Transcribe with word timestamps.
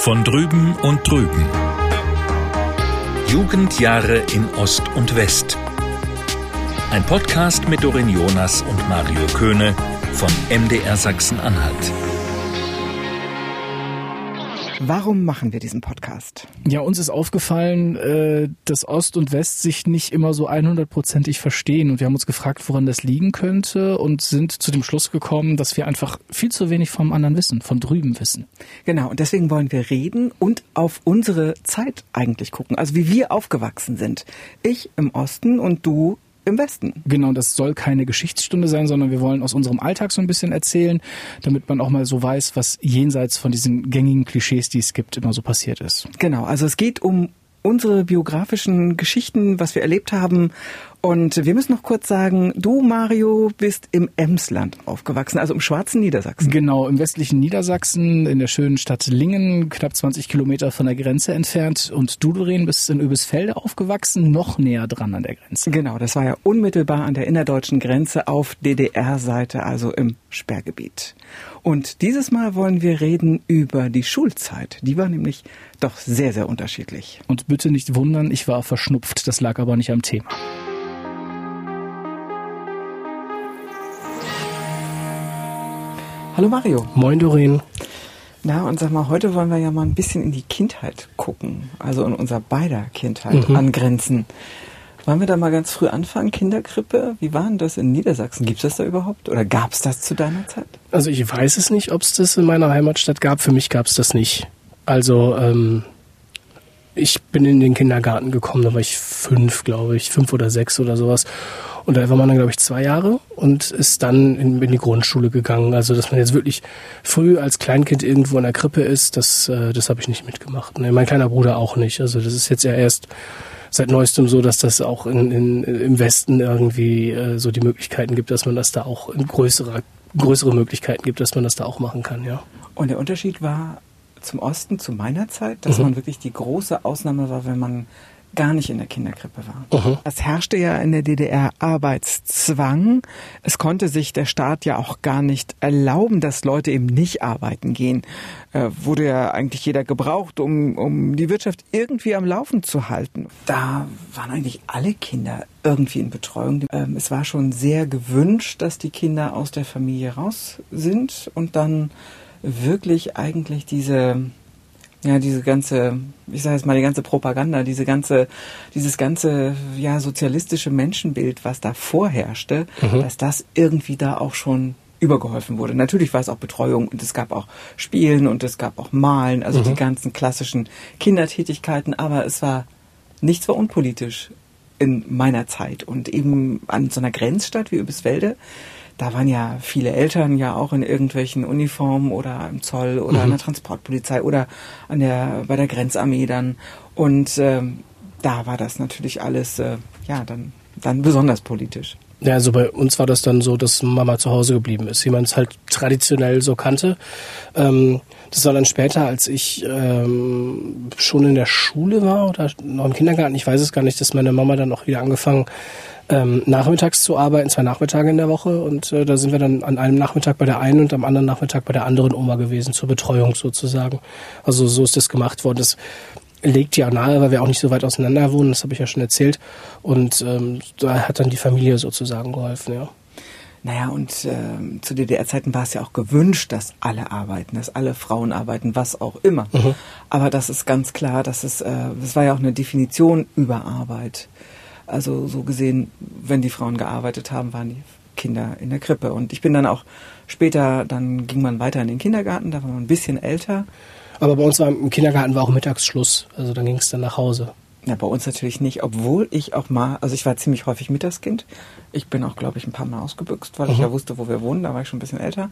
Von 0.00 0.24
drüben 0.24 0.74
und 0.76 1.06
drüben. 1.06 1.46
Jugendjahre 3.28 4.22
in 4.32 4.48
Ost 4.54 4.82
und 4.96 5.14
West. 5.14 5.58
Ein 6.90 7.04
Podcast 7.04 7.68
mit 7.68 7.84
Dorin 7.84 8.08
Jonas 8.08 8.62
und 8.62 8.88
Mario 8.88 9.26
Köhne 9.34 9.74
von 10.14 10.30
MDR 10.48 10.96
Sachsen-Anhalt. 10.96 12.09
Warum 14.82 15.26
machen 15.26 15.52
wir 15.52 15.60
diesen 15.60 15.82
Podcast? 15.82 16.48
Ja, 16.66 16.80
uns 16.80 16.98
ist 16.98 17.10
aufgefallen, 17.10 17.96
äh, 17.96 18.48
dass 18.64 18.88
Ost 18.88 19.18
und 19.18 19.30
West 19.30 19.60
sich 19.60 19.86
nicht 19.86 20.10
immer 20.10 20.32
so 20.32 20.48
100%ig 20.48 21.38
verstehen 21.38 21.90
und 21.90 22.00
wir 22.00 22.06
haben 22.06 22.14
uns 22.14 22.24
gefragt, 22.24 22.66
woran 22.66 22.86
das 22.86 23.02
liegen 23.02 23.30
könnte 23.30 23.98
und 23.98 24.22
sind 24.22 24.52
zu 24.52 24.70
dem 24.70 24.82
Schluss 24.82 25.10
gekommen, 25.10 25.58
dass 25.58 25.76
wir 25.76 25.86
einfach 25.86 26.18
viel 26.30 26.50
zu 26.50 26.70
wenig 26.70 26.88
vom 26.88 27.12
anderen 27.12 27.36
wissen, 27.36 27.60
von 27.60 27.78
drüben 27.78 28.18
wissen. 28.18 28.46
Genau, 28.86 29.10
und 29.10 29.20
deswegen 29.20 29.50
wollen 29.50 29.70
wir 29.70 29.90
reden 29.90 30.32
und 30.38 30.62
auf 30.72 31.02
unsere 31.04 31.52
Zeit 31.62 32.04
eigentlich 32.14 32.50
gucken, 32.50 32.78
also 32.78 32.94
wie 32.94 33.10
wir 33.10 33.32
aufgewachsen 33.32 33.98
sind. 33.98 34.24
Ich 34.62 34.88
im 34.96 35.10
Osten 35.10 35.60
und 35.60 35.84
du 35.84 36.16
im 36.44 36.58
Westen. 36.58 37.02
Genau, 37.06 37.32
das 37.32 37.54
soll 37.54 37.74
keine 37.74 38.06
Geschichtsstunde 38.06 38.68
sein, 38.68 38.86
sondern 38.86 39.10
wir 39.10 39.20
wollen 39.20 39.42
aus 39.42 39.54
unserem 39.54 39.80
Alltag 39.80 40.12
so 40.12 40.20
ein 40.20 40.26
bisschen 40.26 40.52
erzählen, 40.52 41.00
damit 41.42 41.68
man 41.68 41.80
auch 41.80 41.90
mal 41.90 42.06
so 42.06 42.22
weiß, 42.22 42.56
was 42.56 42.78
jenseits 42.80 43.36
von 43.36 43.52
diesen 43.52 43.90
gängigen 43.90 44.24
Klischees, 44.24 44.68
die 44.68 44.78
es 44.78 44.92
gibt, 44.92 45.16
immer 45.16 45.32
so 45.32 45.42
passiert 45.42 45.80
ist. 45.80 46.08
Genau, 46.18 46.44
also 46.44 46.66
es 46.66 46.76
geht 46.76 47.02
um 47.02 47.30
unsere 47.62 48.04
biografischen 48.04 48.96
Geschichten, 48.96 49.60
was 49.60 49.74
wir 49.74 49.82
erlebt 49.82 50.12
haben. 50.12 50.50
Und 51.02 51.46
wir 51.46 51.54
müssen 51.54 51.72
noch 51.72 51.82
kurz 51.82 52.08
sagen, 52.08 52.52
du, 52.56 52.82
Mario, 52.82 53.50
bist 53.56 53.88
im 53.90 54.10
Emsland 54.16 54.76
aufgewachsen, 54.84 55.38
also 55.38 55.54
im 55.54 55.60
schwarzen 55.60 56.00
Niedersachsen. 56.00 56.50
Genau, 56.50 56.86
im 56.88 56.98
westlichen 56.98 57.40
Niedersachsen, 57.40 58.26
in 58.26 58.38
der 58.38 58.48
schönen 58.48 58.76
Stadt 58.76 59.06
Lingen, 59.06 59.70
knapp 59.70 59.96
20 59.96 60.28
Kilometer 60.28 60.70
von 60.70 60.84
der 60.84 60.94
Grenze 60.94 61.32
entfernt. 61.32 61.90
Und 61.94 62.22
du, 62.22 62.34
Doreen, 62.34 62.66
bist 62.66 62.90
in 62.90 63.00
Öbisfelde 63.00 63.56
aufgewachsen, 63.56 64.30
noch 64.30 64.58
näher 64.58 64.86
dran 64.86 65.14
an 65.14 65.22
der 65.22 65.36
Grenze. 65.36 65.70
Genau, 65.70 65.96
das 65.96 66.16
war 66.16 66.24
ja 66.24 66.36
unmittelbar 66.42 67.00
an 67.00 67.14
der 67.14 67.26
innerdeutschen 67.26 67.80
Grenze 67.80 68.28
auf 68.28 68.54
DDR-Seite, 68.56 69.62
also 69.62 69.92
im 69.92 70.16
Sperrgebiet. 70.28 71.14
Und 71.62 72.02
dieses 72.02 72.30
Mal 72.30 72.54
wollen 72.54 72.82
wir 72.82 73.00
reden 73.00 73.42
über 73.46 73.88
die 73.88 74.02
Schulzeit. 74.02 74.78
Die 74.82 74.98
war 74.98 75.08
nämlich 75.08 75.44
doch 75.80 75.96
sehr, 75.96 76.34
sehr 76.34 76.46
unterschiedlich. 76.46 77.20
Und 77.26 77.48
bitte 77.48 77.70
nicht 77.70 77.94
wundern, 77.94 78.30
ich 78.30 78.48
war 78.48 78.62
verschnupft, 78.62 79.26
das 79.26 79.40
lag 79.40 79.58
aber 79.58 79.78
nicht 79.78 79.90
am 79.90 80.02
Thema. 80.02 80.28
Hallo 86.40 86.48
Mario. 86.48 86.86
Moin 86.94 87.18
Doreen. 87.18 87.60
Na, 88.44 88.66
und 88.66 88.80
sag 88.80 88.90
mal, 88.90 89.08
heute 89.08 89.34
wollen 89.34 89.50
wir 89.50 89.58
ja 89.58 89.70
mal 89.70 89.82
ein 89.82 89.92
bisschen 89.92 90.22
in 90.22 90.32
die 90.32 90.40
Kindheit 90.40 91.10
gucken, 91.18 91.68
also 91.78 92.02
in 92.02 92.14
unser 92.14 92.40
beider 92.40 92.86
Kindheit 92.94 93.46
mhm. 93.46 93.56
angrenzen. 93.56 94.24
Wollen 95.04 95.20
wir 95.20 95.26
da 95.26 95.36
mal 95.36 95.50
ganz 95.50 95.70
früh 95.70 95.88
anfangen? 95.88 96.30
Kinderkrippe? 96.30 97.16
Wie 97.20 97.34
war 97.34 97.42
denn 97.42 97.58
das 97.58 97.76
in 97.76 97.92
Niedersachsen? 97.92 98.46
Gibt 98.46 98.56
es 98.56 98.62
das 98.62 98.76
da 98.76 98.84
überhaupt? 98.84 99.28
Oder 99.28 99.44
gab 99.44 99.74
es 99.74 99.82
das 99.82 100.00
zu 100.00 100.14
deiner 100.14 100.46
Zeit? 100.48 100.64
Also 100.90 101.10
ich 101.10 101.30
weiß 101.30 101.58
es 101.58 101.68
nicht, 101.68 101.92
ob 101.92 102.00
es 102.00 102.14
das 102.14 102.38
in 102.38 102.46
meiner 102.46 102.70
Heimatstadt 102.70 103.20
gab. 103.20 103.42
Für 103.42 103.52
mich 103.52 103.68
gab 103.68 103.84
es 103.84 103.94
das 103.94 104.14
nicht. 104.14 104.46
Also 104.86 105.36
ähm, 105.36 105.84
ich 106.94 107.20
bin 107.20 107.44
in 107.44 107.60
den 107.60 107.74
Kindergarten 107.74 108.30
gekommen, 108.30 108.64
da 108.64 108.72
war 108.72 108.80
ich 108.80 108.96
fünf, 108.96 109.62
glaube 109.62 109.94
ich, 109.94 110.08
fünf 110.08 110.32
oder 110.32 110.48
sechs 110.48 110.80
oder 110.80 110.96
sowas. 110.96 111.26
Und 111.90 111.96
da 111.96 112.08
war 112.08 112.16
man 112.16 112.28
dann, 112.28 112.36
glaube 112.36 112.52
ich, 112.52 112.56
zwei 112.58 112.84
Jahre 112.84 113.18
und 113.34 113.72
ist 113.72 114.04
dann 114.04 114.36
in, 114.36 114.62
in, 114.62 114.70
die 114.70 114.78
Grundschule 114.78 115.28
gegangen. 115.28 115.74
Also, 115.74 115.92
dass 115.92 116.12
man 116.12 116.20
jetzt 116.20 116.34
wirklich 116.34 116.62
früh 117.02 117.36
als 117.36 117.58
Kleinkind 117.58 118.04
irgendwo 118.04 118.36
in 118.36 118.44
der 118.44 118.52
Krippe 118.52 118.82
ist, 118.82 119.16
das, 119.16 119.48
äh, 119.48 119.72
das 119.72 119.90
habe 119.90 120.00
ich 120.00 120.06
nicht 120.06 120.24
mitgemacht. 120.24 120.78
Nee, 120.78 120.92
mein 120.92 121.04
kleiner 121.04 121.28
Bruder 121.28 121.56
auch 121.56 121.74
nicht. 121.74 122.00
Also, 122.00 122.20
das 122.20 122.32
ist 122.32 122.48
jetzt 122.48 122.62
ja 122.62 122.74
erst 122.74 123.08
seit 123.70 123.90
neuestem 123.90 124.28
so, 124.28 124.40
dass 124.40 124.58
das 124.58 124.80
auch 124.80 125.04
in, 125.08 125.32
in, 125.32 125.64
im 125.64 125.98
Westen 125.98 126.38
irgendwie 126.38 127.10
äh, 127.10 127.38
so 127.40 127.50
die 127.50 127.60
Möglichkeiten 127.60 128.14
gibt, 128.14 128.30
dass 128.30 128.46
man 128.46 128.54
das 128.54 128.70
da 128.70 128.82
auch 128.82 129.08
in 129.08 129.26
größere, 129.26 129.82
größere 130.16 130.54
Möglichkeiten 130.54 131.02
gibt, 131.02 131.18
dass 131.18 131.34
man 131.34 131.42
das 131.42 131.56
da 131.56 131.64
auch 131.64 131.80
machen 131.80 132.04
kann, 132.04 132.22
ja. 132.22 132.40
Und 132.76 132.86
der 132.86 133.00
Unterschied 133.00 133.42
war 133.42 133.78
zum 134.20 134.38
Osten, 134.38 134.78
zu 134.78 134.92
meiner 134.92 135.26
Zeit, 135.26 135.66
dass 135.66 135.78
mhm. 135.78 135.86
man 135.86 135.96
wirklich 135.96 136.20
die 136.20 136.32
große 136.32 136.84
Ausnahme 136.84 137.30
war, 137.30 137.44
wenn 137.46 137.58
man 137.58 137.86
gar 138.34 138.54
nicht 138.54 138.70
in 138.70 138.78
der 138.78 138.86
Kinderkrippe 138.86 139.42
war. 139.46 139.80
Mhm. 139.80 139.98
Es 140.04 140.22
herrschte 140.22 140.56
ja 140.56 140.76
in 140.76 140.92
der 140.92 141.02
DDR 141.02 141.50
Arbeitszwang. 141.58 143.02
Es 143.42 143.58
konnte 143.58 143.88
sich 143.88 144.12
der 144.12 144.24
Staat 144.24 144.64
ja 144.64 144.76
auch 144.76 145.02
gar 145.02 145.22
nicht 145.22 145.56
erlauben, 145.60 146.20
dass 146.20 146.44
Leute 146.44 146.70
eben 146.70 146.86
nicht 146.86 147.22
arbeiten 147.22 147.74
gehen. 147.74 148.02
Äh, 148.52 148.70
wurde 148.82 149.06
ja 149.06 149.30
eigentlich 149.32 149.64
jeder 149.64 149.84
gebraucht, 149.84 150.40
um, 150.40 150.78
um 150.78 151.16
die 151.16 151.28
Wirtschaft 151.28 151.64
irgendwie 151.72 152.14
am 152.14 152.24
Laufen 152.24 152.62
zu 152.62 152.88
halten. 152.88 153.28
Da 153.46 153.88
waren 154.14 154.30
eigentlich 154.30 154.60
alle 154.66 154.94
Kinder 154.94 155.44
irgendwie 155.62 156.00
in 156.00 156.10
Betreuung. 156.10 156.66
Ähm, 156.72 156.96
es 156.96 157.10
war 157.10 157.24
schon 157.24 157.52
sehr 157.52 157.86
gewünscht, 157.86 158.62
dass 158.62 158.78
die 158.78 158.90
Kinder 158.90 159.34
aus 159.34 159.50
der 159.50 159.64
Familie 159.64 160.14
raus 160.14 160.58
sind 160.70 161.30
und 161.34 161.56
dann 161.56 161.90
wirklich 162.42 163.16
eigentlich 163.16 163.66
diese 163.66 164.30
ja, 165.02 165.18
diese 165.18 165.42
ganze, 165.42 165.98
ich 166.30 166.42
sage 166.42 166.56
jetzt 166.56 166.66
mal, 166.66 166.76
die 166.76 166.82
ganze 166.82 167.02
Propaganda, 167.02 167.62
diese 167.62 167.84
ganze, 167.84 168.28
dieses 168.74 168.98
ganze, 168.98 169.56
ja, 169.76 169.98
sozialistische 169.98 170.70
Menschenbild, 170.70 171.44
was 171.44 171.60
da 171.60 171.72
vorherrschte, 171.72 172.66
mhm. 172.82 173.00
dass 173.00 173.16
das 173.16 173.44
irgendwie 173.54 173.96
da 173.96 174.18
auch 174.18 174.34
schon 174.34 174.74
übergeholfen 175.00 175.56
wurde. 175.56 175.74
Natürlich 175.74 176.12
war 176.12 176.20
es 176.20 176.28
auch 176.28 176.36
Betreuung 176.36 176.88
und 176.88 177.02
es 177.02 177.14
gab 177.14 177.32
auch 177.32 177.46
Spielen 177.76 178.26
und 178.26 178.44
es 178.44 178.58
gab 178.58 178.78
auch 178.78 178.92
Malen, 178.92 179.42
also 179.42 179.60
mhm. 179.60 179.64
die 179.64 179.74
ganzen 179.74 180.12
klassischen 180.12 180.68
Kindertätigkeiten, 180.98 181.94
aber 181.94 182.26
es 182.26 182.42
war, 182.42 182.66
nichts 183.22 183.48
war 183.48 183.56
unpolitisch 183.56 184.30
in 184.78 185.04
meiner 185.08 185.46
Zeit 185.46 185.82
und 185.82 186.08
eben 186.08 186.60
an 186.66 186.90
so 186.90 187.00
einer 187.00 187.10
Grenzstadt 187.10 187.72
wie 187.72 187.76
Übiswelde, 187.76 188.36
da 189.00 189.14
waren 189.14 189.28
ja 189.28 189.56
viele 189.60 189.92
Eltern 189.92 190.36
ja 190.36 190.54
auch 190.54 190.74
in 190.74 190.82
irgendwelchen 190.82 191.46
Uniformen 191.46 192.12
oder 192.12 192.48
im 192.50 192.60
Zoll 192.60 192.98
oder 192.98 193.18
mhm. 193.18 193.24
an 193.24 193.30
der 193.30 193.38
Transportpolizei 193.38 194.22
oder 194.22 194.46
an 194.88 195.00
der 195.00 195.44
bei 195.48 195.56
der 195.56 195.66
Grenzarmee 195.66 196.26
dann 196.26 196.56
und 196.94 197.38
ähm, 197.38 197.78
da 198.20 198.44
war 198.44 198.58
das 198.58 198.78
natürlich 198.78 199.22
alles 199.22 199.58
äh, 199.58 199.78
ja 200.06 200.22
dann 200.24 200.52
dann 200.76 201.00
besonders 201.00 201.40
politisch. 201.40 201.96
Ja, 202.20 202.34
also 202.34 202.52
bei 202.52 202.70
uns 202.70 202.98
war 202.98 203.06
das 203.06 203.22
dann 203.22 203.40
so, 203.40 203.56
dass 203.56 203.82
Mama 203.82 204.18
zu 204.18 204.30
Hause 204.30 204.52
geblieben 204.52 204.86
ist, 204.88 205.06
wie 205.06 205.10
man 205.10 205.24
es 205.24 205.38
halt 205.38 205.58
traditionell 205.70 206.42
so 206.42 206.54
kannte. 206.54 206.98
Ähm, 207.54 208.02
das 208.30 208.44
war 208.44 208.52
dann 208.52 208.66
später, 208.66 209.06
als 209.06 209.26
ich 209.26 209.64
ähm, 209.64 210.90
schon 210.98 211.24
in 211.24 211.34
der 211.34 211.46
Schule 211.46 212.02
war 212.02 212.28
oder 212.28 212.50
noch 212.62 212.84
im 212.84 212.92
Kindergarten, 212.92 213.34
ich 213.34 213.46
weiß 213.46 213.60
es 213.62 213.72
gar 213.72 213.82
nicht, 213.82 213.98
dass 214.02 214.12
meine 214.12 214.32
Mama 214.32 214.56
dann 214.56 214.72
auch 214.72 214.86
wieder 214.86 215.00
angefangen 215.00 215.46
ähm, 216.10 216.42
nachmittags 216.46 217.02
zu 217.02 217.16
arbeiten, 217.16 217.48
zwei 217.50 217.62
Nachmittage 217.62 218.10
in 218.10 218.16
der 218.16 218.28
Woche. 218.28 218.60
Und 218.60 218.92
äh, 218.92 219.04
da 219.04 219.16
sind 219.16 219.32
wir 219.32 219.38
dann 219.38 219.62
an 219.62 219.78
einem 219.78 219.96
Nachmittag 219.96 220.38
bei 220.38 220.44
der 220.44 220.60
einen 220.60 220.80
und 220.80 220.92
am 220.92 221.04
anderen 221.04 221.26
Nachmittag 221.26 221.64
bei 221.64 221.72
der 221.72 221.86
anderen 221.86 222.12
Oma 222.12 222.36
gewesen, 222.36 222.72
zur 222.72 222.88
Betreuung 222.88 223.34
sozusagen. 223.34 224.00
Also 224.44 224.66
so 224.66 224.84
ist 224.84 224.96
das 224.96 225.08
gemacht 225.08 225.44
worden. 225.44 225.58
Das 225.58 225.76
legt 226.42 226.76
ja 226.76 226.90
nahe, 226.90 227.20
weil 227.20 227.30
wir 227.30 227.42
auch 227.42 227.46
nicht 227.46 227.60
so 227.60 227.70
weit 227.70 227.84
auseinander 227.84 228.32
wohnen, 228.32 228.50
das 228.50 228.62
habe 228.62 228.72
ich 228.72 228.78
ja 228.78 228.86
schon 228.86 229.02
erzählt. 229.02 229.38
Und 229.82 230.22
ähm, 230.22 230.60
da 230.78 231.08
hat 231.08 231.20
dann 231.20 231.30
die 231.30 231.36
Familie 231.36 231.78
sozusagen 231.78 232.32
geholfen, 232.32 232.74
ja. 232.74 232.88
Naja, 233.62 233.88
und 233.88 234.24
äh, 234.24 234.80
zu 234.80 234.94
DDR-Zeiten 234.94 235.52
war 235.52 235.64
es 235.64 235.74
ja 235.74 235.82
auch 235.82 235.92
gewünscht, 235.92 236.50
dass 236.50 236.72
alle 236.80 237.12
arbeiten, 237.12 237.56
dass 237.56 237.74
alle 237.74 237.92
Frauen 237.92 238.32
arbeiten, 238.32 238.74
was 238.74 239.02
auch 239.02 239.16
immer. 239.22 239.48
Mhm. 239.52 239.74
Aber 240.08 240.30
das 240.30 240.48
ist 240.48 240.64
ganz 240.64 240.94
klar, 240.94 241.22
dass 241.22 241.44
es, 241.44 241.60
äh, 241.60 241.70
das 242.00 242.16
war 242.16 242.24
ja 242.24 242.32
auch 242.32 242.38
eine 242.38 242.54
Definition 242.54 243.26
über 243.36 243.66
Arbeit. 243.66 244.28
Also 244.90 245.26
so 245.26 245.42
gesehen, 245.42 245.90
wenn 246.00 246.42
die 246.42 246.50
Frauen 246.50 246.76
gearbeitet 246.76 247.32
haben, 247.32 247.52
waren 247.52 247.70
die 247.70 247.82
Kinder 248.16 248.56
in 248.60 248.70
der 248.70 248.78
Krippe. 248.78 249.12
Und 249.12 249.32
ich 249.32 249.40
bin 249.40 249.54
dann 249.54 249.66
auch 249.66 249.84
später, 250.26 250.84
dann 250.84 251.26
ging 251.26 251.42
man 251.42 251.58
weiter 251.58 251.80
in 251.80 251.88
den 251.88 251.98
Kindergarten, 251.98 252.50
da 252.50 252.62
war 252.62 252.70
man 252.70 252.82
ein 252.82 252.86
bisschen 252.86 253.22
älter. 253.22 253.64
Aber 254.20 254.36
bei 254.36 254.42
uns 254.42 254.60
war 254.60 254.68
im 254.68 254.90
Kindergarten 254.90 255.34
war 255.34 255.44
auch 255.44 255.48
Mittagsschluss, 255.48 256.26
also 256.36 256.52
dann 256.52 256.66
ging 256.66 256.76
es 256.76 256.90
dann 256.90 257.00
nach 257.00 257.16
Hause. 257.16 257.52
Ja, 257.86 257.94
bei 257.94 258.06
uns 258.06 258.26
natürlich 258.26 258.60
nicht, 258.60 258.82
obwohl 258.82 259.26
ich 259.30 259.54
auch 259.54 259.70
mal, 259.70 259.96
also 260.02 260.14
ich 260.14 260.26
war 260.26 260.36
ziemlich 260.36 260.66
häufig 260.66 260.90
Mittagskind. 260.90 261.46
Ich 261.92 262.08
bin 262.08 262.22
auch, 262.24 262.36
glaube 262.36 262.58
ich, 262.58 262.66
ein 262.66 262.72
paar 262.72 262.84
Mal 262.84 263.00
ausgebüxt, 263.00 263.58
weil 263.58 263.68
mhm. 263.68 263.72
ich 263.72 263.78
ja 263.78 263.90
wusste, 263.90 264.18
wo 264.18 264.28
wir 264.28 264.42
wohnen, 264.42 264.62
da 264.62 264.74
war 264.74 264.82
ich 264.82 264.88
schon 264.88 264.98
ein 264.98 265.00
bisschen 265.00 265.20
älter. 265.20 265.50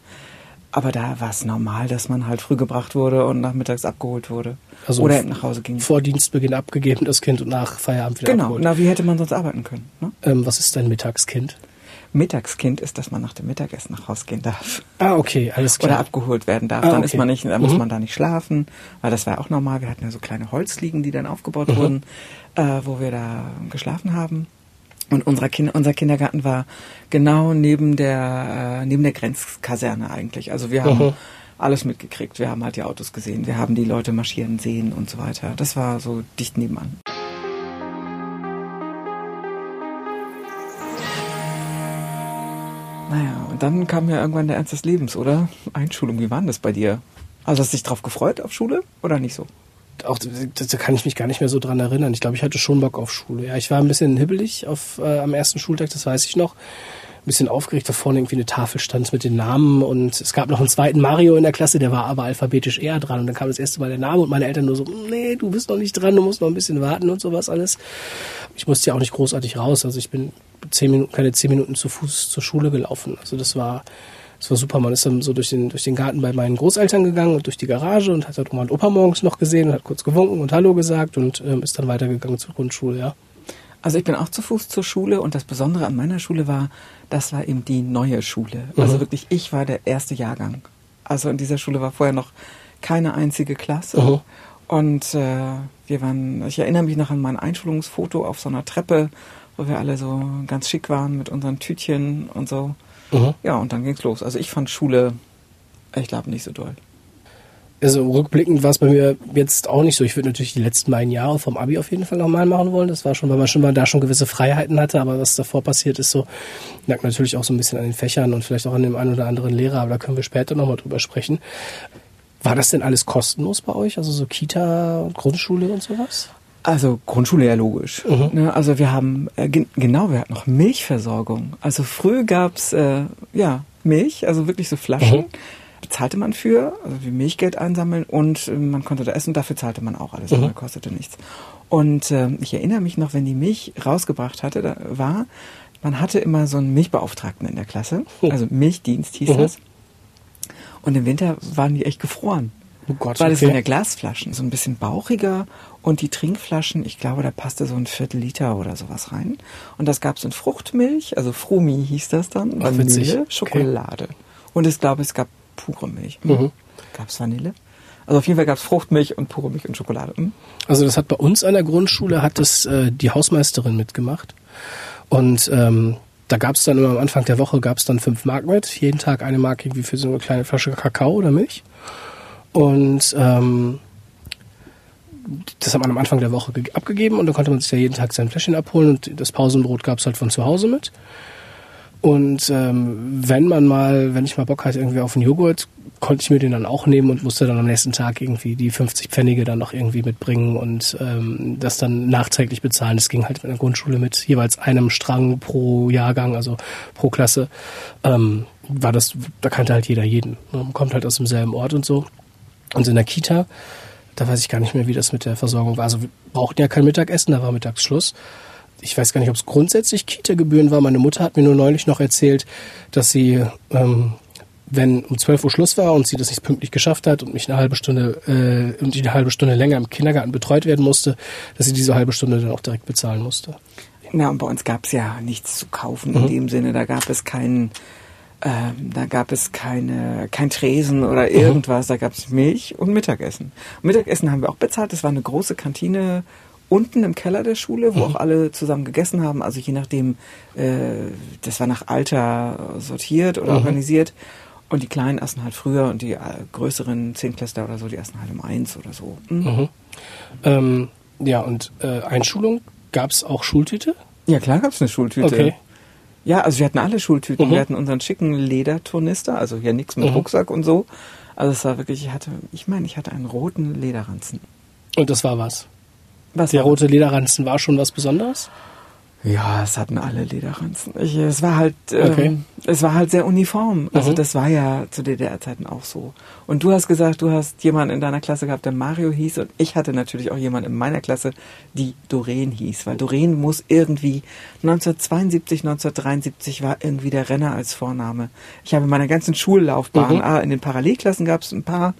Aber 0.70 0.92
da 0.92 1.18
war 1.18 1.30
es 1.30 1.44
normal, 1.44 1.88
dass 1.88 2.08
man 2.08 2.26
halt 2.26 2.42
früh 2.42 2.56
gebracht 2.56 2.94
wurde 2.94 3.24
und 3.24 3.40
nachmittags 3.40 3.84
abgeholt 3.84 4.28
wurde. 4.28 4.58
Also 4.86 5.02
oder 5.02 5.22
nach 5.22 5.42
Hause 5.42 5.62
ging. 5.62 5.80
Vor 5.80 6.02
Dienstbeginn 6.02 6.52
abgegeben, 6.52 7.06
das 7.06 7.22
Kind, 7.22 7.40
und 7.40 7.48
nach 7.48 7.78
Feierabend 7.78 8.20
wieder 8.20 8.32
genau. 8.32 8.44
abgeholt. 8.44 8.62
Genau, 8.62 8.74
na, 8.74 8.78
wie 8.78 8.88
hätte 8.88 9.02
man 9.02 9.16
sonst 9.16 9.32
arbeiten 9.32 9.64
können? 9.64 9.88
Ne? 10.00 10.12
Ähm, 10.22 10.44
was 10.44 10.58
ist 10.58 10.76
dein 10.76 10.88
Mittagskind? 10.88 11.56
Mittagskind 12.12 12.80
ist, 12.80 12.98
dass 12.98 13.10
man 13.10 13.20
nach 13.20 13.34
dem 13.34 13.46
Mittagessen 13.46 13.94
nach 13.94 14.08
Hause 14.08 14.24
gehen 14.26 14.42
darf. 14.42 14.82
Ah, 14.98 15.16
okay, 15.16 15.52
alles 15.54 15.78
klar. 15.78 15.92
Oder 15.92 16.00
abgeholt 16.00 16.46
werden 16.46 16.68
darf. 16.68 16.84
Ah, 16.84 16.88
dann 16.88 16.98
okay. 16.98 17.06
ist 17.06 17.16
man 17.16 17.28
nicht, 17.28 17.44
dann 17.44 17.60
mhm. 17.60 17.68
muss 17.68 17.78
man 17.78 17.88
da 17.88 17.98
nicht 17.98 18.14
schlafen, 18.14 18.66
weil 19.02 19.10
das 19.10 19.26
war 19.26 19.38
auch 19.38 19.50
normal. 19.50 19.80
Wir 19.82 19.90
hatten 19.90 20.04
ja 20.04 20.10
so 20.10 20.18
kleine 20.18 20.50
Holzliegen, 20.50 21.02
die 21.02 21.10
dann 21.10 21.26
aufgebaut 21.26 21.68
mhm. 21.68 21.76
wurden, 21.76 22.02
äh, 22.54 22.80
wo 22.84 23.00
wir 23.00 23.10
da 23.10 23.44
geschlafen 23.70 24.14
haben. 24.14 24.46
Und 25.10 25.26
unser, 25.26 25.48
kind, 25.48 25.74
unser 25.74 25.94
Kindergarten 25.94 26.44
war 26.44 26.66
genau 27.08 27.54
neben 27.54 27.96
der, 27.96 28.80
äh, 28.82 28.86
neben 28.86 29.02
der 29.02 29.12
Grenzkaserne 29.12 30.10
eigentlich. 30.10 30.52
Also 30.52 30.70
wir 30.70 30.84
haben 30.84 30.98
mhm. 30.98 31.12
alles 31.56 31.84
mitgekriegt. 31.84 32.38
Wir 32.38 32.50
haben 32.50 32.62
halt 32.62 32.76
die 32.76 32.82
Autos 32.82 33.12
gesehen, 33.12 33.46
wir 33.46 33.56
haben 33.56 33.74
die 33.74 33.84
Leute 33.84 34.12
marschieren 34.12 34.58
sehen 34.58 34.92
und 34.92 35.08
so 35.08 35.16
weiter. 35.18 35.54
Das 35.56 35.76
war 35.76 35.98
so 36.00 36.22
dicht 36.38 36.58
nebenan. 36.58 36.98
Naja, 43.10 43.46
und 43.50 43.62
dann 43.62 43.86
kam 43.86 44.10
ja 44.10 44.20
irgendwann 44.20 44.48
der 44.48 44.56
Ernst 44.58 44.72
des 44.72 44.84
Lebens, 44.84 45.16
oder? 45.16 45.48
Einschulung, 45.72 46.18
wie 46.18 46.30
war 46.30 46.40
denn 46.40 46.46
das 46.46 46.58
bei 46.58 46.72
dir? 46.72 47.00
Also 47.44 47.62
hast 47.62 47.72
du 47.72 47.76
dich 47.78 47.82
drauf 47.82 48.02
gefreut 48.02 48.42
auf 48.42 48.52
Schule 48.52 48.82
oder 49.00 49.18
nicht 49.18 49.34
so? 49.34 49.46
Auch 50.04 50.18
da 50.18 50.76
kann 50.78 50.94
ich 50.94 51.04
mich 51.04 51.14
gar 51.14 51.26
nicht 51.26 51.40
mehr 51.40 51.48
so 51.48 51.58
dran 51.58 51.80
erinnern. 51.80 52.12
Ich 52.12 52.20
glaube, 52.20 52.36
ich 52.36 52.42
hatte 52.42 52.58
schon 52.58 52.80
Bock 52.80 52.98
auf 52.98 53.12
Schule. 53.12 53.46
Ja, 53.46 53.56
ich 53.56 53.70
war 53.70 53.78
ein 53.78 53.88
bisschen 53.88 54.16
hibbelig 54.16 54.66
auf, 54.66 54.98
äh, 54.98 55.18
am 55.18 55.34
ersten 55.34 55.58
Schultag, 55.58 55.90
das 55.90 56.06
weiß 56.06 56.24
ich 56.26 56.36
noch. 56.36 56.54
Ein 56.54 57.26
bisschen 57.26 57.48
aufgeregt, 57.48 57.88
da 57.88 57.92
vorne 57.92 58.20
irgendwie 58.20 58.36
eine 58.36 58.46
Tafel 58.46 58.80
stand 58.80 59.12
mit 59.12 59.22
den 59.24 59.36
Namen 59.36 59.82
und 59.82 60.18
es 60.18 60.32
gab 60.32 60.48
noch 60.48 60.60
einen 60.60 60.68
zweiten 60.68 61.00
Mario 61.00 61.36
in 61.36 61.42
der 61.42 61.52
Klasse, 61.52 61.78
der 61.78 61.92
war 61.92 62.06
aber 62.06 62.22
alphabetisch 62.22 62.78
eher 62.78 63.00
dran 63.00 63.20
und 63.20 63.26
dann 63.26 63.34
kam 63.34 63.48
das 63.48 63.58
erste 63.58 63.80
Mal 63.80 63.90
der 63.90 63.98
Name 63.98 64.20
und 64.22 64.30
meine 64.30 64.46
Eltern 64.46 64.64
nur 64.64 64.76
so, 64.76 64.84
nee, 65.10 65.36
du 65.36 65.50
bist 65.50 65.68
noch 65.68 65.76
nicht 65.76 65.92
dran, 65.92 66.16
du 66.16 66.22
musst 66.22 66.40
noch 66.40 66.48
ein 66.48 66.54
bisschen 66.54 66.80
warten 66.80 67.10
und 67.10 67.20
sowas 67.20 67.50
alles. 67.50 67.76
Ich 68.56 68.66
musste 68.66 68.88
ja 68.88 68.94
auch 68.94 69.00
nicht 69.00 69.12
großartig 69.12 69.58
raus, 69.58 69.84
also 69.84 69.98
ich 69.98 70.08
bin 70.08 70.32
zehn 70.70 70.90
Minuten, 70.90 71.12
keine 71.12 71.32
zehn 71.32 71.50
Minuten 71.50 71.74
zu 71.74 71.90
Fuß 71.90 72.30
zur 72.30 72.42
Schule 72.42 72.70
gelaufen. 72.70 73.18
Also 73.20 73.36
das 73.36 73.56
war, 73.56 73.84
das 74.38 74.50
war 74.50 74.56
super. 74.56 74.80
Man 74.80 74.92
ist 74.92 75.04
dann 75.04 75.22
so 75.22 75.32
durch 75.32 75.50
den, 75.50 75.68
durch 75.68 75.84
den 75.84 75.94
Garten 75.94 76.20
bei 76.20 76.32
meinen 76.32 76.56
Großeltern 76.56 77.04
gegangen 77.04 77.34
und 77.34 77.46
durch 77.46 77.56
die 77.56 77.66
Garage 77.66 78.12
und 78.12 78.28
hat 78.28 78.38
halt 78.38 78.52
Oma 78.52 78.62
und 78.62 78.70
Opa 78.70 78.90
morgens 78.90 79.22
noch 79.22 79.38
gesehen 79.38 79.68
und 79.68 79.74
hat 79.74 79.84
kurz 79.84 80.04
gewunken 80.04 80.40
und 80.40 80.52
Hallo 80.52 80.74
gesagt 80.74 81.16
und 81.16 81.42
ähm, 81.44 81.62
ist 81.62 81.78
dann 81.78 81.88
weitergegangen 81.88 82.38
zur 82.38 82.54
Grundschule, 82.54 82.98
ja. 82.98 83.14
Also 83.80 83.98
ich 83.98 84.04
bin 84.04 84.16
auch 84.16 84.28
zu 84.28 84.42
Fuß 84.42 84.68
zur 84.68 84.82
Schule 84.82 85.20
und 85.20 85.36
das 85.36 85.44
Besondere 85.44 85.86
an 85.86 85.94
meiner 85.94 86.18
Schule 86.18 86.48
war, 86.48 86.68
das 87.10 87.32
war 87.32 87.46
eben 87.46 87.64
die 87.64 87.80
neue 87.80 88.22
Schule. 88.22 88.64
Also 88.76 88.96
mhm. 88.96 89.00
wirklich, 89.00 89.26
ich 89.28 89.52
war 89.52 89.64
der 89.64 89.86
erste 89.86 90.14
Jahrgang. 90.14 90.62
Also 91.04 91.28
in 91.30 91.36
dieser 91.36 91.58
Schule 91.58 91.80
war 91.80 91.92
vorher 91.92 92.12
noch 92.12 92.32
keine 92.80 93.14
einzige 93.14 93.54
Klasse. 93.54 94.00
Mhm. 94.00 94.20
Und 94.66 95.14
äh, 95.14 95.54
wir 95.86 96.00
waren, 96.00 96.46
ich 96.46 96.58
erinnere 96.58 96.82
mich 96.82 96.96
noch 96.96 97.10
an 97.10 97.20
mein 97.20 97.38
Einschulungsfoto 97.38 98.26
auf 98.26 98.40
so 98.40 98.48
einer 98.48 98.64
Treppe 98.64 99.10
wo 99.58 99.66
wir 99.66 99.78
alle 99.78 99.98
so 99.98 100.24
ganz 100.46 100.70
schick 100.70 100.88
waren 100.88 101.18
mit 101.18 101.28
unseren 101.28 101.58
Tütchen 101.58 102.30
und 102.32 102.48
so. 102.48 102.74
Mhm. 103.12 103.34
Ja, 103.42 103.56
und 103.56 103.72
dann 103.72 103.84
ging's 103.84 104.02
los. 104.02 104.22
Also 104.22 104.38
ich 104.38 104.50
fand 104.50 104.70
Schule, 104.70 105.12
ich 105.96 106.08
glaube, 106.08 106.30
nicht 106.30 106.44
so 106.44 106.52
doll. 106.52 106.74
Also 107.80 108.10
rückblickend 108.10 108.64
war 108.64 108.70
es 108.70 108.78
bei 108.78 108.88
mir 108.88 109.16
jetzt 109.34 109.68
auch 109.68 109.84
nicht 109.84 109.94
so. 109.94 110.02
Ich 110.02 110.16
würde 110.16 110.28
natürlich 110.28 110.52
die 110.52 110.62
letzten 110.62 110.90
beiden 110.90 111.12
Jahre 111.12 111.38
vom 111.38 111.56
Abi 111.56 111.78
auf 111.78 111.92
jeden 111.92 112.04
Fall 112.04 112.18
nochmal 112.18 112.44
machen 112.44 112.72
wollen. 112.72 112.88
Das 112.88 113.04
war 113.04 113.14
schon, 113.14 113.30
weil 113.30 113.36
man 113.36 113.46
schon 113.46 113.62
mal 113.62 113.72
da 113.72 113.86
schon 113.86 114.00
gewisse 114.00 114.26
Freiheiten 114.26 114.80
hatte. 114.80 115.00
Aber 115.00 115.20
was 115.20 115.36
davor 115.36 115.62
passiert 115.62 116.00
ist 116.00 116.10
so, 116.10 116.26
lag 116.88 117.02
natürlich 117.04 117.36
auch 117.36 117.44
so 117.44 117.54
ein 117.54 117.56
bisschen 117.56 117.78
an 117.78 117.84
den 117.84 117.92
Fächern 117.92 118.34
und 118.34 118.42
vielleicht 118.42 118.66
auch 118.66 118.74
an 118.74 118.82
dem 118.82 118.96
einen 118.96 119.12
oder 119.12 119.26
anderen 119.26 119.54
Lehrer. 119.54 119.82
Aber 119.82 119.90
da 119.90 119.98
können 119.98 120.16
wir 120.16 120.24
später 120.24 120.56
nochmal 120.56 120.76
drüber 120.76 120.98
sprechen. 120.98 121.38
War 122.42 122.56
das 122.56 122.70
denn 122.70 122.82
alles 122.82 123.06
kostenlos 123.06 123.60
bei 123.60 123.74
euch? 123.74 123.96
Also 123.96 124.10
so 124.10 124.26
Kita, 124.26 125.08
Grundschule 125.14 125.68
und 125.68 125.82
sowas? 125.82 126.30
Also 126.62 127.00
Grundschule 127.06 127.46
ja 127.46 127.54
logisch. 127.54 128.04
Mhm. 128.04 128.30
Ne? 128.32 128.54
Also 128.54 128.78
wir 128.78 128.92
haben, 128.92 129.28
äh, 129.36 129.48
gen 129.48 129.66
genau, 129.76 130.10
wir 130.10 130.20
hatten 130.20 130.34
noch 130.34 130.46
Milchversorgung. 130.46 131.54
Also 131.60 131.82
früh 131.82 132.24
gab's 132.24 132.72
äh, 132.72 133.04
ja 133.32 133.64
Milch, 133.84 134.26
also 134.26 134.46
wirklich 134.46 134.68
so 134.68 134.76
Flaschen. 134.76 135.20
Mhm. 135.20 135.24
Bezahlte 135.80 136.16
man 136.16 136.32
für, 136.32 136.72
also 136.84 136.96
wie 137.02 137.10
Milchgeld 137.10 137.56
einsammeln 137.56 138.02
und 138.02 138.48
äh, 138.48 138.52
man 138.52 138.84
konnte 138.84 139.04
da 139.04 139.12
essen, 139.12 139.32
dafür 139.32 139.56
zahlte 139.56 139.82
man 139.82 139.94
auch 139.96 140.12
alles, 140.12 140.32
mhm. 140.32 140.44
aber 140.44 140.52
kostete 140.52 140.92
nichts. 140.92 141.16
Und 141.68 142.10
äh, 142.10 142.30
ich 142.40 142.52
erinnere 142.54 142.80
mich 142.80 142.98
noch, 142.98 143.14
wenn 143.14 143.24
die 143.24 143.34
Milch 143.34 143.72
rausgebracht 143.84 144.42
hatte, 144.42 144.62
da 144.62 144.76
war, 144.88 145.26
man 145.82 146.00
hatte 146.00 146.18
immer 146.18 146.46
so 146.46 146.58
einen 146.58 146.74
Milchbeauftragten 146.74 147.48
in 147.48 147.54
der 147.54 147.64
Klasse, 147.64 148.04
oh. 148.20 148.30
also 148.30 148.46
Milchdienst 148.50 149.14
hieß 149.14 149.30
mhm. 149.30 149.38
das. 149.38 149.58
Und 150.82 150.96
im 150.96 151.06
Winter 151.06 151.36
waren 151.54 151.74
die 151.74 151.84
echt 151.84 152.00
gefroren. 152.00 152.50
Oh 152.88 152.94
Gott, 152.98 153.20
weil 153.20 153.28
okay. 153.28 153.34
es 153.34 153.42
waren 153.42 153.54
ja 153.54 153.60
Glasflaschen, 153.60 154.32
so 154.32 154.42
ein 154.42 154.50
bisschen 154.50 154.76
bauchiger 154.76 155.46
und 155.82 156.00
die 156.00 156.08
Trinkflaschen, 156.08 156.84
ich 156.84 156.98
glaube, 156.98 157.22
da 157.22 157.30
passte 157.30 157.66
so 157.66 157.74
ein 157.74 157.86
Viertel 157.86 158.20
Liter 158.20 158.56
oder 158.56 158.76
sowas 158.76 159.12
rein. 159.12 159.38
Und 159.76 159.86
das 159.86 160.00
gab 160.00 160.16
es 160.16 160.24
in 160.24 160.32
Fruchtmilch, 160.32 161.16
also 161.16 161.32
Frumi 161.32 161.84
hieß 161.86 162.08
das 162.08 162.30
dann, 162.30 162.62
Vanille, 162.62 163.26
Schokolade. 163.28 164.04
Okay. 164.04 164.14
Und 164.54 164.66
ich 164.66 164.80
glaube, 164.80 165.02
es 165.02 165.14
gab 165.14 165.28
pure 165.56 165.88
Milch. 165.88 166.18
Hm. 166.22 166.30
Mhm. 166.30 166.52
Gab 166.94 167.08
es 167.08 167.20
Vanille? 167.20 167.54
Also 168.06 168.18
auf 168.18 168.26
jeden 168.26 168.36
Fall 168.36 168.46
gab 168.46 168.56
es 168.56 168.62
Fruchtmilch 168.62 169.18
und 169.18 169.28
pure 169.28 169.50
Milch 169.50 169.68
und 169.68 169.76
Schokolade. 169.76 170.14
Hm? 170.16 170.32
Also 170.66 170.84
das 170.84 170.96
hat 170.96 171.08
bei 171.08 171.16
uns 171.16 171.44
an 171.44 171.52
der 171.52 171.62
Grundschule 171.62 172.22
hat 172.22 172.38
das 172.38 172.64
äh, 172.64 172.90
die 172.90 173.10
Hausmeisterin 173.10 173.76
mitgemacht. 173.76 174.34
Und 175.10 175.50
ähm, 175.52 175.98
da 176.28 176.36
gab 176.38 176.56
es 176.56 176.64
dann 176.64 176.78
immer 176.78 176.90
am 176.90 176.98
Anfang 176.98 177.24
der 177.24 177.38
Woche 177.38 177.60
gab 177.60 177.78
es 177.78 177.84
dann 177.84 178.00
fünf 178.00 178.24
Mark 178.24 178.46
mit, 178.46 178.66
jeden 178.80 178.98
Tag 178.98 179.22
eine 179.22 179.38
Mark 179.38 179.64
irgendwie 179.64 179.82
für 179.82 179.96
so 179.96 180.08
eine 180.08 180.18
kleine 180.18 180.44
Flasche 180.44 180.70
Kakao 180.70 181.12
oder 181.12 181.30
Milch. 181.30 181.64
Und 182.52 183.14
ähm, 183.18 183.78
das 185.60 185.74
hat 185.74 185.80
man 185.80 185.90
am 185.90 185.98
Anfang 185.98 186.20
der 186.20 186.32
Woche 186.32 186.52
abgegeben 186.72 187.18
und 187.18 187.26
dann 187.26 187.34
konnte 187.34 187.50
man 187.50 187.60
sich 187.60 187.70
ja 187.70 187.78
jeden 187.78 187.94
Tag 187.94 188.12
sein 188.12 188.30
Fläschchen 188.30 188.54
abholen 188.54 188.90
und 188.90 189.20
das 189.20 189.32
Pausenbrot 189.32 189.82
gab 189.82 189.98
es 189.98 190.06
halt 190.06 190.16
von 190.16 190.30
zu 190.30 190.44
Hause 190.44 190.68
mit. 190.68 190.92
Und 192.00 192.48
ähm, 192.50 193.22
wenn 193.26 193.48
man 193.48 193.66
mal, 193.66 194.14
wenn 194.14 194.24
ich 194.24 194.36
mal 194.36 194.44
Bock 194.44 194.64
hatte 194.64 194.78
irgendwie 194.78 195.00
auf 195.00 195.16
einen 195.16 195.24
Joghurt, 195.24 195.66
konnte 196.00 196.22
ich 196.22 196.30
mir 196.30 196.38
den 196.38 196.52
dann 196.52 196.64
auch 196.64 196.86
nehmen 196.86 197.10
und 197.10 197.24
musste 197.24 197.46
dann 197.46 197.58
am 197.58 197.66
nächsten 197.66 197.90
Tag 197.90 198.20
irgendwie 198.20 198.54
die 198.54 198.70
50 198.70 199.10
Pfennige 199.10 199.44
dann 199.44 199.58
noch 199.58 199.72
irgendwie 199.72 200.02
mitbringen 200.02 200.56
und 200.56 200.96
ähm, 201.00 201.56
das 201.58 201.78
dann 201.78 202.08
nachträglich 202.08 202.62
bezahlen. 202.62 202.96
Das 202.96 203.08
ging 203.08 203.24
halt 203.24 203.42
in 203.42 203.50
der 203.50 203.58
Grundschule 203.58 203.98
mit 203.98 204.28
jeweils 204.28 204.58
einem 204.58 204.90
Strang 204.90 205.40
pro 205.40 205.90
Jahrgang, 205.90 206.36
also 206.36 206.56
pro 206.94 207.10
Klasse. 207.10 207.48
Ähm, 208.04 208.46
war 208.68 208.92
das, 208.92 209.14
da 209.40 209.50
kannte 209.50 209.72
halt 209.72 209.88
jeder 209.88 210.04
jeden. 210.04 210.36
Man 210.52 210.72
kommt 210.72 210.94
halt 210.94 211.04
aus 211.04 211.16
demselben 211.16 211.54
Ort 211.54 211.74
und 211.74 211.84
so. 211.84 212.06
Und 212.74 212.88
in 212.88 212.94
der 212.94 213.04
Kita, 213.04 213.46
da 214.16 214.28
weiß 214.28 214.40
ich 214.40 214.48
gar 214.48 214.60
nicht 214.60 214.74
mehr, 214.74 214.86
wie 214.86 214.94
das 214.94 215.12
mit 215.12 215.24
der 215.24 215.36
Versorgung 215.36 215.76
war. 215.76 215.84
Also 215.84 216.02
wir 216.02 216.08
brauchten 216.32 216.60
ja 216.60 216.68
kein 216.68 216.84
Mittagessen, 216.84 217.32
da 217.32 217.42
war 217.42 217.52
Mittagsschluss. 217.52 218.14
Ich 218.80 218.96
weiß 218.96 219.12
gar 219.12 219.20
nicht, 219.20 219.30
ob 219.30 219.36
es 219.36 219.46
grundsätzlich 219.46 220.06
Kita-Gebühren 220.06 220.70
war. 220.70 220.80
Meine 220.80 220.98
Mutter 220.98 221.24
hat 221.24 221.36
mir 221.36 221.42
nur 221.42 221.54
neulich 221.54 221.86
noch 221.86 222.00
erzählt, 222.00 222.46
dass 222.90 223.10
sie, 223.10 223.44
ähm, 223.70 224.12
wenn 224.66 225.04
um 225.04 225.18
12 225.18 225.44
Uhr 225.44 225.50
Schluss 225.50 225.78
war 225.78 225.92
und 225.94 226.06
sie 226.06 226.16
das 226.16 226.28
nicht 226.30 226.42
pünktlich 226.42 226.70
geschafft 226.70 227.06
hat 227.06 227.22
und 227.22 227.34
mich 227.34 227.48
eine 227.48 227.58
halbe 227.58 227.74
Stunde 227.74 228.20
äh, 228.26 228.84
und 228.84 228.96
eine 228.96 229.14
halbe 229.14 229.30
Stunde 229.30 229.54
länger 229.54 229.76
im 229.76 229.90
Kindergarten 229.90 230.30
betreut 230.30 230.66
werden 230.66 230.84
musste, 230.84 231.16
dass 231.56 231.66
sie 231.66 231.72
diese 231.72 231.94
halbe 231.94 232.12
Stunde 232.12 232.40
dann 232.40 232.50
auch 232.50 232.60
direkt 232.60 232.86
bezahlen 232.86 233.22
musste. 233.22 233.56
Na, 234.12 234.30
und 234.30 234.38
bei 234.38 234.46
uns 234.46 234.64
gab 234.64 234.86
es 234.86 234.92
ja 234.92 235.20
nichts 235.20 235.58
zu 235.58 235.66
kaufen 235.66 236.14
in 236.14 236.22
mhm. 236.22 236.28
dem 236.28 236.48
Sinne. 236.48 236.72
Da 236.72 236.84
gab 236.84 237.08
es 237.08 237.24
keinen 237.24 237.70
ähm, 238.42 238.90
da 238.94 239.06
gab 239.06 239.32
es 239.32 239.50
keine, 239.52 240.28
kein 240.30 240.50
Tresen 240.50 241.04
oder 241.04 241.22
mhm. 241.22 241.36
irgendwas, 241.36 241.88
mhm. 241.88 241.92
da 241.92 241.96
gab 241.96 242.12
es 242.12 242.28
Milch 242.28 242.78
und 242.78 242.92
Mittagessen. 242.92 243.52
Und 243.82 243.84
Mittagessen 243.84 244.30
haben 244.30 244.42
wir 244.42 244.50
auch 244.50 244.56
bezahlt. 244.56 244.92
Das 244.92 245.02
war 245.02 245.10
eine 245.10 245.22
große 245.22 245.54
Kantine 245.54 246.22
unten 246.68 247.02
im 247.02 247.14
Keller 247.14 247.42
der 247.42 247.54
Schule, 247.54 247.94
wo 247.94 248.00
mhm. 248.00 248.04
auch 248.04 248.14
alle 248.14 248.52
zusammen 248.52 248.84
gegessen 248.84 249.22
haben. 249.24 249.42
Also 249.42 249.58
je 249.58 249.72
nachdem, 249.72 250.16
äh, 250.54 251.10
das 251.42 251.58
war 251.60 251.66
nach 251.66 251.82
Alter 251.86 252.74
sortiert 252.78 253.38
oder 253.38 253.52
mhm. 253.52 253.58
organisiert. 253.58 254.12
Und 254.70 254.82
die 254.82 254.86
Kleinen 254.86 255.18
essen 255.18 255.42
halt 255.44 255.54
früher 255.54 255.86
und 255.86 256.02
die 256.02 256.12
äh, 256.12 256.18
größeren 256.52 257.14
Zehntklässler 257.14 257.64
oder 257.64 257.78
so, 257.78 257.88
die 257.88 257.96
essen 257.96 258.20
halt 258.20 258.30
um 258.30 258.42
eins 258.42 258.76
oder 258.76 258.92
so. 258.92 259.16
Mhm. 259.28 259.38
mhm. 259.38 259.68
Ähm, 260.44 260.88
ja, 261.20 261.40
und 261.40 261.72
äh, 261.80 262.02
Einschulung, 262.02 262.60
gab 262.92 263.10
es 263.10 263.24
auch 263.24 263.42
Schultüte? 263.42 263.96
Ja, 264.26 264.38
klar 264.38 264.60
gab 264.60 264.72
es 264.72 264.80
eine 264.80 264.88
Schultüte. 264.88 265.26
Okay. 265.26 265.54
Ja, 266.28 266.42
also 266.42 266.58
wir 266.58 266.66
hatten 266.66 266.78
alle 266.78 267.00
Schultüten. 267.00 267.46
Mhm. 267.46 267.52
Wir 267.52 267.60
hatten 267.60 267.74
unseren 267.74 268.00
schicken 268.00 268.34
Lederturnister, 268.34 269.38
also 269.38 269.56
hier 269.56 269.72
nichts 269.72 269.96
mit 269.96 270.10
mhm. 270.10 270.14
Rucksack 270.14 270.50
und 270.50 270.62
so. 270.62 270.84
Also 271.36 271.52
es 271.52 271.64
war 271.64 271.78
wirklich, 271.78 272.04
ich 272.04 272.12
hatte, 272.12 272.30
ich 272.52 272.68
meine, 272.68 272.84
ich 272.84 272.98
hatte 272.98 273.12
einen 273.12 273.24
roten 273.24 273.80
Lederranzen. 273.80 274.40
Und 274.94 275.08
das 275.08 275.24
war 275.24 275.38
was? 275.38 275.68
Was 276.34 276.50
Der 276.50 276.64
rote 276.64 276.86
Lederranzen 276.86 277.46
war 277.46 277.58
schon 277.58 277.78
was 277.78 277.92
Besonderes? 277.92 278.50
Ja, 279.24 279.64
es 279.64 279.76
hatten 279.76 279.98
alle 279.98 280.22
Lederranzen. 280.22 280.94
Ich, 280.96 281.16
es 281.16 281.42
war 281.42 281.56
halt, 281.56 281.74
ähm, 281.90 282.12
okay. 282.12 282.36
es 282.66 282.82
war 282.82 282.94
halt 282.94 283.10
sehr 283.10 283.26
uniform. 283.26 283.90
Also 283.92 284.10
mhm. 284.10 284.14
das 284.14 284.36
war 284.36 284.46
ja 284.48 284.86
zu 284.90 285.02
DDR-Zeiten 285.02 285.66
auch 285.66 285.82
so. 285.82 286.14
Und 286.46 286.62
du 286.62 286.70
hast 286.70 286.86
gesagt, 286.86 287.20
du 287.20 287.30
hast 287.32 287.64
jemanden 287.64 287.94
in 287.94 288.00
deiner 288.00 288.20
Klasse 288.20 288.46
gehabt, 288.46 288.64
der 288.64 288.72
Mario 288.72 289.10
hieß, 289.10 289.38
und 289.38 289.50
ich 289.58 289.74
hatte 289.74 289.92
natürlich 289.92 290.30
auch 290.30 290.36
jemanden 290.36 290.70
in 290.70 290.78
meiner 290.78 291.00
Klasse, 291.00 291.32
die 291.74 291.94
Doreen 292.08 292.52
hieß, 292.52 292.86
weil 292.86 292.96
Doreen 292.96 293.40
muss 293.40 293.64
irgendwie 293.66 294.22
1972, 294.62 295.62
1973 295.62 296.62
war 296.62 296.76
irgendwie 296.80 297.10
der 297.10 297.28
Renner 297.28 297.54
als 297.54 297.74
Vorname. 297.74 298.30
Ich 298.64 298.72
habe 298.72 298.84
in 298.84 298.90
meiner 298.90 299.08
ganzen 299.08 299.34
Schullaufbahn, 299.34 300.16
mhm. 300.16 300.22
ah, 300.22 300.38
in 300.38 300.50
den 300.50 300.60
Parallelklassen 300.60 301.26
gab 301.26 301.42
es 301.42 301.50
ein 301.50 301.64
paar 301.64 301.94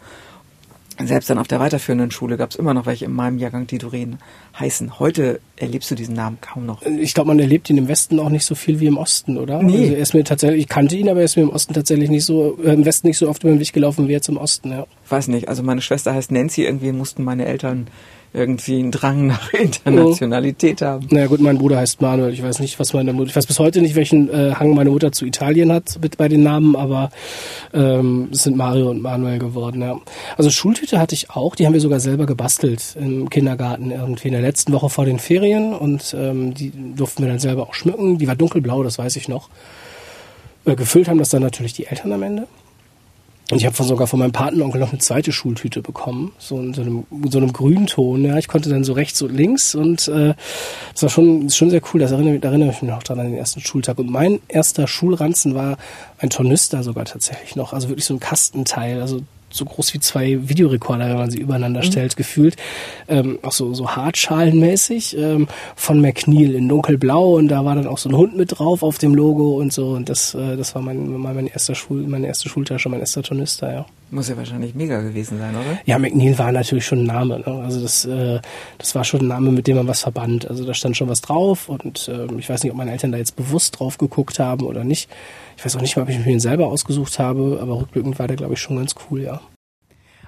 selbst 1.07 1.31
dann 1.31 1.39
auf 1.39 1.49
der 1.49 1.61
weiterführenden 1.61 2.11
Schule 2.11 2.37
gab 2.37 2.51
es 2.51 2.57
immer 2.57 2.75
noch 2.75 2.87
welche 2.87 3.05
in 3.05 3.13
meinem 3.13 3.39
Jahrgang, 3.39 3.67
die 3.67 3.79
Doreen 3.79 4.19
heißen. 4.59 4.99
Heute 4.99 5.41
erlebst 5.57 5.91
du 5.91 5.95
diesen 5.95 6.15
Namen 6.15 6.39
kaum 6.41 6.67
noch. 6.67 6.83
Ich 6.83 7.15
glaube, 7.15 7.29
man 7.29 7.39
erlebt 7.39 7.71
ihn 7.71 7.79
im 7.79 7.89
Westen 7.89 8.19
auch 8.19 8.31
nicht 8.31 8.45
so 8.45 8.55
viel 8.55 8.81
wie 8.81 8.87
im 8.87 8.97
Osten, 8.97 9.39
oder? 9.39 9.63
Nee. 9.63 9.79
Also 9.79 9.95
er 9.95 9.99
ist 9.99 10.15
mir 10.15 10.25
tatsächlich, 10.25 10.63
ich 10.63 10.69
kannte 10.69 10.97
ihn, 10.97 11.09
aber 11.09 11.21
er 11.21 11.25
ist 11.27 11.37
mir 11.37 11.43
im 11.43 11.51
Osten 11.51 11.75
tatsächlich 11.75 12.11
nicht 12.11 12.25
so, 12.25 12.59
äh, 12.63 12.73
im 12.73 12.85
Westen 12.85 13.07
nicht 13.09 13.19
so 13.19 13.29
oft 13.29 13.43
über 13.45 13.53
den 13.53 13.61
Weg 13.61 13.73
gelaufen 13.73 14.09
wie 14.09 14.13
jetzt 14.13 14.29
im 14.29 14.37
Osten, 14.37 14.71
ja. 14.71 14.87
Weiß 15.09 15.29
nicht, 15.29 15.49
also 15.49 15.63
meine 15.63 15.81
Schwester 15.81 16.15
heißt 16.15 16.33
Nancy, 16.33 16.65
irgendwie 16.65 16.93
mussten 16.93 17.25
meine 17.25 17.47
Eltern 17.47 17.87
irgendwie 18.33 18.79
einen 18.79 18.91
Drang 18.91 19.27
nach 19.27 19.53
Internationalität 19.53 20.83
haben. 20.83 21.07
Naja 21.11 21.27
gut, 21.27 21.41
mein 21.41 21.59
Bruder 21.59 21.79
heißt 21.79 22.01
Manuel. 22.01 22.33
Ich 22.33 22.43
weiß 22.43 22.61
nicht, 22.61 22.79
was 22.79 22.93
meine 22.93 23.13
Mutter, 23.13 23.31
ich 23.31 23.37
weiß 23.37 23.47
bis 23.47 23.59
heute 23.59 23.81
nicht, 23.81 23.95
welchen 23.95 24.29
äh, 24.29 24.55
Hang 24.55 24.75
meine 24.75 24.91
Mutter 24.91 25.13
zu 25.13 25.25
Italien 25.25 25.73
hat 25.73 25.99
mit 26.03 26.19
bei 26.19 26.29
den 26.29 26.43
Namen, 26.43 26.77
aber 26.77 27.11
ähm, 27.73 28.29
es 28.33 28.43
sind 28.43 28.57
Mario 28.57 28.91
und 28.91 29.01
Manuel 29.01 29.39
geworden. 29.39 29.81
Ja. 29.81 29.99
Also 30.37 30.51
Schultüte 30.51 30.99
hatte 30.99 31.15
ich 31.15 31.31
auch, 31.31 31.57
die 31.57 31.67
haben 31.67 31.73
wir 31.73 31.81
sogar 31.81 32.01
selber 32.01 32.27
gebastelt 32.27 32.97
im 33.01 33.31
Kindergarten 33.31 33.91
irgendwie 33.91 34.29
in 34.29 34.33
der 34.33 34.43
letzten 34.43 34.73
Woche 34.73 34.91
vor 34.91 35.05
den 35.05 35.19
Ferien 35.19 35.75
und 35.75 36.15
ähm, 36.19 36.55
die 36.55 36.73
durften 36.97 37.23
wir 37.23 37.31
dann 37.31 37.39
selber 37.39 37.63
auch 37.63 37.75
schmücken. 37.75 38.19
Die 38.19 38.29
war 38.29 38.37
dunkelblau, 38.37 38.83
das 38.83 38.99
weiß 38.99 39.17
ich 39.17 39.29
noch. 39.29 39.49
Äh, 40.65 40.77
gefüllt 40.77 41.09
haben 41.09 41.19
das 41.19 41.31
dann 41.31 41.43
natürlich 41.43 41.73
die 41.73 41.87
Eltern 41.87 42.13
am 42.13 42.23
Ende. 42.23 42.47
Und 43.51 43.57
ich 43.57 43.65
habe 43.65 43.83
sogar 43.83 44.07
von 44.07 44.19
meinem 44.19 44.33
Patenonkel 44.33 44.79
noch 44.79 44.91
eine 44.91 44.99
zweite 44.99 45.33
Schultüte 45.33 45.81
bekommen, 45.81 46.33
so 46.39 46.61
in 46.61 46.75
so 46.75 46.83
einem, 46.83 47.07
so 47.31 47.39
einem 47.39 47.53
Grünton. 47.53 48.25
Ja, 48.25 48.37
ich 48.37 48.47
konnte 48.47 48.69
dann 48.69 48.85
so 48.85 48.93
rechts 48.93 49.23
und 49.23 49.35
links 49.35 49.75
und 49.75 50.07
äh, 50.09 50.35
das 50.93 51.03
war 51.03 51.09
schon, 51.09 51.49
schon 51.49 51.71
sehr 51.71 51.81
cool. 51.93 52.01
Das 52.01 52.13
erinnere, 52.13 52.39
da 52.41 52.49
erinnere 52.49 52.71
ich 52.71 52.83
mich 52.83 52.91
noch 52.91 53.03
dran 53.03 53.21
an 53.21 53.31
den 53.31 53.39
ersten 53.39 53.61
Schultag. 53.61 53.99
Und 53.99 54.11
mein 54.11 54.41
erster 54.49 54.87
Schulranzen 54.87 55.55
war 55.55 55.79
ein 56.19 56.29
Tornister 56.29 56.83
sogar 56.83 57.07
tatsächlich 57.07 57.57
noch, 57.57 57.73
also 57.73 57.89
wirklich 57.89 58.05
so 58.05 58.13
ein 58.13 58.21
Kastenteil, 58.21 59.01
also 59.01 59.23
so 59.51 59.65
groß 59.65 59.95
wie 59.95 60.01
zwei 60.01 60.49
Videorekorder, 60.49 61.09
wenn 61.09 61.17
man 61.17 61.31
sie 61.31 61.41
übereinander 61.41 61.81
mhm. 61.81 61.87
stellt, 61.87 62.17
gefühlt. 62.17 62.57
Ähm, 63.09 63.39
auch 63.43 63.53
so, 63.53 63.75
so 63.75 63.91
hartschalenmäßig 63.91 65.17
ähm, 65.17 65.49
von 65.77 66.01
McNeil 66.01 66.55
in 66.55 66.69
dunkelblau 66.69 67.37
und 67.37 67.49
da 67.49 67.65
war 67.65 67.75
dann 67.75 67.87
auch 67.87 67.99
so 67.99 68.09
ein 68.09 68.17
Hund 68.17 68.37
mit 68.37 68.59
drauf 68.59 68.83
auf 68.83 68.99
dem 68.99 69.15
Logo 69.15 69.59
und 69.59 69.73
so 69.73 69.91
und 69.91 70.09
das, 70.09 70.35
äh, 70.35 70.57
das 70.57 70.75
war 70.75 70.83
mein, 70.83 71.09
mein, 71.19 71.35
mein 71.35 71.47
erster 71.47 71.75
Schul, 71.75 72.03
meine 72.07 72.27
erste 72.27 72.49
Schultasche, 72.49 72.89
mein 72.89 73.01
erster 73.01 73.23
Turnister, 73.23 73.73
ja. 73.73 73.87
Muss 74.11 74.29
ja 74.29 74.37
wahrscheinlich 74.39 74.75
mega 74.75 75.03
gewesen 75.03 75.39
sein, 75.39 75.55
oder? 75.55 75.79
Ja, 75.85 75.99
McNeil 75.99 76.39
war 76.39 76.51
natürlich 76.51 76.87
schon 76.87 77.01
ein 77.01 77.07
Name. 77.07 77.41
Ne? 77.41 77.63
Also 77.63 77.83
das, 77.83 78.07
äh, 78.07 78.41
das 78.79 78.95
war 78.95 79.05
schon 79.05 79.21
ein 79.21 79.29
Name, 79.29 79.51
mit 79.51 79.67
dem 79.67 79.77
man 79.77 79.87
was 79.87 80.01
verband. 80.01 80.49
Also 80.49 80.65
da 80.65 80.73
stand 80.73 80.97
schon 80.97 81.09
was 81.09 81.21
drauf 81.21 81.69
und 81.69 82.09
äh, 82.09 82.27
ich 82.39 82.49
weiß 82.49 82.63
nicht, 82.63 82.73
ob 82.73 82.79
meine 82.79 82.93
Eltern 82.93 83.13
da 83.13 83.19
jetzt 83.19 83.37
bewusst 83.37 83.79
drauf 83.79 83.99
geguckt 83.99 84.39
haben 84.39 84.65
oder 84.65 84.83
nicht. 84.83 85.11
Ich 85.59 85.65
weiß 85.65 85.77
auch 85.77 85.83
nicht 85.83 85.97
mal, 85.97 86.05
ob 86.05 86.09
ich 86.09 86.19
mir 86.19 86.25
den 86.25 86.41
selber 86.41 86.69
ausgesucht 86.69 87.19
habe, 87.19 87.59
aber 87.61 87.81
rückblickend 87.81 88.19
war 88.19 88.29
der, 88.29 88.37
glaube 88.37 88.55
ich, 88.55 88.61
schon 88.61 88.77
ganz 88.77 88.95
cool, 89.11 89.23
ja. 89.23 89.41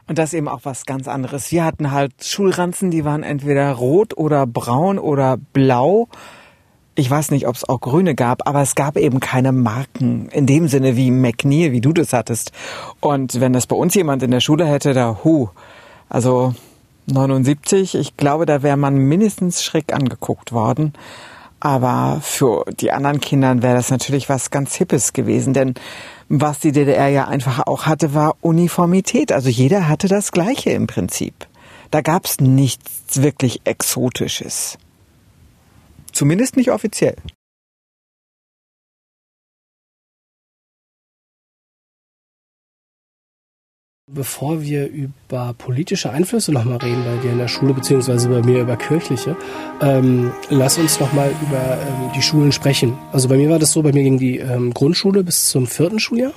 Und 0.06 0.18
das 0.18 0.30
ist 0.30 0.34
eben 0.34 0.48
auch 0.48 0.64
was 0.64 0.86
ganz 0.86 1.08
anderes. 1.08 1.52
Wir 1.52 1.64
hatten 1.64 1.92
halt 1.92 2.12
Schulranzen, 2.22 2.90
die 2.90 3.04
waren 3.04 3.22
entweder 3.22 3.70
rot 3.72 4.16
oder 4.16 4.46
braun 4.46 4.98
oder 4.98 5.36
blau. 5.36 6.08
Ich 6.96 7.10
weiß 7.10 7.30
nicht, 7.30 7.46
ob 7.46 7.54
es 7.54 7.68
auch 7.68 7.80
grüne 7.80 8.14
gab, 8.14 8.46
aber 8.48 8.62
es 8.62 8.74
gab 8.74 8.96
eben 8.96 9.20
keine 9.20 9.52
Marken 9.52 10.28
in 10.30 10.46
dem 10.46 10.68
Sinne 10.68 10.96
wie 10.96 11.10
McNeil, 11.10 11.72
wie 11.72 11.80
du 11.80 11.92
das 11.92 12.12
hattest. 12.12 12.52
Und 13.00 13.40
wenn 13.40 13.52
das 13.52 13.66
bei 13.66 13.76
uns 13.76 13.94
jemand 13.94 14.22
in 14.22 14.30
der 14.30 14.40
Schule 14.40 14.66
hätte, 14.66 14.92
da 14.92 15.20
hu, 15.24 15.48
also 16.08 16.54
79, 17.06 17.94
ich 17.94 18.16
glaube, 18.16 18.44
da 18.44 18.62
wäre 18.62 18.76
man 18.76 18.96
mindestens 18.96 19.62
schräg 19.62 19.92
angeguckt 19.92 20.52
worden. 20.52 20.92
Aber 21.60 22.20
für 22.22 22.64
die 22.80 22.90
anderen 22.90 23.20
Kindern 23.20 23.62
wäre 23.62 23.74
das 23.76 23.90
natürlich 23.90 24.28
was 24.28 24.50
ganz 24.50 24.74
Hippes 24.74 25.12
gewesen, 25.12 25.52
denn 25.52 25.74
was 26.28 26.60
die 26.60 26.72
DDR 26.72 27.08
ja 27.08 27.28
einfach 27.28 27.66
auch 27.66 27.86
hatte, 27.86 28.14
war 28.14 28.36
Uniformität. 28.40 29.30
Also 29.30 29.48
jeder 29.48 29.88
hatte 29.88 30.08
das 30.08 30.32
Gleiche 30.32 30.70
im 30.70 30.86
Prinzip. 30.86 31.34
Da 31.90 32.00
gab's 32.00 32.40
nichts 32.40 33.22
wirklich 33.22 33.60
Exotisches. 33.64 34.78
Zumindest 36.12 36.56
nicht 36.56 36.70
offiziell. 36.70 37.16
Bevor 44.12 44.60
wir 44.60 44.88
über 44.88 45.54
politische 45.56 46.10
Einflüsse 46.10 46.50
nochmal 46.50 46.78
reden 46.78 47.04
bei 47.04 47.22
dir 47.22 47.30
in 47.30 47.38
der 47.38 47.46
Schule, 47.46 47.74
beziehungsweise 47.74 48.28
bei 48.28 48.42
mir 48.42 48.62
über 48.62 48.76
kirchliche, 48.76 49.36
ähm, 49.80 50.32
lass 50.48 50.78
uns 50.78 50.98
nochmal 50.98 51.32
über 51.42 51.78
ähm, 51.80 52.10
die 52.16 52.22
Schulen 52.22 52.50
sprechen. 52.50 52.98
Also 53.12 53.28
bei 53.28 53.36
mir 53.36 53.50
war 53.50 53.60
das 53.60 53.70
so, 53.70 53.82
bei 53.82 53.92
mir 53.92 54.02
ging 54.02 54.18
die 54.18 54.38
ähm, 54.38 54.74
Grundschule 54.74 55.22
bis 55.22 55.48
zum 55.50 55.68
vierten 55.68 56.00
Schuljahr. 56.00 56.32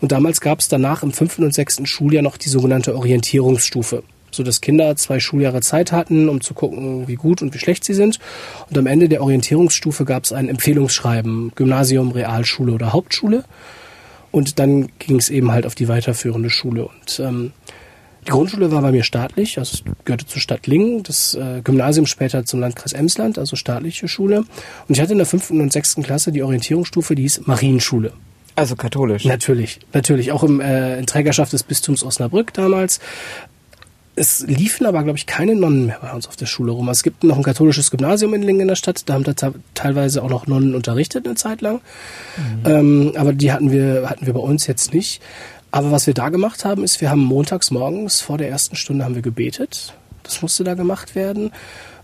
Und 0.00 0.12
damals 0.12 0.40
gab 0.40 0.60
es 0.60 0.68
danach 0.68 1.02
im 1.02 1.12
fünften 1.12 1.42
und 1.42 1.52
sechsten 1.52 1.86
Schuljahr 1.86 2.22
noch 2.22 2.36
die 2.36 2.48
sogenannte 2.48 2.94
Orientierungsstufe. 2.94 4.04
So 4.32 4.42
dass 4.42 4.60
Kinder 4.60 4.96
zwei 4.96 5.20
Schuljahre 5.20 5.60
Zeit 5.60 5.92
hatten, 5.92 6.28
um 6.28 6.40
zu 6.40 6.54
gucken, 6.54 7.06
wie 7.06 7.14
gut 7.14 7.42
und 7.42 7.54
wie 7.54 7.58
schlecht 7.58 7.84
sie 7.84 7.94
sind. 7.94 8.18
Und 8.68 8.78
am 8.78 8.86
Ende 8.86 9.08
der 9.08 9.22
Orientierungsstufe 9.22 10.04
gab 10.04 10.24
es 10.24 10.32
ein 10.32 10.48
Empfehlungsschreiben, 10.48 11.52
Gymnasium, 11.54 12.10
Realschule 12.10 12.72
oder 12.72 12.92
Hauptschule. 12.92 13.44
Und 14.30 14.58
dann 14.58 14.88
ging 14.98 15.16
es 15.16 15.28
eben 15.28 15.52
halt 15.52 15.66
auf 15.66 15.74
die 15.74 15.88
weiterführende 15.88 16.50
Schule. 16.50 16.88
Und 16.88 17.20
ähm, 17.20 17.52
die 18.26 18.30
Grundschule 18.30 18.70
war 18.70 18.80
bei 18.82 18.92
mir 18.92 19.02
staatlich, 19.02 19.58
also 19.58 19.78
gehörte 20.04 20.26
zur 20.26 20.40
Stadt 20.40 20.66
Lingen, 20.66 21.02
das 21.02 21.34
äh, 21.34 21.60
Gymnasium 21.62 22.06
später 22.06 22.44
zum 22.44 22.60
Landkreis 22.60 22.92
Emsland, 22.92 23.36
also 23.36 23.56
staatliche 23.56 24.06
Schule. 24.06 24.38
Und 24.38 24.94
ich 24.94 25.00
hatte 25.00 25.12
in 25.12 25.18
der 25.18 25.26
fünften 25.26 25.60
und 25.60 25.72
sechsten 25.72 26.02
Klasse 26.02 26.30
die 26.30 26.42
Orientierungsstufe, 26.42 27.16
die 27.16 27.22
hieß 27.22 27.46
Marienschule. 27.46 28.12
Also 28.54 28.76
katholisch. 28.76 29.24
Natürlich, 29.24 29.80
natürlich. 29.92 30.30
Auch 30.30 30.44
im, 30.44 30.60
äh, 30.60 30.98
in 30.98 31.06
Trägerschaft 31.06 31.52
des 31.52 31.62
Bistums 31.62 32.04
Osnabrück 32.04 32.52
damals 32.52 33.00
es 34.14 34.40
liefen 34.46 34.86
aber, 34.86 35.02
glaube 35.02 35.18
ich, 35.18 35.26
keine 35.26 35.54
Nonnen 35.54 35.86
mehr 35.86 35.98
bei 36.02 36.12
uns 36.12 36.28
auf 36.28 36.36
der 36.36 36.46
Schule 36.46 36.72
rum. 36.72 36.88
Es 36.88 37.02
gibt 37.02 37.24
noch 37.24 37.36
ein 37.36 37.42
katholisches 37.42 37.90
Gymnasium 37.90 38.34
in 38.34 38.42
Lingen 38.42 38.62
in 38.62 38.68
der 38.68 38.76
Stadt, 38.76 39.02
da 39.06 39.14
haben 39.14 39.24
da 39.24 39.34
teilweise 39.74 40.22
auch 40.22 40.28
noch 40.28 40.46
Nonnen 40.46 40.74
unterrichtet 40.74 41.24
eine 41.26 41.34
Zeit 41.34 41.62
lang. 41.62 41.80
Mhm. 42.36 42.70
Ähm, 42.70 43.12
aber 43.16 43.32
die 43.32 43.52
hatten 43.52 43.72
wir, 43.72 44.08
hatten 44.08 44.26
wir 44.26 44.34
bei 44.34 44.40
uns 44.40 44.66
jetzt 44.66 44.92
nicht. 44.92 45.22
Aber 45.70 45.90
was 45.90 46.06
wir 46.06 46.12
da 46.12 46.28
gemacht 46.28 46.66
haben, 46.66 46.84
ist, 46.84 47.00
wir 47.00 47.10
haben 47.10 47.24
montags 47.24 47.70
morgens 47.70 48.20
vor 48.20 48.36
der 48.36 48.50
ersten 48.50 48.76
Stunde 48.76 49.04
haben 49.04 49.14
wir 49.14 49.22
gebetet. 49.22 49.94
Das 50.22 50.42
musste 50.42 50.64
da 50.64 50.74
gemacht 50.74 51.14
werden. 51.14 51.50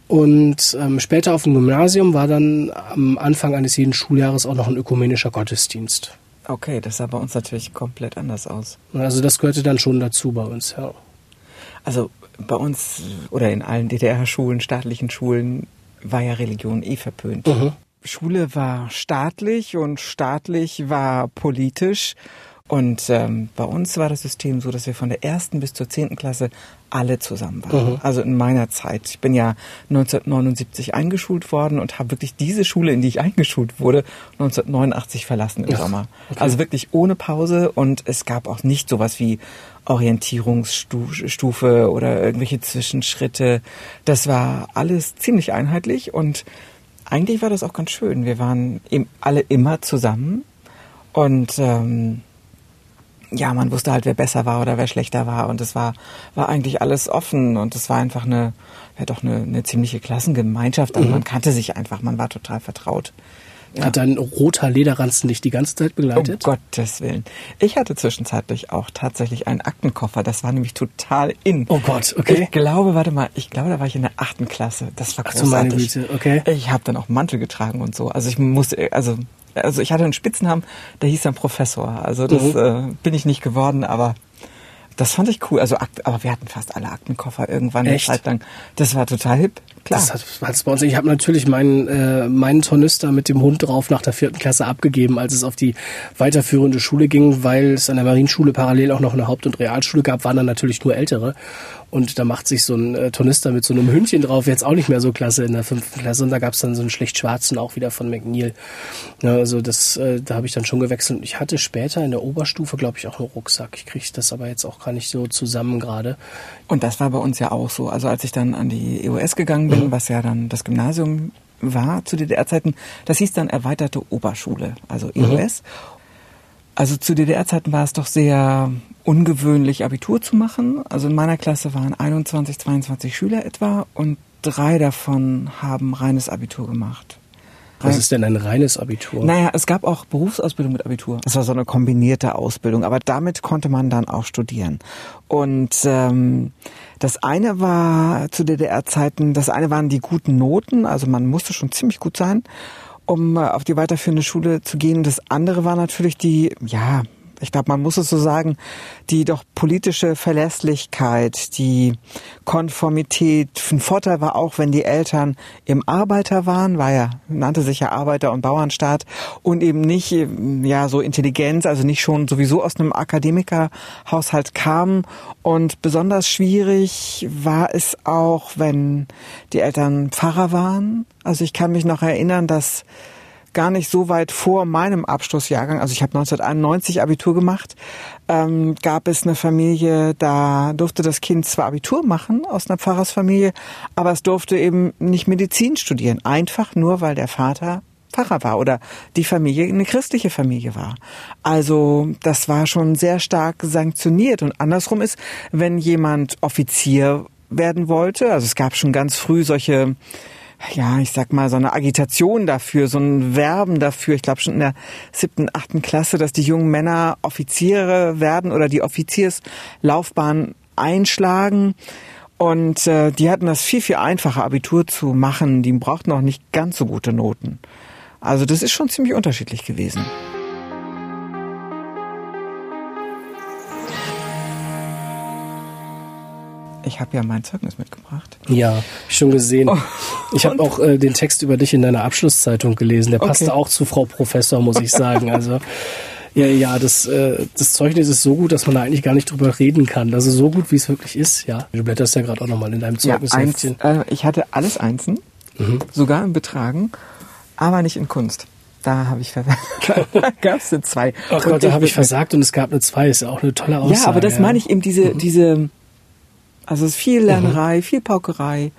Und 0.08 0.76
ähm, 0.80 1.00
später 1.00 1.34
auf 1.34 1.42
dem 1.42 1.52
Gymnasium 1.52 2.14
war 2.14 2.26
dann 2.26 2.72
am 2.74 3.18
Anfang 3.18 3.54
eines 3.54 3.76
jeden 3.76 3.92
Schuljahres 3.92 4.46
auch 4.46 4.54
noch 4.54 4.66
ein 4.66 4.76
ökumenischer 4.76 5.30
Gottesdienst. 5.30 6.12
Okay, 6.46 6.80
das 6.80 6.96
sah 6.96 7.06
bei 7.06 7.18
uns 7.18 7.34
natürlich 7.34 7.74
komplett 7.74 8.16
anders 8.16 8.46
aus. 8.46 8.78
Also 8.94 9.20
das 9.20 9.38
gehörte 9.38 9.62
dann 9.62 9.78
schon 9.78 10.00
dazu 10.00 10.32
bei 10.32 10.44
uns, 10.44 10.74
ja. 10.78 10.94
Also 11.88 12.10
bei 12.36 12.54
uns 12.54 13.00
oder 13.30 13.50
in 13.50 13.62
allen 13.62 13.88
DDR-Schulen, 13.88 14.60
staatlichen 14.60 15.08
Schulen, 15.08 15.66
war 16.02 16.20
ja 16.20 16.34
Religion 16.34 16.82
eh 16.82 16.96
verpönt. 16.96 17.46
Mhm. 17.46 17.72
Schule 18.04 18.54
war 18.54 18.90
staatlich 18.90 19.74
und 19.74 19.98
staatlich 19.98 20.90
war 20.90 21.28
politisch. 21.28 22.14
Und 22.68 23.08
ähm, 23.08 23.48
bei 23.56 23.64
uns 23.64 23.96
war 23.96 24.10
das 24.10 24.20
System 24.20 24.60
so, 24.60 24.70
dass 24.70 24.86
wir 24.86 24.94
von 24.94 25.08
der 25.08 25.24
ersten 25.24 25.60
bis 25.60 25.72
zur 25.72 25.88
zehnten 25.88 26.16
Klasse 26.16 26.50
alle 26.90 27.18
zusammen 27.18 27.64
waren. 27.64 27.92
Mhm. 27.92 28.00
Also 28.02 28.20
in 28.20 28.36
meiner 28.36 28.68
Zeit. 28.68 29.08
Ich 29.08 29.20
bin 29.20 29.32
ja 29.32 29.54
1979 29.88 30.94
eingeschult 30.94 31.50
worden 31.50 31.78
und 31.78 31.98
habe 31.98 32.10
wirklich 32.10 32.34
diese 32.34 32.66
Schule, 32.66 32.92
in 32.92 33.00
die 33.00 33.08
ich 33.08 33.20
eingeschult 33.20 33.80
wurde, 33.80 34.04
1989 34.32 35.24
verlassen 35.24 35.64
im 35.64 35.74
Ach, 35.74 35.78
Sommer. 35.78 36.08
Okay. 36.28 36.40
Also 36.40 36.58
wirklich 36.58 36.88
ohne 36.92 37.14
Pause 37.14 37.72
und 37.72 38.02
es 38.04 38.26
gab 38.26 38.46
auch 38.46 38.62
nicht 38.62 38.90
sowas 38.90 39.18
wie 39.18 39.38
Orientierungsstufe 39.88 41.90
oder 41.90 42.22
irgendwelche 42.22 42.60
Zwischenschritte. 42.60 43.62
Das 44.04 44.26
war 44.26 44.68
alles 44.74 45.16
ziemlich 45.16 45.52
einheitlich 45.52 46.12
und 46.12 46.44
eigentlich 47.06 47.40
war 47.40 47.48
das 47.48 47.62
auch 47.62 47.72
ganz 47.72 47.90
schön. 47.90 48.24
Wir 48.24 48.38
waren 48.38 48.80
alle 49.20 49.40
immer 49.40 49.80
zusammen 49.80 50.44
und 51.14 51.58
ähm, 51.58 52.20
ja, 53.30 53.52
man 53.54 53.70
wusste 53.70 53.92
halt, 53.92 54.04
wer 54.04 54.14
besser 54.14 54.46
war 54.46 54.60
oder 54.60 54.78
wer 54.78 54.86
schlechter 54.86 55.26
war 55.26 55.48
und 55.48 55.60
es 55.60 55.74
war 55.74 55.94
war 56.34 56.48
eigentlich 56.48 56.82
alles 56.82 57.08
offen 57.08 57.56
und 57.56 57.74
es 57.74 57.88
war 57.88 57.96
einfach 57.96 58.26
eine 58.26 58.52
ja 58.98 59.06
doch 59.06 59.22
eine, 59.22 59.36
eine 59.36 59.62
ziemliche 59.62 60.00
Klassengemeinschaft. 60.00 60.96
Also 60.96 61.06
mhm. 61.06 61.14
man 61.14 61.24
kannte 61.24 61.52
sich 61.52 61.76
einfach, 61.76 62.02
man 62.02 62.18
war 62.18 62.28
total 62.28 62.60
vertraut. 62.60 63.12
Ja. 63.74 63.84
Hat 63.86 63.96
dein 63.96 64.18
roter 64.18 64.70
Lederranzen 64.70 65.28
dich 65.28 65.40
die 65.40 65.50
ganze 65.50 65.74
Zeit 65.74 65.94
begleitet? 65.94 66.46
Um 66.46 66.54
Gottes 66.54 67.00
Willen. 67.00 67.24
Ich 67.58 67.76
hatte 67.76 67.94
zwischenzeitlich 67.94 68.70
auch 68.70 68.90
tatsächlich 68.92 69.46
einen 69.46 69.60
Aktenkoffer. 69.60 70.22
Das 70.22 70.42
war 70.42 70.52
nämlich 70.52 70.74
total 70.74 71.34
in. 71.44 71.66
Oh 71.68 71.80
Gott, 71.80 72.14
okay. 72.18 72.42
Ich 72.42 72.50
glaube, 72.50 72.94
warte 72.94 73.10
mal, 73.10 73.28
ich 73.34 73.50
glaube, 73.50 73.68
da 73.68 73.78
war 73.78 73.86
ich 73.86 73.96
in 73.96 74.02
der 74.02 74.12
achten 74.16 74.48
Klasse. 74.48 74.88
Das 74.96 75.16
war 75.16 75.24
großartig. 75.24 75.52
Ach, 75.52 75.62
meine 75.62 75.74
Güte, 75.74 76.08
okay. 76.14 76.42
Ich 76.46 76.70
habe 76.70 76.82
dann 76.84 76.96
auch 76.96 77.08
Mantel 77.08 77.38
getragen 77.38 77.80
und 77.80 77.94
so. 77.94 78.08
Also 78.08 78.28
ich 78.28 78.38
musste, 78.38 78.92
also 78.92 79.18
also 79.54 79.82
ich 79.82 79.92
hatte 79.92 80.04
einen 80.04 80.12
Spitznamen, 80.12 80.64
der 81.02 81.08
hieß 81.08 81.22
dann 81.22 81.34
Professor. 81.34 82.04
Also 82.04 82.26
das 82.26 82.54
mhm. 82.54 82.90
äh, 82.90 82.94
bin 83.02 83.14
ich 83.14 83.24
nicht 83.24 83.42
geworden, 83.42 83.84
aber 83.84 84.14
das 84.96 85.12
fand 85.12 85.28
ich 85.28 85.50
cool. 85.50 85.60
Also 85.60 85.76
aber 86.04 86.22
wir 86.22 86.32
hatten 86.32 86.48
fast 86.48 86.76
alle 86.76 86.90
Aktenkoffer 86.90 87.48
irgendwann 87.48 87.86
Echt? 87.86 88.08
eine 88.08 88.18
Zeit 88.18 88.26
lang. 88.26 88.40
Das 88.76 88.94
war 88.94 89.06
total 89.06 89.38
hip. 89.38 89.60
Klar. 89.84 90.00
Das 90.00 90.12
hat, 90.12 90.24
hat's 90.42 90.62
bei 90.62 90.72
uns. 90.72 90.82
Ich 90.82 90.96
habe 90.96 91.06
natürlich 91.08 91.46
meinen, 91.46 91.88
äh, 91.88 92.28
meinen 92.28 92.62
Tornister 92.62 93.12
mit 93.12 93.28
dem 93.28 93.40
Hund 93.40 93.62
drauf 93.62 93.90
nach 93.90 94.02
der 94.02 94.12
vierten 94.12 94.38
Klasse 94.38 94.66
abgegeben, 94.66 95.18
als 95.18 95.34
es 95.34 95.44
auf 95.44 95.56
die 95.56 95.74
weiterführende 96.16 96.80
Schule 96.80 97.08
ging, 97.08 97.42
weil 97.44 97.74
es 97.74 97.90
an 97.90 97.96
der 97.96 98.04
Marienschule 98.04 98.52
parallel 98.52 98.92
auch 98.92 99.00
noch 99.00 99.14
eine 99.14 99.26
Haupt- 99.26 99.46
und 99.46 99.58
Realschule 99.58 100.02
gab, 100.02 100.24
waren 100.24 100.36
dann 100.36 100.46
natürlich 100.46 100.84
nur 100.84 100.94
Ältere. 100.94 101.34
Und 101.90 102.18
da 102.18 102.24
macht 102.24 102.46
sich 102.46 102.64
so 102.64 102.74
ein 102.74 102.94
äh, 102.94 103.10
Tornister 103.10 103.50
mit 103.50 103.64
so 103.64 103.72
einem 103.72 103.90
Hündchen 103.90 104.20
drauf 104.20 104.46
jetzt 104.46 104.62
auch 104.62 104.74
nicht 104.74 104.90
mehr 104.90 105.00
so 105.00 105.10
klasse 105.10 105.44
in 105.44 105.54
der 105.54 105.64
fünften 105.64 106.00
Klasse. 106.00 106.22
Und 106.22 106.28
da 106.30 106.38
gab 106.38 106.52
es 106.52 106.60
dann 106.60 106.74
so 106.74 106.82
einen 106.82 106.90
schlecht 106.90 107.16
schwarzen 107.16 107.56
auch 107.56 107.76
wieder 107.76 107.90
von 107.90 108.10
McNeil. 108.10 108.52
Ja, 109.22 109.36
also 109.36 109.62
das, 109.62 109.96
äh, 109.96 110.20
da 110.20 110.34
habe 110.34 110.46
ich 110.46 110.52
dann 110.52 110.66
schon 110.66 110.80
gewechselt. 110.80 111.20
Und 111.20 111.24
ich 111.24 111.40
hatte 111.40 111.56
später 111.56 112.04
in 112.04 112.10
der 112.10 112.22
Oberstufe, 112.22 112.76
glaube 112.76 112.98
ich, 112.98 113.06
auch 113.06 113.18
einen 113.18 113.30
Rucksack. 113.34 113.70
Ich 113.76 113.86
kriege 113.86 114.04
das 114.12 114.34
aber 114.34 114.48
jetzt 114.48 114.66
auch 114.66 114.80
gar 114.80 114.92
nicht 114.92 115.08
so 115.08 115.26
zusammen 115.28 115.80
gerade. 115.80 116.18
Und 116.66 116.82
das 116.82 117.00
war 117.00 117.08
bei 117.08 117.18
uns 117.18 117.38
ja 117.38 117.52
auch 117.52 117.70
so. 117.70 117.88
Also 117.88 118.08
als 118.08 118.22
ich 118.22 118.32
dann 118.32 118.54
an 118.54 118.68
die 118.68 119.06
EOS 119.06 119.34
gegangen 119.34 119.68
bin, 119.68 119.77
mhm. 119.86 119.92
was 119.92 120.08
ja 120.08 120.22
dann 120.22 120.48
das 120.48 120.64
Gymnasium 120.64 121.32
war 121.60 122.04
zu 122.04 122.16
DDR-Zeiten, 122.16 122.74
das 123.04 123.18
hieß 123.18 123.32
dann 123.32 123.48
erweiterte 123.48 124.00
Oberschule, 124.10 124.74
also 124.88 125.10
EOS. 125.14 125.62
Mhm. 125.62 125.68
Also 126.74 126.96
zu 126.96 127.14
DDR-Zeiten 127.14 127.72
war 127.72 127.82
es 127.82 127.92
doch 127.92 128.06
sehr 128.06 128.70
ungewöhnlich, 129.02 129.84
Abitur 129.84 130.20
zu 130.20 130.36
machen. 130.36 130.84
Also 130.88 131.08
in 131.08 131.14
meiner 131.14 131.36
Klasse 131.36 131.74
waren 131.74 131.92
21, 131.94 132.56
22 132.58 133.16
Schüler 133.16 133.44
etwa 133.44 133.86
und 133.94 134.16
drei 134.42 134.78
davon 134.78 135.50
haben 135.60 135.94
reines 135.94 136.28
Abitur 136.28 136.68
gemacht. 136.68 137.18
Was 137.80 137.96
ist 137.96 138.10
denn 138.10 138.24
ein 138.24 138.36
reines 138.36 138.76
Abitur? 138.76 139.24
Naja, 139.24 139.50
es 139.52 139.66
gab 139.66 139.84
auch 139.84 140.04
Berufsausbildung 140.04 140.72
mit 140.72 140.84
Abitur. 140.84 141.20
Das 141.22 141.36
war 141.36 141.42
so 141.44 141.52
eine 141.52 141.64
kombinierte 141.64 142.34
Ausbildung, 142.34 142.84
aber 142.84 142.98
damit 142.98 143.42
konnte 143.42 143.68
man 143.68 143.90
dann 143.90 144.06
auch 144.06 144.24
studieren. 144.24 144.78
Und 145.28 145.76
ähm, 145.84 146.52
das 146.98 147.22
eine 147.22 147.60
war 147.60 148.30
zu 148.30 148.44
DDR-Zeiten, 148.44 149.34
das 149.34 149.48
eine 149.48 149.70
waren 149.70 149.88
die 149.88 150.00
guten 150.00 150.36
Noten, 150.36 150.86
also 150.86 151.06
man 151.06 151.26
musste 151.26 151.52
schon 151.52 151.70
ziemlich 151.72 152.00
gut 152.00 152.16
sein 152.16 152.42
um 153.08 153.36
äh, 153.36 153.40
auf 153.40 153.64
die 153.64 153.76
weiterführende 153.76 154.22
Schule 154.22 154.60
zu 154.60 154.76
gehen. 154.76 155.02
Das 155.02 155.20
andere 155.28 155.64
war 155.64 155.76
natürlich 155.76 156.16
die, 156.16 156.54
ja, 156.60 157.02
ich 157.40 157.52
glaube, 157.52 157.70
man 157.70 157.82
muss 157.82 157.96
es 157.96 158.10
so 158.10 158.18
sagen, 158.18 158.56
die 159.10 159.24
doch 159.24 159.44
politische 159.54 160.16
Verlässlichkeit, 160.16 161.56
die 161.58 161.94
Konformität. 162.44 163.48
Ein 163.70 163.80
Vorteil 163.80 164.20
war 164.20 164.36
auch, 164.36 164.58
wenn 164.58 164.72
die 164.72 164.84
Eltern 164.84 165.36
im 165.64 165.82
Arbeiter 165.86 166.46
waren, 166.46 166.78
war 166.78 166.92
ja, 166.92 167.10
nannte 167.28 167.62
sich 167.62 167.80
ja 167.80 167.92
Arbeiter- 167.92 168.32
und 168.32 168.40
Bauernstaat 168.40 169.04
und 169.42 169.62
eben 169.62 169.80
nicht, 169.80 170.14
ja, 170.62 170.88
so 170.88 171.00
Intelligenz, 171.00 171.66
also 171.66 171.84
nicht 171.84 172.00
schon 172.00 172.28
sowieso 172.28 172.62
aus 172.62 172.76
einem 172.76 172.92
Akademikerhaushalt 172.92 174.54
kamen. 174.54 175.04
Und 175.42 175.80
besonders 175.82 176.28
schwierig 176.28 177.26
war 177.30 177.74
es 177.74 177.96
auch, 178.04 178.52
wenn 178.56 179.06
die 179.52 179.60
Eltern 179.60 180.10
Pfarrer 180.10 180.52
waren. 180.52 181.06
Also 181.24 181.44
ich 181.44 181.52
kann 181.52 181.72
mich 181.72 181.84
noch 181.84 182.02
erinnern, 182.02 182.46
dass 182.46 182.84
gar 183.52 183.70
nicht 183.70 183.90
so 183.90 184.08
weit 184.08 184.32
vor 184.32 184.64
meinem 184.64 185.04
Abschlussjahrgang, 185.04 185.80
also 185.80 185.92
ich 185.92 186.02
habe 186.02 186.18
1991 186.18 187.02
Abitur 187.02 187.34
gemacht, 187.34 187.76
ähm, 188.28 188.74
gab 188.82 189.08
es 189.08 189.24
eine 189.24 189.34
Familie, 189.34 190.14
da 190.14 190.72
durfte 190.74 191.02
das 191.02 191.20
Kind 191.20 191.46
zwar 191.46 191.66
Abitur 191.66 192.04
machen 192.04 192.44
aus 192.44 192.68
einer 192.68 192.78
Pfarrersfamilie, 192.78 193.52
aber 193.94 194.12
es 194.12 194.22
durfte 194.22 194.56
eben 194.56 194.92
nicht 194.98 195.28
Medizin 195.28 195.76
studieren, 195.76 196.24
einfach 196.24 196.74
nur 196.74 197.00
weil 197.00 197.14
der 197.14 197.28
Vater 197.28 197.82
Pfarrer 198.12 198.42
war 198.42 198.58
oder 198.58 198.80
die 199.16 199.24
Familie 199.24 199.66
eine 199.68 199.84
christliche 199.84 200.30
Familie 200.30 200.74
war. 200.74 200.94
Also 201.42 202.08
das 202.22 202.48
war 202.48 202.66
schon 202.66 202.94
sehr 202.94 203.20
stark 203.20 203.56
sanktioniert 203.62 204.42
und 204.42 204.60
andersrum 204.60 205.02
ist, 205.02 205.18
wenn 205.52 205.78
jemand 205.78 206.36
Offizier 206.40 207.26
werden 207.50 207.88
wollte, 207.88 208.32
also 208.32 208.44
es 208.44 208.54
gab 208.54 208.76
schon 208.76 208.92
ganz 208.92 209.16
früh 209.16 209.44
solche 209.44 209.96
ja, 210.72 210.98
ich 210.98 211.12
sag 211.12 211.32
mal, 211.32 211.48
so 211.48 211.56
eine 211.56 211.72
Agitation 211.72 212.46
dafür, 212.46 212.88
so 212.88 212.98
ein 212.98 213.36
Werben 213.36 213.78
dafür. 213.78 214.14
Ich 214.14 214.22
glaube 214.22 214.40
schon 214.40 214.54
in 214.54 214.60
der 214.60 214.74
siebten, 215.12 215.48
achten 215.52 215.82
Klasse, 215.82 216.18
dass 216.18 216.32
die 216.32 216.42
jungen 216.42 216.68
Männer 216.68 217.16
Offiziere 217.22 218.20
werden 218.20 218.52
oder 218.52 218.68
die 218.68 218.82
Offizierslaufbahn 218.82 220.54
einschlagen. 220.76 221.74
Und 222.38 222.86
äh, 222.86 223.10
die 223.10 223.30
hatten 223.30 223.46
das 223.46 223.62
viel, 223.62 223.80
viel 223.80 223.96
einfacher, 223.96 224.44
Abitur 224.44 224.86
zu 224.86 225.12
machen. 225.12 225.62
Die 225.62 225.72
brauchten 225.72 226.12
auch 226.12 226.20
nicht 226.20 226.52
ganz 226.52 226.76
so 226.76 226.86
gute 226.86 227.12
Noten. 227.12 227.58
Also 228.20 228.44
das 228.44 228.62
ist 228.62 228.72
schon 228.72 228.88
ziemlich 228.88 229.14
unterschiedlich 229.14 229.64
gewesen. 229.64 230.04
Ich 236.88 237.00
habe 237.00 237.16
ja 237.16 237.22
mein 237.22 237.44
Zeugnis 237.44 237.78
mitgebracht. 237.78 238.38
Ja, 238.48 238.82
schon 239.08 239.30
gesehen. 239.30 239.68
Oh. 239.68 239.78
Ich 240.32 240.46
habe 240.46 240.60
auch 240.62 240.78
äh, 240.78 240.98
den 240.98 241.14
Text 241.14 241.42
über 241.42 241.56
dich 241.56 241.74
in 241.74 241.82
deiner 241.82 242.02
Abschlusszeitung 242.02 242.74
gelesen. 242.74 243.10
Der 243.10 243.18
passte 243.18 243.54
auch 243.54 243.68
zu 243.68 243.84
Frau 243.84 244.06
Professor, 244.06 244.60
muss 244.60 244.80
ich 244.80 244.90
sagen. 244.90 245.30
Also 245.30 245.60
ja, 246.34 246.46
ja, 246.46 246.78
das, 246.78 247.06
äh, 247.06 247.46
das 247.56 247.72
Zeugnis 247.72 248.08
ist 248.08 248.22
so 248.22 248.36
gut, 248.36 248.52
dass 248.52 248.66
man 248.66 248.74
da 248.74 248.82
eigentlich 248.82 249.02
gar 249.02 249.14
nicht 249.14 249.30
drüber 249.30 249.58
reden 249.58 249.86
kann. 249.86 250.14
Also 250.14 250.30
so 250.30 250.50
gut, 250.50 250.70
wie 250.70 250.76
es 250.76 250.88
wirklich 250.88 251.16
ist. 251.16 251.46
Ja, 251.46 251.68
du 251.72 251.82
blätterst 251.82 252.14
ja 252.16 252.22
gerade 252.22 252.40
auch 252.40 252.46
nochmal 252.46 252.72
in 252.72 252.80
deinem 252.80 252.98
Zeugnisheftchen. 252.98 253.76
Ja, 253.82 253.90
eins, 253.90 254.08
äh, 254.08 254.12
ich 254.14 254.24
hatte 254.24 254.44
alles 254.50 254.78
Einsen, 254.78 255.20
mhm. 255.58 255.80
sogar 255.92 256.24
im 256.24 256.32
Betragen, 256.32 256.92
aber 257.56 257.82
nicht 257.82 257.96
in 257.96 258.08
Kunst. 258.08 258.46
Da 258.82 259.06
habe 259.06 259.20
ich 259.20 259.32
versagt. 259.32 259.58
da 260.12 260.30
gab 260.40 260.58
es 260.60 260.72
eine 260.72 260.82
zwei. 260.82 261.12
Ach 261.30 261.42
Gott, 261.42 261.62
da 261.64 261.72
habe 261.72 261.84
ich 261.84 261.92
versagt 261.92 262.32
und 262.34 262.40
es 262.40 262.52
gab 262.52 262.70
eine 262.70 262.80
zwei. 262.80 263.08
Ist 263.08 263.22
ja 263.22 263.28
auch 263.28 263.42
eine 263.42 263.52
tolle 263.52 263.80
Aussage. 263.80 264.00
Ja, 264.00 264.06
aber 264.06 264.20
das 264.20 264.38
meine 264.38 264.56
ich 264.56 264.70
eben 264.70 264.80
diese, 264.80 265.14
mhm. 265.14 265.18
diese 265.18 265.68
also 266.68 266.84
es 266.84 266.92
ist 266.92 266.96
viel 266.98 267.22
Lernerei, 267.22 267.76
mhm. 267.76 267.82
viel 267.82 268.00
Paukerei. 268.00 268.72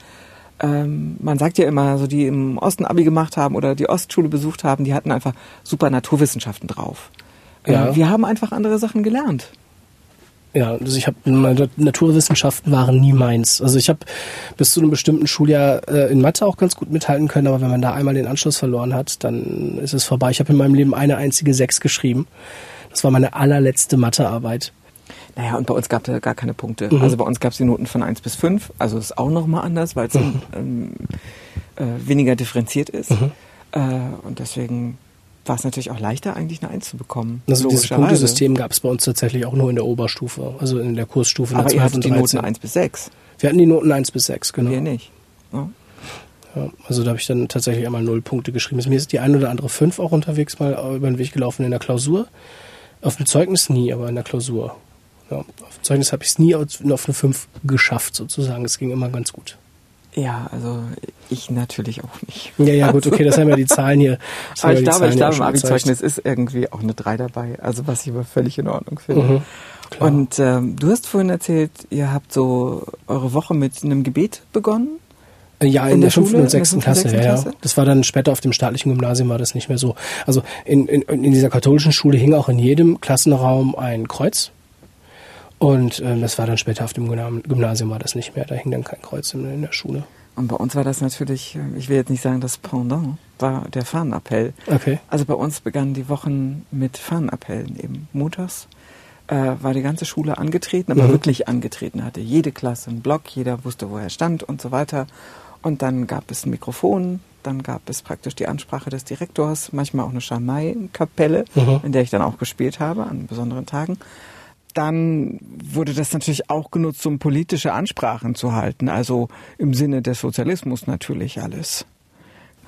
Ähm, 0.61 1.15
man 1.19 1.39
sagt 1.39 1.57
ja 1.57 1.65
immer, 1.65 1.97
so 1.97 2.05
die 2.05 2.25
im 2.27 2.57
Osten 2.57 2.85
Abi 2.85 3.03
gemacht 3.03 3.37
haben 3.37 3.55
oder 3.55 3.75
die 3.75 3.89
Ostschule 3.89 4.29
besucht 4.29 4.63
haben, 4.63 4.83
die 4.83 4.93
hatten 4.93 5.11
einfach 5.11 5.33
super 5.63 5.89
Naturwissenschaften 5.89 6.67
drauf. 6.67 7.09
Äh, 7.63 7.73
ja. 7.73 7.95
wir 7.95 8.09
haben 8.09 8.25
einfach 8.25 8.51
andere 8.51 8.77
Sachen 8.77 9.01
gelernt. 9.03 9.51
Ja, 10.53 10.71
also 10.73 10.97
ich 10.97 11.05
habe 11.05 11.17
Naturwissenschaften 11.77 12.71
waren 12.71 12.99
nie 12.99 13.13
meins. 13.13 13.61
Also 13.61 13.77
ich 13.77 13.87
habe 13.87 13.99
bis 14.57 14.73
zu 14.73 14.79
einem 14.79 14.89
bestimmten 14.89 15.27
Schuljahr 15.27 15.87
äh, 15.87 16.11
in 16.11 16.21
Mathe 16.21 16.45
auch 16.45 16.57
ganz 16.57 16.75
gut 16.75 16.91
mithalten 16.91 17.27
können, 17.27 17.47
aber 17.47 17.61
wenn 17.61 17.69
man 17.69 17.81
da 17.81 17.93
einmal 17.93 18.15
den 18.15 18.25
Anschluss 18.25 18.57
verloren 18.57 18.93
hat, 18.93 19.23
dann 19.23 19.77
ist 19.77 19.93
es 19.93 20.05
vorbei. 20.05 20.31
Ich 20.31 20.39
habe 20.39 20.51
in 20.51 20.57
meinem 20.57 20.73
Leben 20.73 20.95
eine 20.95 21.17
einzige 21.17 21.53
Sechs 21.53 21.79
geschrieben. 21.79 22.27
Das 22.89 23.03
war 23.03 23.11
meine 23.11 23.33
allerletzte 23.35 23.97
Mathearbeit. 23.97 24.73
Naja, 25.39 25.55
und 25.55 25.67
bei 25.67 25.73
uns 25.73 25.87
gab 25.87 26.05
es 26.05 26.21
gar 26.21 26.35
keine 26.35 26.53
Punkte. 26.53 26.93
Mhm. 26.93 27.01
Also 27.01 27.15
bei 27.15 27.23
uns 27.23 27.39
gab 27.39 27.53
es 27.53 27.57
die 27.57 27.63
Noten 27.63 27.85
von 27.85 28.03
1 28.03 28.19
bis 28.19 28.35
5. 28.35 28.73
Also 28.77 28.97
ist 28.97 29.17
auch 29.17 29.29
nochmal 29.29 29.63
anders, 29.63 29.95
weil 29.95 30.07
es 30.07 30.15
mhm. 30.15 30.41
ähm, 30.53 30.91
äh, 31.77 31.85
weniger 32.05 32.35
differenziert 32.35 32.89
ist. 32.89 33.11
Mhm. 33.11 33.31
Äh, 33.71 33.79
und 34.23 34.39
deswegen 34.39 34.97
war 35.45 35.55
es 35.55 35.63
natürlich 35.63 35.91
auch 35.91 35.99
leichter, 35.99 36.35
eigentlich 36.35 36.61
eine 36.61 36.73
1 36.73 36.89
zu 36.89 36.97
bekommen. 36.97 37.41
Also 37.47 37.69
dieses 37.69 37.87
Punktesystem 37.87 38.53
gab 38.55 38.71
es 38.71 38.81
bei 38.81 38.89
uns 38.89 39.05
tatsächlich 39.05 39.45
auch 39.45 39.53
nur 39.53 39.69
in 39.69 39.77
der 39.77 39.85
Oberstufe, 39.85 40.55
also 40.59 40.77
in 40.77 40.95
der 40.95 41.05
Kursstufe. 41.05 41.55
Aber 41.55 41.71
ihr 41.71 41.81
hattet 41.81 42.03
die 42.03 42.11
Noten 42.11 42.39
1 42.39 42.59
bis 42.59 42.73
6. 42.73 43.09
Wir 43.39 43.47
hatten 43.47 43.59
die 43.59 43.65
Noten 43.65 43.93
1 43.93 44.11
bis 44.11 44.25
6, 44.25 44.51
genau. 44.51 44.71
Wir 44.71 44.81
nicht. 44.81 45.09
Ja. 45.53 45.69
Ja, 46.55 46.69
also 46.87 47.03
da 47.03 47.11
habe 47.11 47.19
ich 47.19 47.27
dann 47.27 47.47
tatsächlich 47.47 47.85
einmal 47.85 48.01
null 48.01 48.21
Punkte 48.21 48.51
geschrieben. 48.51 48.81
Mir 48.89 48.95
ist 48.95 49.13
die 49.13 49.19
ein 49.19 49.35
oder 49.35 49.51
andere 49.51 49.69
5 49.69 49.99
auch 49.99 50.11
unterwegs 50.11 50.59
mal 50.59 50.73
über 50.95 51.07
den 51.07 51.17
Weg 51.17 51.31
gelaufen 51.31 51.63
in 51.63 51.71
der 51.71 51.79
Klausur. 51.79 52.27
Auf 53.01 53.15
dem 53.15 53.25
Zeugnis 53.27 53.69
nie, 53.69 53.93
aber 53.93 54.09
in 54.09 54.15
der 54.15 54.23
Klausur. 54.23 54.75
Ja, 55.29 55.37
auf 55.37 55.45
dem 55.45 55.83
Zeugnis 55.83 56.11
habe 56.11 56.23
ich 56.23 56.29
es 56.29 56.39
nie 56.39 56.55
auf 56.55 56.79
eine 56.83 56.97
5 56.97 57.47
geschafft, 57.63 58.15
sozusagen. 58.15 58.65
Es 58.65 58.77
ging 58.77 58.91
immer 58.91 59.09
ganz 59.09 59.31
gut. 59.31 59.57
Ja, 60.15 60.49
also 60.51 60.79
ich 61.29 61.51
natürlich 61.51 62.03
auch 62.03 62.21
nicht. 62.25 62.51
Ja, 62.57 62.73
ja, 62.73 62.91
gut, 62.91 63.05
okay, 63.05 63.23
das 63.23 63.37
haben 63.37 63.49
ja 63.49 63.55
die 63.55 63.67
Zahlen 63.67 63.99
hier. 63.99 64.17
Aber 64.61 64.73
ich 64.73 64.83
glaube, 64.83 65.07
ich 65.07 65.15
glaube, 65.15 65.35
im 65.35 65.41
Abi-Zeugnis 65.41 66.01
ist 66.01 66.21
irgendwie 66.23 66.71
auch 66.71 66.81
eine 66.81 66.93
3 66.93 67.17
dabei, 67.17 67.59
also 67.61 67.85
was 67.85 68.05
ich 68.05 68.11
aber 68.11 68.23
völlig 68.23 68.57
in 68.57 68.67
Ordnung 68.67 68.99
finde. 68.99 69.21
Mhm, 69.21 69.41
Und 69.99 70.39
ähm, 70.39 70.75
du 70.77 70.89
hast 70.89 71.05
vorhin 71.05 71.29
erzählt, 71.29 71.71
ihr 71.91 72.11
habt 72.11 72.33
so 72.33 72.85
eure 73.07 73.33
Woche 73.33 73.53
mit 73.53 73.83
einem 73.83 74.03
Gebet 74.03 74.41
begonnen? 74.51 74.99
Ja, 75.61 75.87
in, 75.87 75.95
in 75.95 76.01
der, 76.01 76.11
fünften 76.11 76.37
und 76.37 76.49
sechsten 76.49 76.79
Klasse, 76.79 77.13
ja, 77.13 77.21
ja. 77.21 77.43
Das 77.61 77.75
war 77.75 77.85
dann 77.85 78.03
später 78.03 78.31
auf 78.31 78.39
dem 78.39 78.53
staatlichen 78.53 78.93
Gymnasium 78.93 79.29
war 79.29 79.37
das 79.37 79.55
nicht 79.55 79.67
mehr 79.67 79.77
so. 79.77 79.95
Also 80.25 80.41
in, 80.65 80.87
in, 80.87 81.01
in 81.01 81.33
dieser 81.33 81.49
katholischen 81.49 81.91
Schule 81.91 82.17
hing 82.17 82.33
auch 82.33 82.47
in 82.49 82.59
jedem 82.59 83.01
Klassenraum 83.01 83.75
ein 83.75 84.07
Kreuz 84.07 84.51
und 85.59 85.99
ähm, 85.99 86.21
das 86.21 86.37
war 86.37 86.47
dann 86.47 86.57
später 86.57 86.85
auf 86.85 86.93
dem 86.93 87.07
Gymnasium 87.43 87.89
war 87.89 87.99
das 87.99 88.15
nicht 88.15 88.35
mehr. 88.35 88.45
Da 88.45 88.55
hing 88.55 88.71
dann 88.71 88.83
kein 88.83 89.01
Kreuz 89.01 89.33
in, 89.33 89.45
in 89.53 89.61
der 89.61 89.73
Schule. 89.73 90.03
Und 90.35 90.47
bei 90.47 90.55
uns 90.55 90.73
war 90.73 90.85
das 90.85 91.01
natürlich, 91.01 91.55
äh, 91.55 91.77
ich 91.77 91.89
will 91.89 91.97
jetzt 91.97 92.09
nicht 92.09 92.21
sagen 92.21 92.39
das 92.39 92.57
Pendant, 92.57 93.17
war 93.39 93.67
der 93.73 93.83
Fahnenappell. 93.83 94.53
Okay. 94.67 94.99
Also 95.09 95.25
bei 95.25 95.33
uns 95.33 95.59
begannen 95.59 95.93
die 95.93 96.07
Wochen 96.07 96.65
mit 96.71 96.97
Fahnenappellen 96.97 97.77
eben. 97.77 98.07
Montags 98.13 98.69
äh, 99.27 99.35
war 99.59 99.73
die 99.73 99.81
ganze 99.81 100.05
Schule 100.05 100.37
angetreten, 100.37 100.93
aber 100.93 101.03
mhm. 101.03 101.11
wirklich 101.11 101.49
angetreten. 101.49 102.05
Hatte 102.05 102.21
jede 102.21 102.53
Klasse 102.53 102.89
einen 102.89 103.01
Block, 103.01 103.27
jeder 103.35 103.65
wusste, 103.65 103.89
wo 103.89 103.97
er 103.97 104.09
stand 104.09 104.43
und 104.43 104.61
so 104.61 104.71
weiter. 104.71 105.07
Und 105.61 105.81
dann 105.81 106.07
gab 106.07 106.31
es 106.31 106.45
ein 106.45 106.51
Mikrofon, 106.51 107.19
dann 107.43 107.63
gab 107.63 107.89
es 107.89 108.01
praktisch 108.01 108.35
die 108.35 108.47
Ansprache 108.47 108.89
des 108.89 109.03
Direktors, 109.03 109.73
manchmal 109.73 110.05
auch 110.05 110.11
eine 110.11 110.21
Schamai-Kapelle, 110.21 111.43
mhm. 111.53 111.81
in 111.83 111.91
der 111.91 112.01
ich 112.01 112.11
dann 112.11 112.21
auch 112.21 112.37
gespielt 112.37 112.79
habe 112.79 113.03
an 113.03 113.27
besonderen 113.27 113.65
Tagen. 113.65 113.97
Dann 114.73 115.39
wurde 115.41 115.93
das 115.93 116.13
natürlich 116.13 116.49
auch 116.49 116.71
genutzt, 116.71 117.05
um 117.05 117.19
politische 117.19 117.73
Ansprachen 117.73 118.35
zu 118.35 118.53
halten, 118.53 118.89
also 118.89 119.27
im 119.57 119.73
Sinne 119.73 120.01
des 120.01 120.19
Sozialismus 120.21 120.87
natürlich 120.87 121.41
alles. 121.41 121.85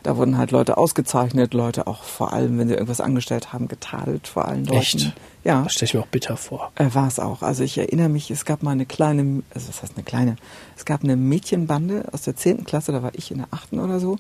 Da 0.03 0.17
wurden 0.17 0.35
halt 0.39 0.49
Leute 0.49 0.77
ausgezeichnet, 0.79 1.53
Leute 1.53 1.85
auch 1.85 2.01
vor 2.03 2.33
allem, 2.33 2.57
wenn 2.57 2.67
sie 2.67 2.73
irgendwas 2.73 3.01
angestellt 3.01 3.53
haben, 3.53 3.67
getadelt 3.67 4.27
vor 4.27 4.47
allen 4.47 4.65
Leuten. 4.65 4.77
Echt? 4.79 5.13
Ja. 5.43 5.61
Das 5.61 5.73
stelle 5.73 5.85
ich 5.89 5.93
mir 5.93 5.99
auch 6.01 6.07
bitter 6.07 6.37
vor. 6.37 6.71
Äh, 6.73 6.87
War 6.93 7.07
es 7.07 7.19
auch. 7.19 7.43
Also 7.43 7.63
ich 7.63 7.77
erinnere 7.77 8.09
mich, 8.09 8.31
es 8.31 8.43
gab 8.43 8.63
mal 8.63 8.71
eine 8.71 8.87
kleine, 8.87 9.43
also 9.53 9.67
was 9.69 9.83
heißt 9.83 9.93
eine 9.95 10.03
kleine, 10.03 10.37
es 10.75 10.85
gab 10.85 11.03
eine 11.03 11.15
Mädchenbande 11.15 12.05
aus 12.13 12.23
der 12.23 12.35
10. 12.35 12.63
Klasse, 12.63 12.91
da 12.91 13.03
war 13.03 13.11
ich 13.13 13.29
in 13.29 13.37
der 13.37 13.47
8. 13.51 13.73
oder 13.73 13.99
so, 13.99 14.17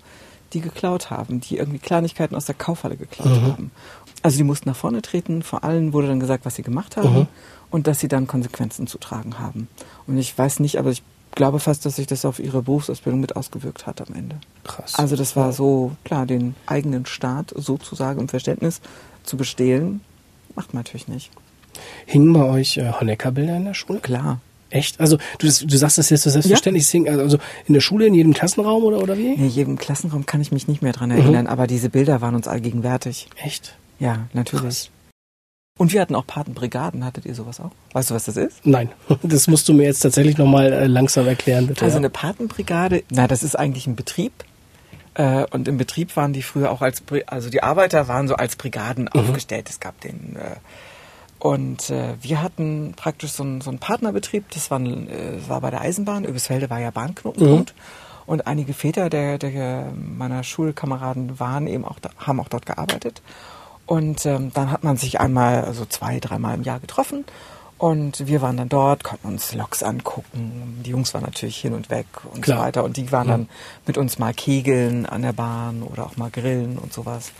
die 0.53 0.61
geklaut 0.61 1.09
haben, 1.09 1.39
die 1.41 1.57
irgendwie 1.57 1.79
Kleinigkeiten 1.79 2.35
aus 2.35 2.45
der 2.45 2.53
Kaufhalle 2.55 2.95
geklaut 2.97 3.29
Mhm. 3.41 3.45
haben. 3.47 3.71
Also 4.21 4.37
die 4.37 4.43
mussten 4.43 4.69
nach 4.69 4.75
vorne 4.75 5.01
treten, 5.01 5.41
vor 5.41 5.63
allen 5.63 5.93
wurde 5.93 6.07
dann 6.07 6.19
gesagt, 6.19 6.45
was 6.45 6.55
sie 6.55 6.61
gemacht 6.63 6.97
haben 6.97 7.13
Mhm. 7.21 7.27
und 7.71 7.87
dass 7.87 7.99
sie 7.99 8.07
dann 8.07 8.27
Konsequenzen 8.27 8.87
zu 8.87 8.97
tragen 8.97 9.39
haben. 9.39 9.67
Und 10.07 10.17
ich 10.17 10.37
weiß 10.37 10.59
nicht, 10.59 10.77
aber 10.77 10.91
ich 10.91 11.01
glaube 11.33 11.59
fast, 11.59 11.85
dass 11.85 11.95
sich 11.95 12.07
das 12.07 12.25
auf 12.25 12.39
ihre 12.39 12.61
Berufsausbildung 12.61 13.19
mit 13.21 13.35
ausgewirkt 13.35 13.87
hat 13.87 14.01
am 14.07 14.13
Ende. 14.15 14.35
Krass. 14.63 14.95
Also 14.95 15.15
das 15.15 15.35
war 15.35 15.53
so, 15.53 15.93
klar, 16.03 16.25
den 16.25 16.55
eigenen 16.65 17.05
Staat 17.05 17.53
sozusagen 17.55 18.19
im 18.19 18.27
Verständnis 18.29 18.81
zu 19.23 19.37
bestehlen, 19.37 20.01
macht 20.55 20.73
man 20.73 20.81
natürlich 20.83 21.07
nicht. 21.07 21.31
Hingen 22.05 22.33
bei 22.33 22.43
euch 22.43 22.77
äh, 22.77 22.91
Honecker-Bilder 22.91 23.55
in 23.57 23.65
der 23.65 23.73
Schule? 23.73 23.99
Klar. 23.99 24.39
Echt? 24.69 24.99
Also 24.99 25.17
du, 25.39 25.47
du 25.47 25.77
sagst 25.77 25.97
das 25.97 26.09
jetzt 26.09 26.23
so 26.23 26.29
selbstverständlich. 26.29 26.83
es 26.83 26.91
hing 26.91 27.09
Also 27.09 27.37
in 27.65 27.73
der 27.73 27.81
Schule, 27.81 28.05
in 28.07 28.13
jedem 28.13 28.33
Klassenraum 28.33 28.83
oder, 28.83 29.01
oder 29.01 29.17
wie? 29.17 29.33
In 29.33 29.49
jedem 29.49 29.77
Klassenraum 29.77 30.25
kann 30.25 30.39
ich 30.41 30.51
mich 30.51 30.67
nicht 30.67 30.81
mehr 30.81 30.93
dran 30.93 31.09
Mhm. 31.09 31.17
erinnern, 31.17 31.47
aber 31.47 31.67
diese 31.67 31.89
Bilder 31.89 32.21
waren 32.21 32.35
uns 32.35 32.47
allgegenwärtig. 32.47 33.27
Echt? 33.41 33.75
Ja, 34.01 34.27
natürlich. 34.33 34.89
Und 35.77 35.93
wir 35.93 36.01
hatten 36.01 36.15
auch 36.15 36.25
Patenbrigaden. 36.25 37.05
Hattet 37.05 37.25
ihr 37.25 37.35
sowas 37.35 37.59
auch? 37.59 37.71
Weißt 37.93 38.09
du, 38.09 38.15
was 38.15 38.25
das 38.25 38.35
ist? 38.35 38.65
Nein, 38.65 38.89
das 39.23 39.47
musst 39.47 39.69
du 39.69 39.73
mir 39.73 39.83
jetzt 39.83 39.99
tatsächlich 39.99 40.37
nochmal 40.37 40.73
äh, 40.73 40.87
langsam 40.87 41.27
erklären, 41.27 41.67
bitte. 41.67 41.85
Also 41.85 41.95
ja. 41.95 41.99
eine 41.99 42.09
Patenbrigade, 42.09 43.03
na, 43.11 43.27
das 43.27 43.43
ist 43.43 43.57
eigentlich 43.57 43.87
ein 43.87 43.95
Betrieb. 43.95 44.33
Äh, 45.13 45.45
und 45.51 45.67
im 45.67 45.77
Betrieb 45.77 46.15
waren 46.15 46.33
die 46.33 46.41
früher 46.41 46.71
auch 46.71 46.81
als, 46.81 47.03
also 47.27 47.49
die 47.49 47.61
Arbeiter 47.63 48.07
waren 48.07 48.27
so 48.27 48.35
als 48.35 48.55
Brigaden 48.55 49.09
Mhm. 49.13 49.19
aufgestellt. 49.19 49.69
Es 49.69 49.79
gab 49.79 49.99
den, 50.01 50.35
äh, 50.35 50.55
und 51.39 51.89
äh, 51.89 52.15
wir 52.21 52.41
hatten 52.41 52.93
praktisch 52.95 53.31
so 53.31 53.43
einen, 53.43 53.61
so 53.61 53.69
einen 53.69 53.79
Partnerbetrieb, 53.79 54.49
das 54.51 54.71
war, 54.71 54.81
äh, 54.81 55.47
war 55.47 55.61
bei 55.61 55.69
der 55.69 55.81
Eisenbahn, 55.81 56.25
Öbisfelde 56.25 56.69
war 56.69 56.79
ja 56.79 56.91
Bahnknotenpunkt. 56.91 57.73
Und 58.25 58.47
einige 58.47 58.73
Väter 58.73 59.09
der, 59.09 59.37
der 59.37 59.91
meiner 59.95 60.43
Schulkameraden 60.43 61.39
waren 61.39 61.67
eben 61.67 61.85
auch, 61.85 61.99
da, 61.99 62.09
haben 62.17 62.39
auch 62.39 62.49
dort 62.49 62.65
gearbeitet. 62.65 63.21
Und 63.91 64.25
ähm, 64.25 64.51
dann 64.53 64.71
hat 64.71 64.85
man 64.85 64.95
sich 64.95 65.19
einmal, 65.19 65.65
also 65.65 65.83
zwei, 65.83 66.21
dreimal 66.21 66.55
im 66.55 66.63
Jahr 66.63 66.79
getroffen. 66.79 67.25
Und 67.77 68.25
wir 68.25 68.41
waren 68.41 68.55
dann 68.55 68.69
dort, 68.69 69.03
konnten 69.03 69.27
uns 69.27 69.53
Loks 69.53 69.83
angucken. 69.83 70.79
Die 70.85 70.91
Jungs 70.91 71.13
waren 71.13 71.23
natürlich 71.23 71.57
hin 71.57 71.73
und 71.73 71.89
weg 71.89 72.05
und 72.33 72.41
Klar. 72.41 72.59
so 72.59 72.63
weiter. 72.63 72.83
Und 72.85 72.95
die 72.95 73.11
waren 73.11 73.27
dann 73.27 73.49
mit 73.85 73.97
uns 73.97 74.17
mal 74.17 74.33
kegeln 74.33 75.05
an 75.05 75.23
der 75.23 75.33
Bahn 75.33 75.83
oder 75.83 76.05
auch 76.05 76.15
mal 76.15 76.31
grillen 76.31 76.77
und 76.77 76.93
sowas. 76.93 77.33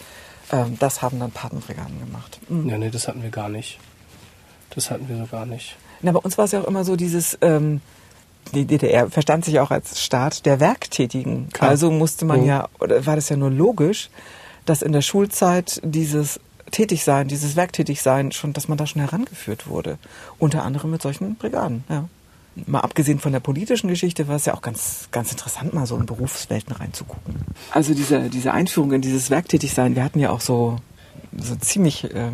Ähm, 0.52 0.76
das 0.78 1.02
haben 1.02 1.22
dann 1.22 1.32
Patenbrigaden 1.32 1.98
gemacht. 2.02 2.42
Mhm. 2.50 2.68
Ja, 2.68 2.78
nee, 2.78 2.90
das 2.90 3.08
hatten 3.08 3.24
wir 3.24 3.30
gar 3.30 3.48
nicht. 3.48 3.80
Das 4.72 4.92
hatten 4.92 5.08
wir 5.08 5.16
so 5.16 5.28
gar 5.28 5.46
nicht. 5.46 5.78
Na, 6.02 6.12
bei 6.12 6.20
uns 6.20 6.38
war 6.38 6.44
es 6.44 6.52
ja 6.52 6.60
auch 6.60 6.68
immer 6.68 6.84
so 6.84 6.98
dieses, 6.98 7.38
ähm, 7.40 7.80
die 8.54 8.66
DDR 8.66 9.10
verstand 9.10 9.46
sich 9.46 9.62
auch 9.62 9.72
als 9.72 10.02
Staat 10.02 10.46
der 10.46 10.60
Werktätigen. 10.60 11.48
Klar. 11.54 11.70
Also 11.70 11.92
musste 11.92 12.26
man 12.26 12.42
Mhm. 12.42 12.48
ja, 12.48 12.68
oder 12.82 13.06
war 13.06 13.16
das 13.16 13.30
ja 13.30 13.38
nur 13.38 13.52
logisch, 13.52 14.10
dass 14.72 14.82
in 14.82 14.94
der 14.94 15.02
Schulzeit 15.02 15.82
dieses 15.84 16.40
Tätigsein, 16.72 17.28
dieses 17.28 17.58
Werktätigsein 17.58 18.32
schon, 18.32 18.54
dass 18.54 18.70
man 18.70 18.78
da 18.78 18.88
schon 18.88 19.02
herangeführt 19.02 19.68
wurde. 19.68 19.98
Unter 20.40 20.64
anderem 20.64 20.92
mit 20.92 21.02
solchen 21.02 21.36
Brigaden, 21.36 21.84
ja. 21.90 22.08
Mal 22.68 22.80
abgesehen 22.80 23.20
von 23.20 23.32
der 23.34 23.40
politischen 23.42 23.88
Geschichte 23.90 24.28
war 24.30 24.36
es 24.38 24.46
ja 24.46 24.54
auch 24.54 24.62
ganz, 24.62 25.08
ganz 25.12 25.32
interessant, 25.32 25.74
mal 25.74 25.86
so 25.86 25.96
in 25.98 26.06
Berufswelten 26.06 26.74
reinzugucken. 26.76 27.36
Also 27.72 27.94
diese, 27.94 28.30
diese 28.30 28.52
Einführung 28.54 28.92
in 28.94 29.02
dieses 29.02 29.30
Werktätigsein, 29.30 29.96
wir 29.96 30.04
hatten 30.04 30.20
ja 30.20 30.30
auch 30.32 30.42
so, 30.42 30.78
so 31.38 31.56
ziemlich, 31.56 32.04
äh, 32.14 32.30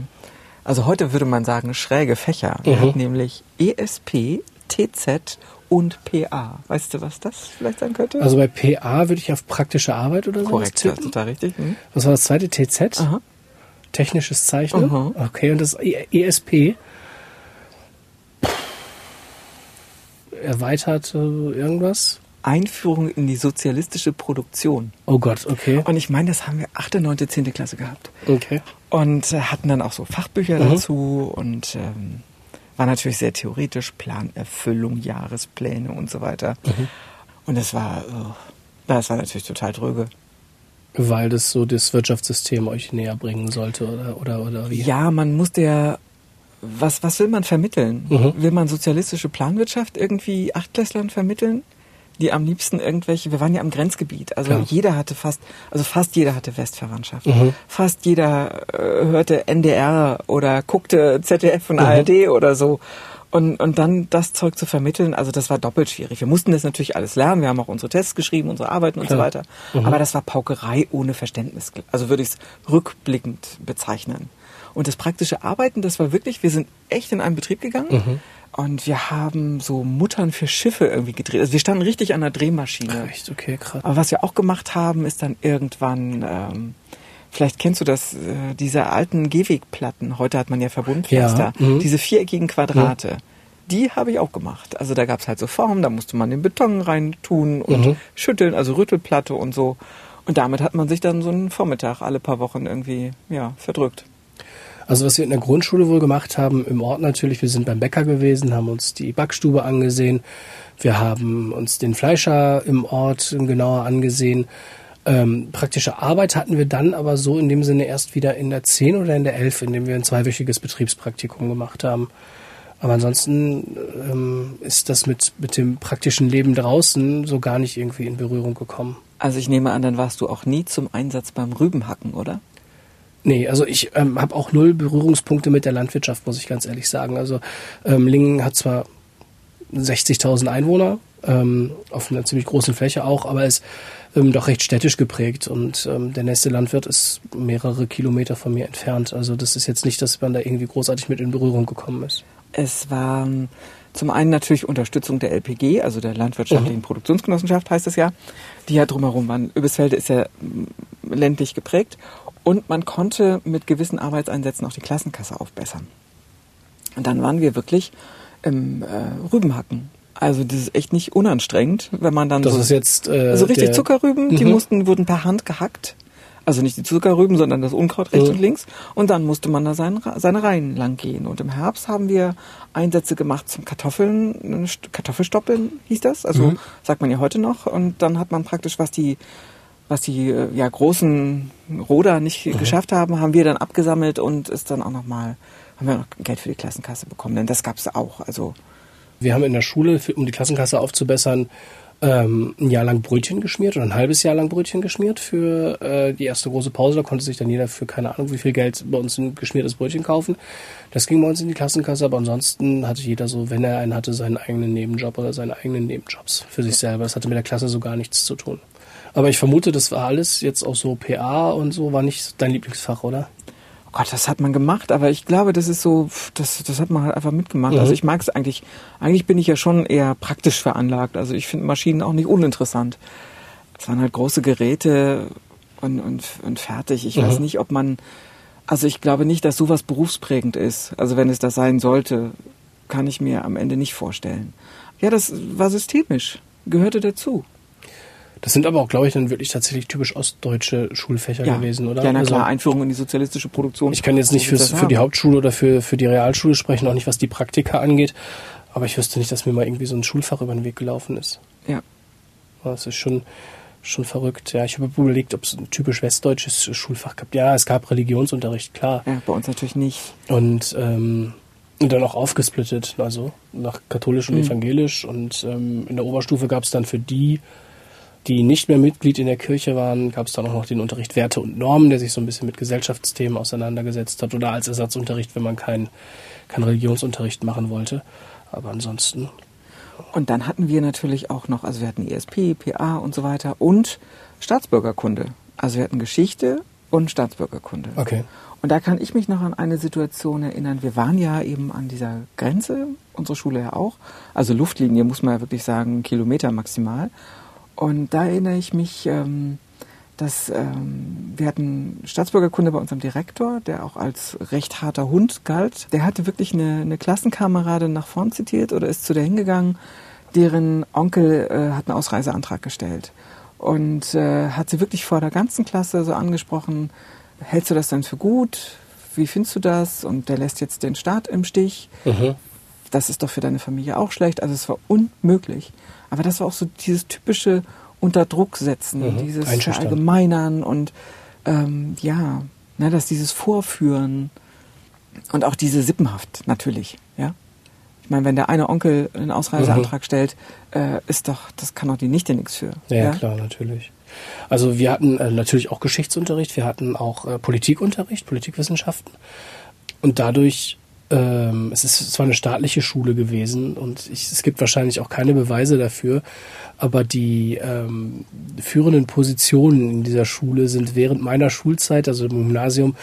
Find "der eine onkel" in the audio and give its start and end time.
348.37-349.09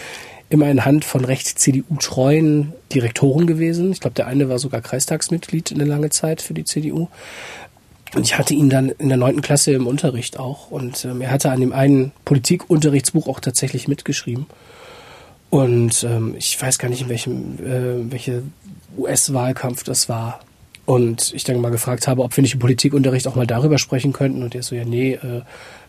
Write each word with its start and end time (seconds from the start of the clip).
immer 0.50 0.70
in 0.70 0.84
Hand 0.84 1.04
von 1.04 1.24
recht 1.24 1.58
CDU-treuen 1.58 2.74
Direktoren 2.92 3.46
gewesen. 3.46 3.90
Ich 3.92 4.00
glaube, 4.00 4.14
der 4.14 4.26
eine 4.26 4.48
war 4.48 4.58
sogar 4.58 4.82
Kreistagsmitglied 4.82 5.72
eine 5.72 5.84
lange 5.84 6.10
Zeit 6.10 6.42
für 6.42 6.54
die 6.54 6.64
CDU. 6.64 7.08
Und 8.14 8.22
ich 8.22 8.38
hatte 8.38 8.54
ihn 8.54 8.70
dann 8.70 8.90
in 8.90 9.08
der 9.08 9.18
neunten 9.18 9.42
Klasse 9.42 9.72
im 9.72 9.86
Unterricht 9.86 10.38
auch. 10.38 10.70
Und 10.70 11.04
ähm, 11.04 11.20
er 11.20 11.30
hatte 11.30 11.50
an 11.50 11.60
dem 11.60 11.72
einen 11.72 12.12
Politikunterrichtsbuch 12.24 13.26
auch 13.26 13.40
tatsächlich 13.40 13.88
mitgeschrieben. 13.88 14.46
Und 15.54 16.02
ähm, 16.02 16.34
ich 16.36 16.60
weiß 16.60 16.80
gar 16.80 16.88
nicht, 16.88 17.02
in 17.02 17.08
welchem 17.08 17.64
äh, 17.64 18.10
welche 18.10 18.42
US-Wahlkampf 18.98 19.84
das 19.84 20.08
war. 20.08 20.40
Und 20.84 21.32
ich 21.32 21.44
dann 21.44 21.60
mal 21.60 21.70
gefragt 21.70 22.08
habe, 22.08 22.24
ob 22.24 22.36
wir 22.36 22.42
nicht 22.42 22.54
im 22.54 22.58
Politikunterricht 22.58 23.28
auch 23.28 23.36
mal 23.36 23.46
darüber 23.46 23.78
sprechen 23.78 24.12
könnten. 24.12 24.42
Und 24.42 24.56
er 24.56 24.64
so, 24.64 24.74
ja, 24.74 24.84
nee, 24.84 25.12
äh, 25.12 25.42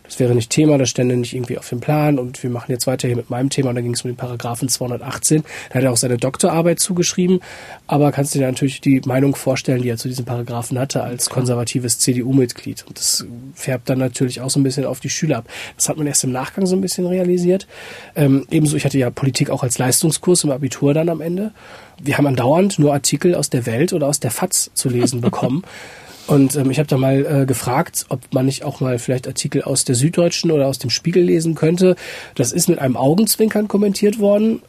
das 0.06 0.18
wäre 0.18 0.34
nicht 0.34 0.50
Thema, 0.50 0.78
das 0.78 0.88
stände 0.88 1.16
nicht 1.16 1.34
irgendwie 1.34 1.58
auf 1.58 1.68
dem 1.68 1.80
Plan. 1.80 2.18
Und 2.18 2.42
wir 2.42 2.50
machen 2.50 2.70
jetzt 2.70 2.86
weiter 2.86 3.08
hier 3.08 3.16
mit 3.16 3.30
meinem 3.30 3.50
Thema. 3.50 3.70
Und 3.70 3.76
dann 3.76 3.84
ging 3.84 3.94
es 3.94 4.02
um 4.02 4.10
den 4.10 4.16
Paragraphen 4.16 4.68
218. 4.68 5.44
Da 5.68 5.74
hat 5.74 5.84
er 5.84 5.92
auch 5.92 5.96
seine 5.96 6.16
Doktorarbeit 6.16 6.80
zugeschrieben. 6.80 7.40
Aber 7.86 8.12
kannst 8.12 8.34
du 8.34 8.38
dir 8.38 8.46
natürlich 8.46 8.80
die 8.80 9.00
Meinung 9.04 9.34
vorstellen, 9.34 9.82
die 9.82 9.88
er 9.88 9.96
zu 9.96 10.08
diesem 10.08 10.24
Paragraphen 10.24 10.78
hatte, 10.78 11.02
als 11.02 11.30
konservatives 11.30 11.98
CDU-Mitglied. 11.98 12.84
Und 12.86 12.98
das 12.98 13.26
färbt 13.54 13.88
dann 13.88 13.98
natürlich 13.98 14.40
auch 14.40 14.50
so 14.50 14.60
ein 14.60 14.62
bisschen 14.62 14.84
auf 14.84 15.00
die 15.00 15.10
Schüler 15.10 15.38
ab. 15.38 15.48
Das 15.76 15.88
hat 15.88 15.96
man 15.96 16.06
erst 16.06 16.24
im 16.24 16.32
Nachgang 16.32 16.66
so 16.66 16.76
ein 16.76 16.80
bisschen 16.80 17.06
realisiert. 17.06 17.66
Ähm, 18.14 18.46
ebenso, 18.50 18.76
ich 18.76 18.84
hatte 18.84 18.98
ja 18.98 19.10
Politik 19.10 19.50
auch 19.50 19.62
als 19.62 19.78
Leistungskurs 19.78 20.44
im 20.44 20.50
Abitur 20.50 20.94
dann 20.94 21.08
am 21.08 21.20
Ende. 21.20 21.52
Wir 22.00 22.18
haben 22.18 22.26
andauernd 22.26 22.78
nur 22.78 22.92
Artikel 22.92 23.34
aus 23.34 23.50
der 23.50 23.66
Welt 23.66 23.92
oder 23.92 24.06
aus 24.06 24.20
der 24.20 24.30
FAZ 24.30 24.70
zu 24.74 24.88
lesen 24.88 25.20
bekommen. 25.22 25.64
Und 26.26 26.56
ähm, 26.56 26.70
ich 26.70 26.78
habe 26.78 26.88
da 26.88 26.96
mal 26.96 27.42
äh, 27.42 27.46
gefragt, 27.46 28.06
ob 28.08 28.20
man 28.32 28.46
nicht 28.46 28.64
auch 28.64 28.80
mal 28.80 28.98
vielleicht 28.98 29.26
Artikel 29.28 29.62
aus 29.62 29.84
der 29.84 29.94
Süddeutschen 29.94 30.50
oder 30.50 30.66
aus 30.66 30.78
dem 30.78 30.90
Spiegel 30.90 31.22
lesen 31.22 31.54
könnte. 31.54 31.96
Das 32.34 32.52
ist 32.52 32.68
mit 32.68 32.78
einem 32.78 32.96
Augenzwinkern 32.96 33.68
kommentiert 33.68 34.18
worden, 34.18 34.62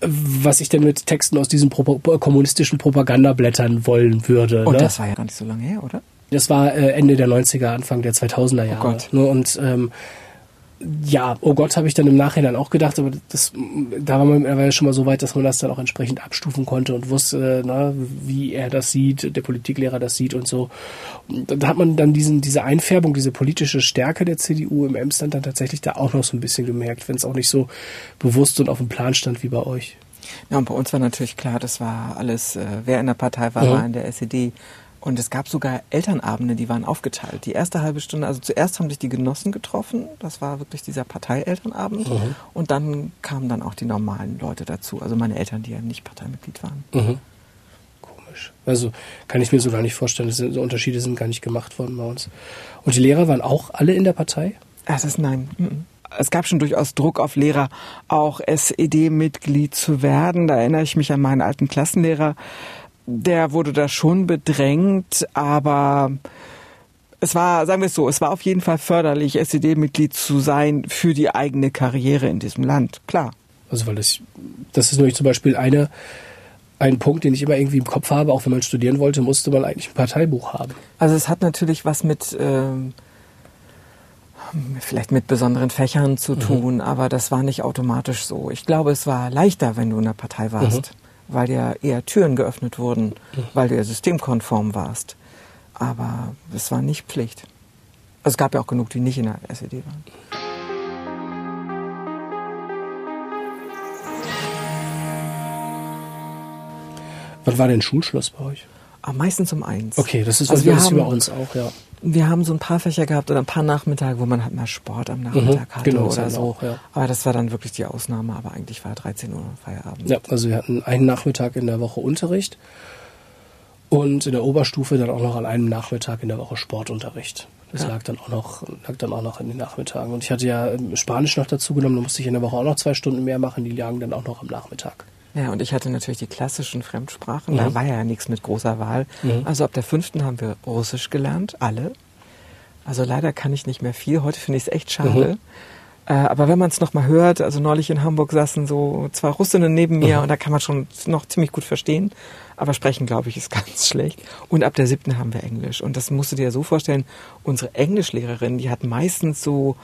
was 0.00 0.60
ich 0.60 0.68
denn 0.68 0.82
mit 0.82 1.06
Texten 1.06 1.38
aus 1.38 1.48
diesen 1.48 1.70
Pro 1.70 1.98
kommunistischen 2.18 2.78
Propagandablättern 2.78 3.86
wollen 3.86 4.26
würde. 4.28 4.64
Und 4.64 4.72
ne? 4.72 4.78
das 4.78 4.98
war 4.98 5.08
ja 5.08 5.14
gar 5.14 5.24
nicht 5.24 5.36
so 5.36 5.44
lange 5.44 5.62
her, 5.62 5.82
oder? 5.82 6.02
Das 6.30 6.50
war 6.50 6.74
äh, 6.74 6.92
Ende 6.92 7.16
der 7.16 7.28
90er, 7.28 7.66
Anfang 7.66 8.02
der 8.02 8.12
2000er 8.12 8.64
Jahre. 8.64 8.80
Gott. 8.80 9.08
Ne? 9.12 9.24
Und 9.24 9.58
ähm, 9.62 9.92
ja, 11.04 11.36
oh 11.40 11.54
Gott, 11.54 11.76
habe 11.76 11.86
ich 11.86 11.94
dann 11.94 12.06
im 12.06 12.16
Nachhinein 12.16 12.56
auch 12.56 12.68
gedacht, 12.68 12.98
aber 12.98 13.12
das, 13.28 13.52
da 13.98 14.18
war 14.18 14.24
man 14.24 14.40
mittlerweile 14.40 14.72
schon 14.72 14.86
mal 14.86 14.92
so 14.92 15.06
weit, 15.06 15.22
dass 15.22 15.34
man 15.34 15.44
das 15.44 15.58
dann 15.58 15.70
auch 15.70 15.78
entsprechend 15.78 16.22
abstufen 16.22 16.66
konnte 16.66 16.94
und 16.94 17.10
wusste, 17.10 17.62
na, 17.64 17.92
wie 17.96 18.52
er 18.52 18.70
das 18.70 18.90
sieht, 18.90 19.34
der 19.34 19.40
Politiklehrer 19.40 19.98
das 19.98 20.16
sieht 20.16 20.34
und 20.34 20.46
so. 20.48 20.70
Und 21.28 21.62
da 21.62 21.68
hat 21.68 21.76
man 21.76 21.96
dann 21.96 22.12
diesen, 22.12 22.40
diese 22.40 22.64
Einfärbung, 22.64 23.14
diese 23.14 23.30
politische 23.30 23.80
Stärke 23.80 24.24
der 24.24 24.36
CDU 24.36 24.84
im 24.84 24.96
Emsland 24.96 25.34
dann 25.34 25.42
tatsächlich 25.42 25.80
da 25.80 25.92
auch 25.92 26.12
noch 26.12 26.24
so 26.24 26.36
ein 26.36 26.40
bisschen 26.40 26.66
gemerkt, 26.66 27.08
wenn 27.08 27.16
es 27.16 27.24
auch 27.24 27.34
nicht 27.34 27.48
so 27.48 27.68
bewusst 28.18 28.60
und 28.60 28.68
auf 28.68 28.78
dem 28.78 28.88
Plan 28.88 29.14
stand 29.14 29.42
wie 29.42 29.48
bei 29.48 29.64
euch. 29.64 29.96
Ja, 30.50 30.58
und 30.58 30.64
bei 30.66 30.74
uns 30.74 30.92
war 30.92 31.00
natürlich 31.00 31.36
klar, 31.36 31.58
das 31.58 31.80
war 31.80 32.16
alles, 32.16 32.56
äh, 32.56 32.64
wer 32.84 33.00
in 33.00 33.06
der 33.06 33.14
Partei 33.14 33.54
war, 33.54 33.64
mhm. 33.64 33.70
war 33.70 33.86
in 33.86 33.92
der 33.92 34.06
SED. 34.06 34.52
Und 35.04 35.18
es 35.18 35.28
gab 35.28 35.48
sogar 35.48 35.82
Elternabende, 35.90 36.54
die 36.54 36.70
waren 36.70 36.86
aufgeteilt. 36.86 37.44
Die 37.44 37.52
erste 37.52 37.82
halbe 37.82 38.00
Stunde, 38.00 38.26
also 38.26 38.40
zuerst 38.40 38.80
haben 38.80 38.88
sich 38.88 38.98
die 38.98 39.10
Genossen 39.10 39.52
getroffen, 39.52 40.06
das 40.18 40.40
war 40.40 40.60
wirklich 40.60 40.80
dieser 40.80 41.04
Parteielternabend. 41.04 42.08
Mhm. 42.08 42.34
Und 42.54 42.70
dann 42.70 43.12
kamen 43.20 43.50
dann 43.50 43.60
auch 43.60 43.74
die 43.74 43.84
normalen 43.84 44.38
Leute 44.38 44.64
dazu, 44.64 45.02
also 45.02 45.14
meine 45.14 45.38
Eltern, 45.38 45.62
die 45.62 45.72
ja 45.72 45.82
nicht 45.82 46.04
Parteimitglied 46.04 46.62
waren. 46.62 46.84
Mhm. 46.94 47.18
Komisch. 48.00 48.54
Also 48.64 48.92
kann 49.28 49.42
ich 49.42 49.52
mir 49.52 49.60
so 49.60 49.70
gar 49.70 49.82
nicht 49.82 49.92
vorstellen, 49.92 50.32
so 50.32 50.58
Unterschiede 50.58 51.02
sind 51.02 51.16
gar 51.16 51.28
nicht 51.28 51.42
gemacht 51.42 51.78
worden 51.78 51.98
bei 51.98 52.04
uns. 52.04 52.30
Und 52.86 52.94
die 52.94 53.00
Lehrer 53.00 53.28
waren 53.28 53.42
auch 53.42 53.74
alle 53.74 53.92
in 53.92 54.04
der 54.04 54.14
Partei? 54.14 54.54
Das 54.86 55.04
ist 55.04 55.18
nein. 55.18 55.50
Mhm 55.58 55.84
es 56.18 56.30
gab 56.30 56.46
schon 56.46 56.58
durchaus 56.58 56.94
Druck 56.94 57.18
auf 57.20 57.36
Lehrer, 57.36 57.68
auch 58.08 58.40
SED-Mitglied 58.40 59.74
zu 59.74 60.02
werden. 60.02 60.46
Da 60.46 60.56
erinnere 60.56 60.82
ich 60.82 60.96
mich 60.96 61.12
an 61.12 61.20
meinen 61.20 61.40
alten 61.40 61.68
Klassenlehrer. 61.68 62.36
Der 63.06 63.52
wurde 63.52 63.72
da 63.72 63.88
schon 63.88 64.26
bedrängt, 64.26 65.26
aber 65.34 66.12
es 67.20 67.34
war, 67.34 67.66
sagen 67.66 67.82
wir 67.82 67.86
es 67.86 67.94
so, 67.94 68.08
es 68.08 68.20
war 68.20 68.30
auf 68.30 68.42
jeden 68.42 68.60
Fall 68.60 68.78
förderlich, 68.78 69.38
SED-Mitglied 69.38 70.14
zu 70.14 70.40
sein 70.40 70.84
für 70.88 71.14
die 71.14 71.34
eigene 71.34 71.70
Karriere 71.70 72.28
in 72.28 72.38
diesem 72.38 72.64
Land. 72.64 73.00
Klar. 73.06 73.32
Also 73.70 73.86
weil 73.86 73.94
das, 73.94 74.20
das 74.72 74.92
ist 74.92 74.98
nämlich 74.98 75.14
zum 75.14 75.24
Beispiel 75.24 75.56
eine, 75.56 75.90
ein 76.78 76.98
Punkt, 76.98 77.24
den 77.24 77.34
ich 77.34 77.42
immer 77.42 77.56
irgendwie 77.56 77.78
im 77.78 77.84
Kopf 77.84 78.10
habe, 78.10 78.32
auch 78.32 78.44
wenn 78.44 78.52
man 78.52 78.62
studieren 78.62 78.98
wollte, 78.98 79.22
musste 79.22 79.50
man 79.50 79.64
eigentlich 79.64 79.88
ein 79.88 79.94
Parteibuch 79.94 80.52
haben. 80.52 80.72
Also 80.98 81.14
es 81.14 81.28
hat 81.28 81.42
natürlich 81.42 81.84
was 81.84 82.04
mit 82.04 82.36
ähm, 82.38 82.92
vielleicht 84.80 85.12
mit 85.12 85.26
besonderen 85.26 85.70
Fächern 85.70 86.16
zu 86.16 86.32
mhm. 86.32 86.40
tun, 86.40 86.74
mhm. 86.76 86.80
aber 86.80 87.08
das 87.08 87.30
war 87.30 87.42
nicht 87.42 87.62
automatisch 87.62 88.24
so. 88.24 88.50
Ich 88.50 88.66
glaube, 88.66 88.92
es 88.92 89.06
war 89.06 89.30
leichter, 89.30 89.76
wenn 89.76 89.90
du 89.90 89.98
in 89.98 90.04
der 90.04 90.12
Partei 90.12 90.52
warst, 90.52 90.92
mhm. 90.92 91.03
Weil 91.28 91.46
dir 91.46 91.76
eher 91.82 92.04
Türen 92.04 92.36
geöffnet 92.36 92.78
wurden, 92.78 93.14
mhm. 93.36 93.44
weil 93.54 93.68
du 93.68 93.76
ja 93.76 93.84
systemkonform 93.84 94.74
warst. 94.74 95.16
Aber 95.74 96.34
es 96.54 96.70
war 96.70 96.82
nicht 96.82 97.06
Pflicht. 97.06 97.42
Also 98.22 98.34
es 98.34 98.36
gab 98.36 98.54
ja 98.54 98.60
auch 98.60 98.66
genug, 98.66 98.90
die 98.90 99.00
nicht 99.00 99.18
in 99.18 99.24
der 99.24 99.38
SED 99.48 99.82
waren. 99.84 100.04
Wann 107.44 107.58
war 107.58 107.68
denn 107.68 107.82
Schulschluss 107.82 108.30
bei 108.30 108.44
euch? 108.44 108.66
Aber 109.02 109.10
ah, 109.10 109.18
meistens 109.18 109.52
um 109.52 109.62
eins. 109.62 109.98
Okay, 109.98 110.24
das 110.24 110.40
ist 110.40 110.50
also 110.50 110.64
wir 110.64 110.82
haben, 110.82 110.96
bei 110.96 111.04
uns 111.04 111.28
auch, 111.28 111.54
ja. 111.54 111.70
Wir 112.06 112.28
haben 112.28 112.44
so 112.44 112.52
ein 112.52 112.58
paar 112.58 112.80
Fächer 112.80 113.06
gehabt 113.06 113.30
oder 113.30 113.40
ein 113.40 113.46
paar 113.46 113.62
Nachmittage, 113.62 114.18
wo 114.18 114.26
man 114.26 114.44
halt 114.44 114.54
mal 114.54 114.66
Sport 114.66 115.08
am 115.08 115.22
Nachmittag 115.22 115.68
mhm, 115.68 115.74
hatte 115.74 115.90
genau, 115.90 116.06
oder 116.06 116.28
so. 116.28 116.40
Auch, 116.40 116.62
ja. 116.62 116.78
Aber 116.92 117.06
das 117.06 117.24
war 117.24 117.32
dann 117.32 117.50
wirklich 117.50 117.72
die 117.72 117.86
Ausnahme, 117.86 118.34
aber 118.36 118.52
eigentlich 118.52 118.84
war 118.84 118.94
13 118.94 119.32
Uhr 119.32 119.42
Feierabend. 119.64 120.08
Ja, 120.08 120.18
also 120.28 120.48
wir 120.48 120.56
hatten 120.56 120.82
einen 120.82 121.06
Nachmittag 121.06 121.56
in 121.56 121.66
der 121.66 121.80
Woche 121.80 122.00
Unterricht 122.00 122.58
und 123.88 124.26
in 124.26 124.32
der 124.32 124.44
Oberstufe 124.44 124.98
dann 124.98 125.08
auch 125.08 125.22
noch 125.22 125.36
an 125.36 125.46
einem 125.46 125.68
Nachmittag 125.68 126.22
in 126.22 126.28
der 126.28 126.38
Woche 126.38 126.56
Sportunterricht. 126.56 127.48
Das 127.72 127.82
ja. 127.82 127.88
lag 127.88 128.02
dann 128.02 128.18
auch 128.18 128.28
noch, 128.28 128.62
lag 128.86 128.96
dann 128.98 129.12
auch 129.12 129.22
noch 129.22 129.40
in 129.40 129.48
den 129.48 129.56
Nachmittagen. 129.56 130.12
Und 130.12 130.22
ich 130.22 130.30
hatte 130.30 130.46
ja 130.46 130.70
ähm, 130.70 130.94
Spanisch 130.96 131.36
noch 131.36 131.46
dazu 131.46 131.74
genommen, 131.74 131.96
da 131.96 132.02
musste 132.02 132.20
ich 132.20 132.28
in 132.28 132.34
der 132.34 132.42
Woche 132.42 132.56
auch 132.56 132.62
noch 132.62 132.76
zwei 132.76 132.94
Stunden 132.94 133.24
mehr 133.24 133.38
machen, 133.38 133.64
die 133.64 133.72
lagen 133.72 133.98
dann 133.98 134.12
auch 134.12 134.24
noch 134.24 134.42
am 134.42 134.46
Nachmittag. 134.46 135.04
Ja, 135.34 135.50
und 135.50 135.60
ich 135.60 135.74
hatte 135.74 135.90
natürlich 135.90 136.18
die 136.18 136.28
klassischen 136.28 136.82
Fremdsprachen. 136.82 137.54
Mhm. 137.54 137.58
Da 137.58 137.74
war 137.74 137.84
ja 137.84 138.04
nichts 138.04 138.28
mit 138.28 138.42
großer 138.42 138.78
Wahl. 138.78 139.06
Mhm. 139.22 139.42
Also 139.44 139.64
ab 139.64 139.72
der 139.72 139.82
fünften 139.82 140.24
haben 140.24 140.40
wir 140.40 140.56
Russisch 140.64 141.10
gelernt, 141.10 141.60
alle. 141.60 141.92
Also 142.84 143.04
leider 143.04 143.32
kann 143.32 143.52
ich 143.52 143.66
nicht 143.66 143.82
mehr 143.82 143.94
viel. 143.94 144.22
Heute 144.22 144.38
finde 144.38 144.58
ich 144.58 144.64
es 144.64 144.72
echt 144.72 144.92
schade. 144.92 145.32
Mhm. 145.32 145.38
Äh, 146.06 146.12
aber 146.12 146.48
wenn 146.48 146.58
man 146.58 146.70
es 146.70 146.80
nochmal 146.80 147.06
hört, 147.06 147.40
also 147.40 147.58
neulich 147.58 147.90
in 147.90 148.02
Hamburg 148.02 148.30
saßen 148.30 148.66
so 148.66 149.08
zwei 149.12 149.30
Russinnen 149.30 149.74
neben 149.74 149.98
mir 149.98 150.18
mhm. 150.18 150.22
und 150.24 150.28
da 150.28 150.36
kann 150.36 150.52
man 150.52 150.60
schon 150.60 150.86
noch 151.06 151.26
ziemlich 151.26 151.50
gut 151.50 151.64
verstehen. 151.64 152.12
Aber 152.56 152.72
sprechen, 152.72 153.06
glaube 153.06 153.28
ich, 153.28 153.36
ist 153.36 153.50
ganz 153.50 153.88
schlecht. 153.88 154.20
Und 154.48 154.62
ab 154.62 154.74
der 154.74 154.86
siebten 154.86 155.18
haben 155.18 155.34
wir 155.34 155.42
Englisch. 155.42 155.80
Und 155.80 155.96
das 155.96 156.12
musst 156.12 156.30
du 156.30 156.36
dir 156.36 156.44
ja 156.44 156.50
so 156.52 156.62
vorstellen, 156.62 157.04
unsere 157.42 157.74
Englischlehrerin, 157.74 158.58
die 158.58 158.70
hat 158.70 158.84
meistens 158.84 159.42
so 159.42 159.76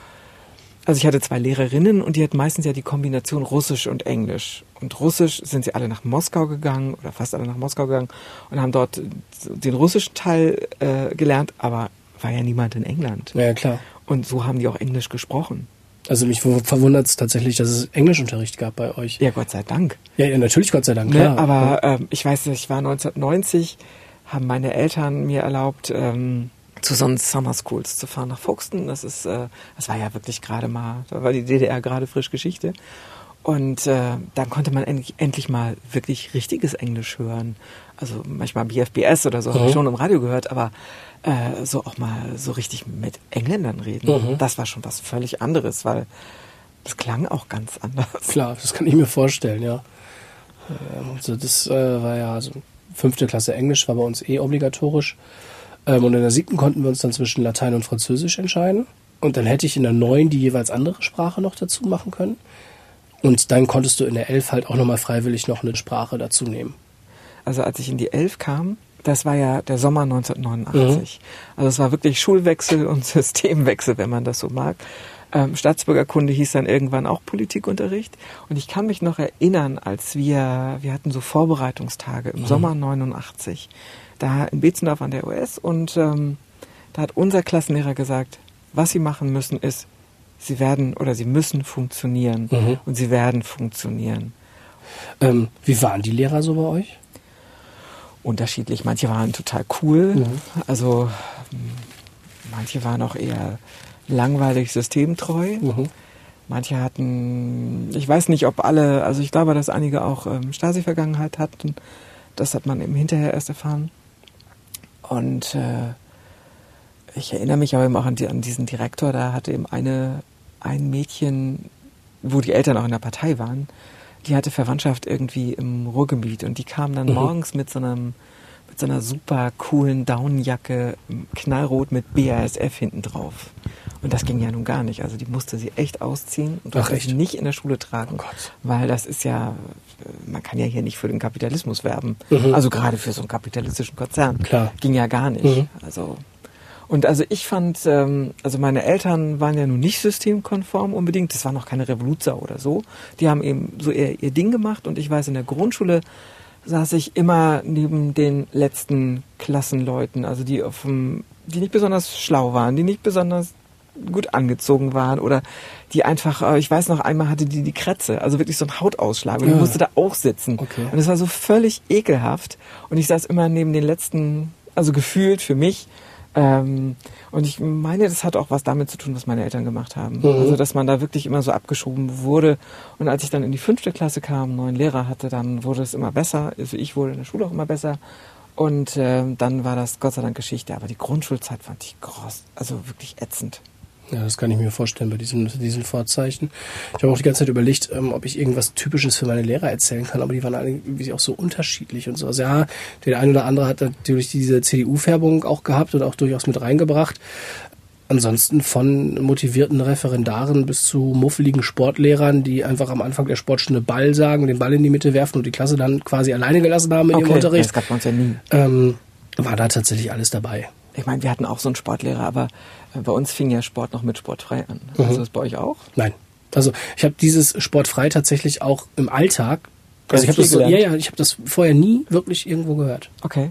also 0.86 0.98
ich 0.98 1.06
hatte 1.06 1.20
zwei 1.20 1.38
Lehrerinnen 1.38 2.00
und 2.00 2.16
die 2.16 2.24
hatten 2.24 2.38
meistens 2.38 2.64
ja 2.64 2.72
die 2.72 2.82
Kombination 2.82 3.42
Russisch 3.42 3.86
und 3.86 4.06
Englisch. 4.06 4.64
Und 4.80 4.98
Russisch 5.00 5.42
sind 5.44 5.64
sie 5.64 5.74
alle 5.74 5.88
nach 5.88 6.04
Moskau 6.04 6.46
gegangen 6.46 6.94
oder 6.94 7.12
fast 7.12 7.34
alle 7.34 7.46
nach 7.46 7.56
Moskau 7.56 7.86
gegangen 7.86 8.08
und 8.50 8.60
haben 8.60 8.72
dort 8.72 9.00
den 9.44 9.74
russischen 9.74 10.14
Teil 10.14 10.68
äh, 10.78 11.14
gelernt, 11.14 11.52
aber 11.58 11.90
war 12.20 12.30
ja 12.30 12.42
niemand 12.42 12.74
in 12.74 12.84
England. 12.84 13.32
Ja, 13.34 13.52
klar. 13.54 13.78
Und 14.06 14.26
so 14.26 14.44
haben 14.44 14.58
die 14.58 14.68
auch 14.68 14.76
Englisch 14.76 15.08
gesprochen. 15.08 15.66
Also 16.08 16.26
mich 16.26 16.40
verwundert 16.40 17.06
es 17.06 17.16
tatsächlich, 17.16 17.56
dass 17.56 17.68
es 17.68 17.84
Englischunterricht 17.92 18.58
gab 18.58 18.76
bei 18.76 18.96
euch. 18.96 19.18
Ja, 19.20 19.30
Gott 19.30 19.50
sei 19.50 19.62
Dank. 19.62 19.98
Ja, 20.16 20.26
ja 20.26 20.38
natürlich 20.38 20.72
Gott 20.72 20.84
sei 20.84 20.94
Dank, 20.94 21.10
ne, 21.10 21.20
klar. 21.20 21.34
Ne, 21.34 21.38
aber 21.40 21.84
ähm, 21.84 22.08
ich 22.10 22.24
weiß 22.24 22.46
nicht, 22.46 22.64
ich 22.64 22.70
war 22.70 22.78
1990, 22.78 23.76
haben 24.26 24.46
meine 24.46 24.74
Eltern 24.74 25.26
mir 25.26 25.42
erlaubt, 25.42 25.92
ähm, 25.94 26.50
zu 26.80 26.94
so 26.94 27.14
Summer 27.16 27.52
Schools 27.54 27.98
zu 27.98 28.06
fahren 28.06 28.28
nach 28.28 28.38
Folkestone. 28.38 28.86
Das 28.86 29.04
ist, 29.04 29.26
äh, 29.26 29.48
das 29.76 29.88
war 29.88 29.96
ja 29.96 30.12
wirklich 30.14 30.40
gerade 30.40 30.68
mal, 30.68 31.04
da 31.10 31.22
war 31.22 31.32
die 31.32 31.44
DDR 31.44 31.80
gerade 31.80 32.06
frisch 32.06 32.30
Geschichte. 32.30 32.72
Und 33.42 33.86
äh, 33.86 34.16
dann 34.34 34.50
konnte 34.50 34.70
man 34.70 34.84
endlich, 34.84 35.14
endlich 35.16 35.48
mal 35.48 35.76
wirklich 35.92 36.34
richtiges 36.34 36.74
Englisch 36.74 37.18
hören. 37.18 37.56
Also 37.96 38.22
manchmal 38.26 38.66
BFBS 38.66 39.26
oder 39.26 39.40
so 39.40 39.50
mhm. 39.50 39.54
habe 39.54 39.66
ich 39.66 39.72
schon 39.72 39.86
im 39.86 39.94
Radio 39.94 40.20
gehört, 40.20 40.50
aber 40.50 40.72
äh, 41.22 41.64
so 41.64 41.84
auch 41.84 41.98
mal 41.98 42.36
so 42.36 42.52
richtig 42.52 42.86
mit 42.86 43.18
Engländern 43.30 43.80
reden, 43.80 44.10
mhm. 44.10 44.38
das 44.38 44.58
war 44.58 44.66
schon 44.66 44.84
was 44.84 45.00
völlig 45.00 45.42
anderes, 45.42 45.84
weil 45.84 46.06
das 46.84 46.96
klang 46.96 47.26
auch 47.26 47.48
ganz 47.48 47.78
anders. 47.82 48.06
Klar, 48.28 48.56
das 48.60 48.72
kann 48.72 48.86
ich 48.86 48.94
mir 48.94 49.06
vorstellen, 49.06 49.62
ja. 49.62 49.82
Also 51.14 51.36
das 51.36 51.66
äh, 51.66 52.02
war 52.02 52.16
ja, 52.16 52.34
also 52.34 52.52
fünfte 52.94 53.26
Klasse 53.26 53.54
Englisch 53.54 53.88
war 53.88 53.96
bei 53.96 54.02
uns 54.02 54.26
eh 54.26 54.38
obligatorisch. 54.38 55.16
Ähm, 55.86 56.04
und 56.04 56.14
in 56.14 56.20
der 56.20 56.30
siebten 56.30 56.56
konnten 56.56 56.82
wir 56.82 56.88
uns 56.88 57.00
dann 57.00 57.12
zwischen 57.12 57.42
Latein 57.42 57.74
und 57.74 57.84
Französisch 57.84 58.38
entscheiden. 58.38 58.86
Und 59.20 59.36
dann 59.36 59.46
hätte 59.46 59.66
ich 59.66 59.76
in 59.76 59.82
der 59.82 59.92
neun 59.92 60.30
die 60.30 60.40
jeweils 60.40 60.70
andere 60.70 61.02
Sprache 61.02 61.40
noch 61.40 61.54
dazu 61.54 61.84
machen 61.86 62.10
können. 62.10 62.36
Und 63.22 63.50
dann 63.50 63.66
konntest 63.66 64.00
du 64.00 64.04
in 64.04 64.14
der 64.14 64.30
elf 64.30 64.52
halt 64.52 64.66
auch 64.66 64.76
nochmal 64.76 64.98
freiwillig 64.98 65.48
noch 65.48 65.62
eine 65.62 65.76
Sprache 65.76 66.18
dazu 66.18 66.44
nehmen. 66.44 66.74
Also 67.44 67.62
als 67.62 67.78
ich 67.78 67.88
in 67.88 67.98
die 67.98 68.12
elf 68.12 68.38
kam, 68.38 68.76
das 69.02 69.24
war 69.24 69.34
ja 69.34 69.62
der 69.62 69.78
Sommer 69.78 70.02
1989. 70.02 71.20
Mhm. 71.20 71.56
Also 71.56 71.68
es 71.68 71.78
war 71.78 71.90
wirklich 71.90 72.20
Schulwechsel 72.20 72.86
und 72.86 73.04
Systemwechsel, 73.04 73.98
wenn 73.98 74.10
man 74.10 74.24
das 74.24 74.38
so 74.38 74.48
mag. 74.48 74.76
Ähm, 75.32 75.54
Staatsbürgerkunde 75.54 76.32
hieß 76.32 76.52
dann 76.52 76.66
irgendwann 76.66 77.06
auch 77.06 77.20
Politikunterricht. 77.24 78.16
Und 78.48 78.56
ich 78.56 78.68
kann 78.68 78.86
mich 78.86 79.00
noch 79.00 79.18
erinnern, 79.18 79.78
als 79.78 80.16
wir, 80.16 80.78
wir 80.80 80.92
hatten 80.92 81.10
so 81.10 81.20
Vorbereitungstage 81.20 82.30
im 82.30 82.42
mhm. 82.42 82.46
Sommer 82.46 82.74
89 82.74 83.68
da 84.20 84.44
in 84.44 84.60
Betzendorf 84.60 85.02
an 85.02 85.10
der 85.10 85.26
US 85.26 85.58
und 85.58 85.96
ähm, 85.96 86.36
da 86.92 87.02
hat 87.02 87.16
unser 87.16 87.42
Klassenlehrer 87.42 87.94
gesagt, 87.94 88.38
was 88.72 88.90
sie 88.90 88.98
machen 88.98 89.32
müssen 89.32 89.58
ist, 89.58 89.86
sie 90.40 90.58
werden 90.58 90.94
oder 90.94 91.14
sie 91.14 91.26
müssen 91.26 91.62
funktionieren 91.62 92.48
mhm. 92.50 92.78
und 92.86 92.94
sie 92.94 93.10
werden 93.10 93.42
funktionieren. 93.42 94.32
Ähm, 95.20 95.48
wie 95.64 95.80
waren 95.82 96.02
die 96.02 96.10
Lehrer 96.10 96.42
so 96.42 96.54
bei 96.54 96.62
euch? 96.62 96.98
Unterschiedlich. 98.22 98.84
Manche 98.84 99.08
waren 99.08 99.32
total 99.32 99.64
cool, 99.82 100.14
mhm. 100.16 100.40
also 100.66 101.10
manche 102.50 102.82
waren 102.82 103.02
auch 103.02 103.16
eher 103.16 103.58
langweilig 104.08 104.72
systemtreu. 104.72 105.58
Mhm. 105.60 105.88
Manche 106.48 106.80
hatten, 106.80 107.94
ich 107.94 108.08
weiß 108.08 108.28
nicht, 108.28 108.44
ob 108.46 108.64
alle, 108.64 109.04
also 109.04 109.22
ich 109.22 109.30
glaube, 109.30 109.54
dass 109.54 109.68
einige 109.68 110.04
auch 110.04 110.26
ähm, 110.26 110.52
Stasi-Vergangenheit 110.52 111.38
hatten. 111.38 111.76
Das 112.34 112.54
hat 112.54 112.66
man 112.66 112.80
eben 112.80 112.94
hinterher 112.94 113.32
erst 113.32 113.50
erfahren. 113.50 113.92
Und 115.02 115.54
äh, 115.54 115.94
ich 117.14 117.32
erinnere 117.32 117.56
mich 117.56 117.74
aber 117.74 117.84
eben 117.84 117.96
auch 117.96 118.04
an, 118.04 118.16
die, 118.16 118.26
an, 118.28 118.40
diesen 118.40 118.66
Direktor, 118.66 119.12
da 119.12 119.32
hatte 119.32 119.52
eben 119.52 119.66
eine, 119.66 120.22
ein 120.60 120.90
Mädchen, 120.90 121.70
wo 122.22 122.40
die 122.40 122.52
Eltern 122.52 122.76
auch 122.76 122.84
in 122.84 122.90
der 122.90 122.98
Partei 122.98 123.38
waren, 123.38 123.68
die 124.26 124.36
hatte 124.36 124.50
Verwandtschaft 124.50 125.06
irgendwie 125.06 125.54
im 125.54 125.86
Ruhrgebiet 125.86 126.44
und 126.44 126.58
die 126.58 126.64
kam 126.64 126.94
dann 126.94 127.08
mhm. 127.08 127.14
morgens 127.14 127.54
mit 127.54 127.70
so 127.70 127.78
einem 127.78 128.14
mit 128.68 128.78
so 128.78 128.86
einer 128.86 129.00
super 129.00 129.50
coolen 129.58 130.06
Daunenjacke, 130.06 130.96
knallrot 131.34 131.90
mit 131.90 132.14
BASF 132.14 132.76
hinten 132.76 133.02
drauf. 133.02 133.50
Und 134.00 134.12
das 134.12 134.24
ging 134.24 134.40
ja 134.40 134.52
nun 134.52 134.64
gar 134.64 134.84
nicht. 134.84 135.02
Also 135.02 135.16
die 135.16 135.26
musste 135.26 135.58
sie 135.58 135.72
echt 135.74 136.00
ausziehen 136.00 136.60
und 136.62 136.76
Ach, 136.76 136.90
echt? 136.90 137.12
nicht 137.12 137.34
in 137.34 137.44
der 137.44 137.52
Schule 137.52 137.78
tragen. 137.78 138.18
Oh 138.18 138.24
weil 138.62 138.86
das 138.86 139.06
ist 139.06 139.24
ja, 139.24 139.56
man 140.24 140.42
kann 140.42 140.58
ja 140.58 140.66
hier 140.66 140.82
nicht 140.82 140.96
für 140.96 141.08
den 141.08 141.18
Kapitalismus 141.18 141.82
werben. 141.82 142.16
Mhm. 142.30 142.54
Also 142.54 142.70
gerade 142.70 142.96
für 142.96 143.12
so 143.12 143.22
einen 143.22 143.28
kapitalistischen 143.28 143.96
Konzern. 143.96 144.38
Klar. 144.38 144.72
Ging 144.80 144.94
ja 144.94 145.08
gar 145.08 145.30
nicht. 145.30 145.44
Mhm. 145.44 145.68
Also 145.82 146.16
und 146.90 147.06
also 147.06 147.22
ich 147.28 147.46
fand, 147.46 147.86
ähm, 147.86 148.34
also 148.42 148.58
meine 148.58 148.82
Eltern 148.82 149.38
waren 149.38 149.56
ja 149.56 149.64
nun 149.64 149.78
nicht 149.78 150.00
systemkonform 150.00 150.92
unbedingt. 150.92 151.32
Das 151.32 151.44
war 151.44 151.52
noch 151.52 151.64
keine 151.64 151.86
Revoluzer 151.86 152.42
oder 152.42 152.58
so. 152.58 152.82
Die 153.20 153.28
haben 153.28 153.44
eben 153.44 153.74
so 153.80 153.92
ihr, 153.92 154.20
ihr 154.20 154.32
Ding 154.32 154.50
gemacht 154.50 154.88
und 154.88 154.98
ich 154.98 155.08
weiß, 155.08 155.28
in 155.28 155.34
der 155.34 155.44
Grundschule 155.44 156.00
saß 156.64 156.94
ich 156.94 157.16
immer 157.16 157.62
neben 157.64 158.12
den 158.12 158.48
letzten 158.50 159.22
Klassenleuten, 159.38 160.24
also 160.24 160.42
die 160.42 160.64
auf 160.64 160.82
dem, 160.82 161.22
die 161.46 161.60
nicht 161.60 161.70
besonders 161.70 162.18
schlau 162.18 162.54
waren, 162.54 162.74
die 162.74 162.82
nicht 162.82 163.04
besonders 163.04 163.54
gut 164.10 164.34
angezogen 164.34 164.92
waren 164.92 165.20
oder 165.20 165.42
die 165.92 166.04
einfach, 166.04 166.42
äh, 166.42 166.58
ich 166.58 166.68
weiß 166.72 166.88
noch, 166.88 166.98
einmal 166.98 167.28
hatte 167.28 167.46
die 167.46 167.62
die 167.62 167.70
Krätze, 167.70 168.20
also 168.20 168.40
wirklich 168.40 168.56
so 168.56 168.64
ein 168.64 168.80
Hautausschlag 168.80 169.40
und 169.40 169.46
ja. 169.46 169.54
die 169.54 169.60
musste 169.60 169.78
da 169.78 169.90
auch 169.94 170.16
sitzen. 170.16 170.58
Okay. 170.58 170.88
Und 170.90 170.98
es 170.98 171.06
war 171.06 171.16
so 171.16 171.26
völlig 171.26 171.82
ekelhaft 171.88 172.58
und 172.88 172.96
ich 172.98 173.06
saß 173.06 173.26
immer 173.26 173.48
neben 173.48 173.72
den 173.72 173.84
letzten, 173.84 174.52
also 174.74 174.90
gefühlt 174.90 175.40
für 175.40 175.54
mich, 175.54 175.86
ähm, 176.34 176.96
und 177.32 177.44
ich 177.44 177.58
meine, 177.58 178.04
das 178.04 178.22
hat 178.22 178.36
auch 178.36 178.50
was 178.50 178.62
damit 178.62 178.90
zu 178.90 178.96
tun, 178.98 179.14
was 179.16 179.26
meine 179.26 179.42
Eltern 179.42 179.64
gemacht 179.64 179.96
haben. 179.96 180.18
Mhm. 180.18 180.26
Also, 180.26 180.56
dass 180.56 180.74
man 180.74 180.86
da 180.86 181.00
wirklich 181.00 181.26
immer 181.26 181.42
so 181.42 181.50
abgeschoben 181.50 182.22
wurde. 182.22 182.58
Und 182.98 183.08
als 183.08 183.24
ich 183.24 183.30
dann 183.30 183.42
in 183.42 183.52
die 183.52 183.58
fünfte 183.58 183.92
Klasse 183.92 184.20
kam, 184.20 184.50
einen 184.50 184.56
neuen 184.56 184.76
Lehrer 184.76 185.08
hatte, 185.08 185.28
dann 185.28 185.64
wurde 185.64 185.82
es 185.82 185.94
immer 185.94 186.12
besser. 186.12 186.52
Also 186.56 186.76
ich 186.76 186.96
wurde 186.96 187.12
in 187.12 187.18
der 187.18 187.24
Schule 187.24 187.46
auch 187.46 187.50
immer 187.50 187.66
besser. 187.66 187.98
Und 188.54 188.96
äh, 188.96 189.24
dann 189.36 189.64
war 189.64 189.74
das 189.74 189.98
Gott 189.98 190.14
sei 190.14 190.22
Dank 190.22 190.36
Geschichte. 190.36 190.76
Aber 190.76 190.86
die 190.86 190.98
Grundschulzeit 190.98 191.62
fand 191.62 191.82
ich 191.82 192.00
groß, 192.00 192.44
also 192.54 192.86
wirklich 192.86 193.16
ätzend. 193.20 193.60
Ja, 194.12 194.24
das 194.24 194.36
kann 194.36 194.50
ich 194.50 194.58
mir 194.58 194.70
vorstellen 194.70 195.10
bei 195.10 195.16
diesen, 195.16 195.46
diesen 195.60 195.84
Vorzeichen. 195.84 196.50
Ich 196.96 197.02
habe 197.02 197.12
auch 197.12 197.16
die 197.16 197.22
ganze 197.22 197.40
Zeit 197.40 197.48
überlegt, 197.48 197.90
ähm, 197.92 198.12
ob 198.12 198.24
ich 198.24 198.38
irgendwas 198.38 198.74
Typisches 198.74 199.16
für 199.16 199.26
meine 199.26 199.42
Lehrer 199.42 199.70
erzählen 199.70 200.04
kann, 200.04 200.20
aber 200.22 200.32
die 200.32 200.42
waren 200.42 200.54
alle 200.54 200.70
irgendwie 200.70 201.12
auch 201.12 201.20
so 201.20 201.32
unterschiedlich 201.32 202.08
und 202.08 202.16
so. 202.16 202.26
Also 202.26 202.42
ja, 202.42 202.66
der 203.04 203.20
eine 203.20 203.30
oder 203.30 203.44
andere 203.44 203.66
hat 203.66 203.80
natürlich 203.80 204.30
diese 204.30 204.60
CDU-Färbung 204.60 205.44
auch 205.44 205.62
gehabt 205.62 205.94
und 205.94 206.02
auch 206.02 206.14
durchaus 206.14 206.46
mit 206.46 206.60
reingebracht. 206.60 207.20
Ansonsten 208.08 208.60
von 208.60 209.22
motivierten 209.22 209.80
Referendaren 209.80 210.66
bis 210.66 210.84
zu 210.84 210.98
muffeligen 210.98 211.62
Sportlehrern, 211.62 212.42
die 212.42 212.64
einfach 212.64 212.90
am 212.90 213.02
Anfang 213.02 213.26
der 213.26 213.36
Sportstunde 213.36 213.80
Ball 213.80 214.14
sagen, 214.14 214.48
den 214.48 214.58
Ball 214.58 214.72
in 214.72 214.82
die 214.82 214.90
Mitte 214.90 215.14
werfen 215.14 215.38
und 215.38 215.46
die 215.46 215.52
Klasse 215.52 215.76
dann 215.76 216.02
quasi 216.02 216.32
alleine 216.32 216.60
gelassen 216.60 216.92
haben 216.92 217.10
in 217.10 217.16
okay, 217.16 217.26
ihrem 217.26 217.34
Unterricht. 217.36 217.66
Das 217.66 217.72
gab 217.72 217.88
uns 217.88 218.02
ja 218.02 218.10
nie. 218.10 218.34
Ähm, 218.50 218.96
war 219.36 219.54
da 219.54 219.68
tatsächlich 219.68 220.10
alles 220.10 220.30
dabei. 220.30 220.68
Ich 220.94 221.06
meine, 221.06 221.22
wir 221.22 221.30
hatten 221.30 221.46
auch 221.46 221.60
so 221.60 221.68
einen 221.68 221.76
Sportlehrer, 221.76 222.24
aber 222.24 222.48
bei 222.94 223.12
uns 223.12 223.32
fing 223.32 223.50
ja 223.50 223.62
Sport 223.62 223.92
noch 223.92 224.02
mit 224.02 224.18
sportfrei 224.18 224.64
an. 224.68 224.80
Mhm. 224.96 225.04
Also 225.04 225.22
ist 225.22 225.32
bei 225.32 225.40
euch 225.40 225.56
auch? 225.56 225.76
Nein. 225.96 226.12
Also 226.54 226.72
ich 226.96 227.04
habe 227.04 227.14
dieses 227.20 227.54
sportfrei 227.62 228.08
tatsächlich 228.08 228.62
auch 228.62 228.86
im 228.96 229.08
Alltag. 229.08 229.60
Also 230.08 230.24
ich 230.24 230.30
habe 230.30 230.42
das, 230.42 230.50
so, 230.50 230.60
ja, 230.60 230.78
ja, 230.78 230.94
ich 230.94 231.06
habe 231.06 231.16
das 231.16 231.36
vorher 231.44 231.74
nie 231.74 232.04
wirklich 232.08 232.48
irgendwo 232.48 232.74
gehört. 232.74 233.10
Okay. 233.22 233.50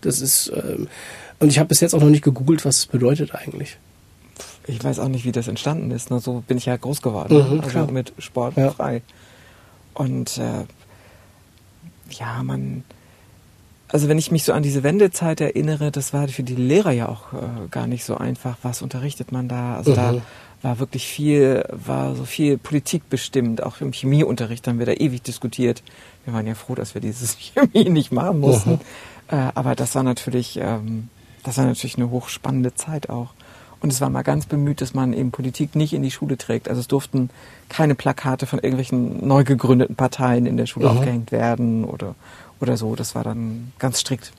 Das 0.00 0.20
ist 0.20 0.50
ähm, 0.54 0.88
und 1.38 1.48
ich 1.48 1.58
habe 1.58 1.68
bis 1.68 1.80
jetzt 1.80 1.94
auch 1.94 2.00
noch 2.00 2.08
nicht 2.08 2.24
gegoogelt, 2.24 2.64
was 2.64 2.78
es 2.78 2.86
bedeutet 2.86 3.34
eigentlich. 3.34 3.76
Ich 4.66 4.82
weiß 4.82 5.00
auch 5.00 5.08
nicht, 5.08 5.24
wie 5.24 5.32
das 5.32 5.48
entstanden 5.48 5.90
ist. 5.90 6.08
Nur 6.08 6.20
so 6.20 6.42
bin 6.46 6.56
ich 6.56 6.66
ja 6.66 6.76
groß 6.76 7.02
geworden. 7.02 7.34
Mhm, 7.34 7.60
also 7.60 7.70
klar. 7.70 7.90
mit 7.90 8.12
Sport 8.18 8.56
ja. 8.56 8.72
Und 9.94 10.38
äh, 10.38 10.64
ja, 12.10 12.42
man. 12.42 12.84
Also 13.92 14.08
wenn 14.08 14.18
ich 14.18 14.30
mich 14.30 14.44
so 14.44 14.52
an 14.52 14.62
diese 14.62 14.82
Wendezeit 14.82 15.40
erinnere, 15.40 15.90
das 15.90 16.12
war 16.12 16.26
für 16.28 16.42
die 16.42 16.54
Lehrer 16.54 16.92
ja 16.92 17.08
auch 17.08 17.32
äh, 17.32 17.68
gar 17.70 17.86
nicht 17.86 18.04
so 18.04 18.16
einfach. 18.16 18.56
Was 18.62 18.82
unterrichtet 18.82 19.32
man 19.32 19.48
da? 19.48 19.76
Also 19.76 19.92
mhm. 19.92 19.96
da 19.96 20.14
war 20.62 20.78
wirklich 20.78 21.06
viel, 21.06 21.64
war 21.70 22.14
so 22.14 22.24
viel 22.24 22.56
Politik 22.56 23.08
bestimmt. 23.10 23.62
Auch 23.62 23.80
im 23.80 23.92
Chemieunterricht 23.92 24.66
haben 24.66 24.78
wir 24.78 24.86
da 24.86 24.92
ewig 24.92 25.22
diskutiert. 25.22 25.82
Wir 26.24 26.32
waren 26.34 26.46
ja 26.46 26.54
froh, 26.54 26.74
dass 26.74 26.94
wir 26.94 27.00
dieses 27.00 27.36
Chemie 27.54 27.90
nicht 27.90 28.12
machen 28.12 28.40
mussten. 28.40 28.70
Mhm. 28.70 28.80
Äh, 29.28 29.50
aber 29.54 29.74
das 29.74 29.94
war 29.94 30.02
natürlich 30.02 30.58
ähm, 30.60 31.08
das 31.42 31.58
war 31.58 31.64
natürlich 31.64 31.96
eine 31.96 32.10
hochspannende 32.10 32.74
Zeit 32.74 33.10
auch. 33.10 33.30
Und 33.80 33.92
es 33.92 34.00
war 34.00 34.10
mal 34.10 34.22
ganz 34.22 34.46
bemüht, 34.46 34.80
dass 34.80 34.94
man 34.94 35.12
eben 35.12 35.32
Politik 35.32 35.74
nicht 35.74 35.92
in 35.92 36.02
die 36.02 36.12
Schule 36.12 36.38
trägt. 36.38 36.68
Also 36.68 36.80
es 36.80 36.86
durften 36.86 37.30
keine 37.68 37.96
Plakate 37.96 38.46
von 38.46 38.60
irgendwelchen 38.60 39.26
neu 39.26 39.42
gegründeten 39.42 39.96
Parteien 39.96 40.46
in 40.46 40.56
der 40.56 40.66
Schule 40.66 40.88
mhm. 40.88 40.96
aufgehängt 40.98 41.32
werden 41.32 41.84
oder, 41.84 42.14
oder 42.62 42.76
so. 42.76 42.94
Das 42.94 43.14
war 43.14 43.24
dann 43.24 43.72
ganz 43.78 44.00
strikt. 44.00 44.32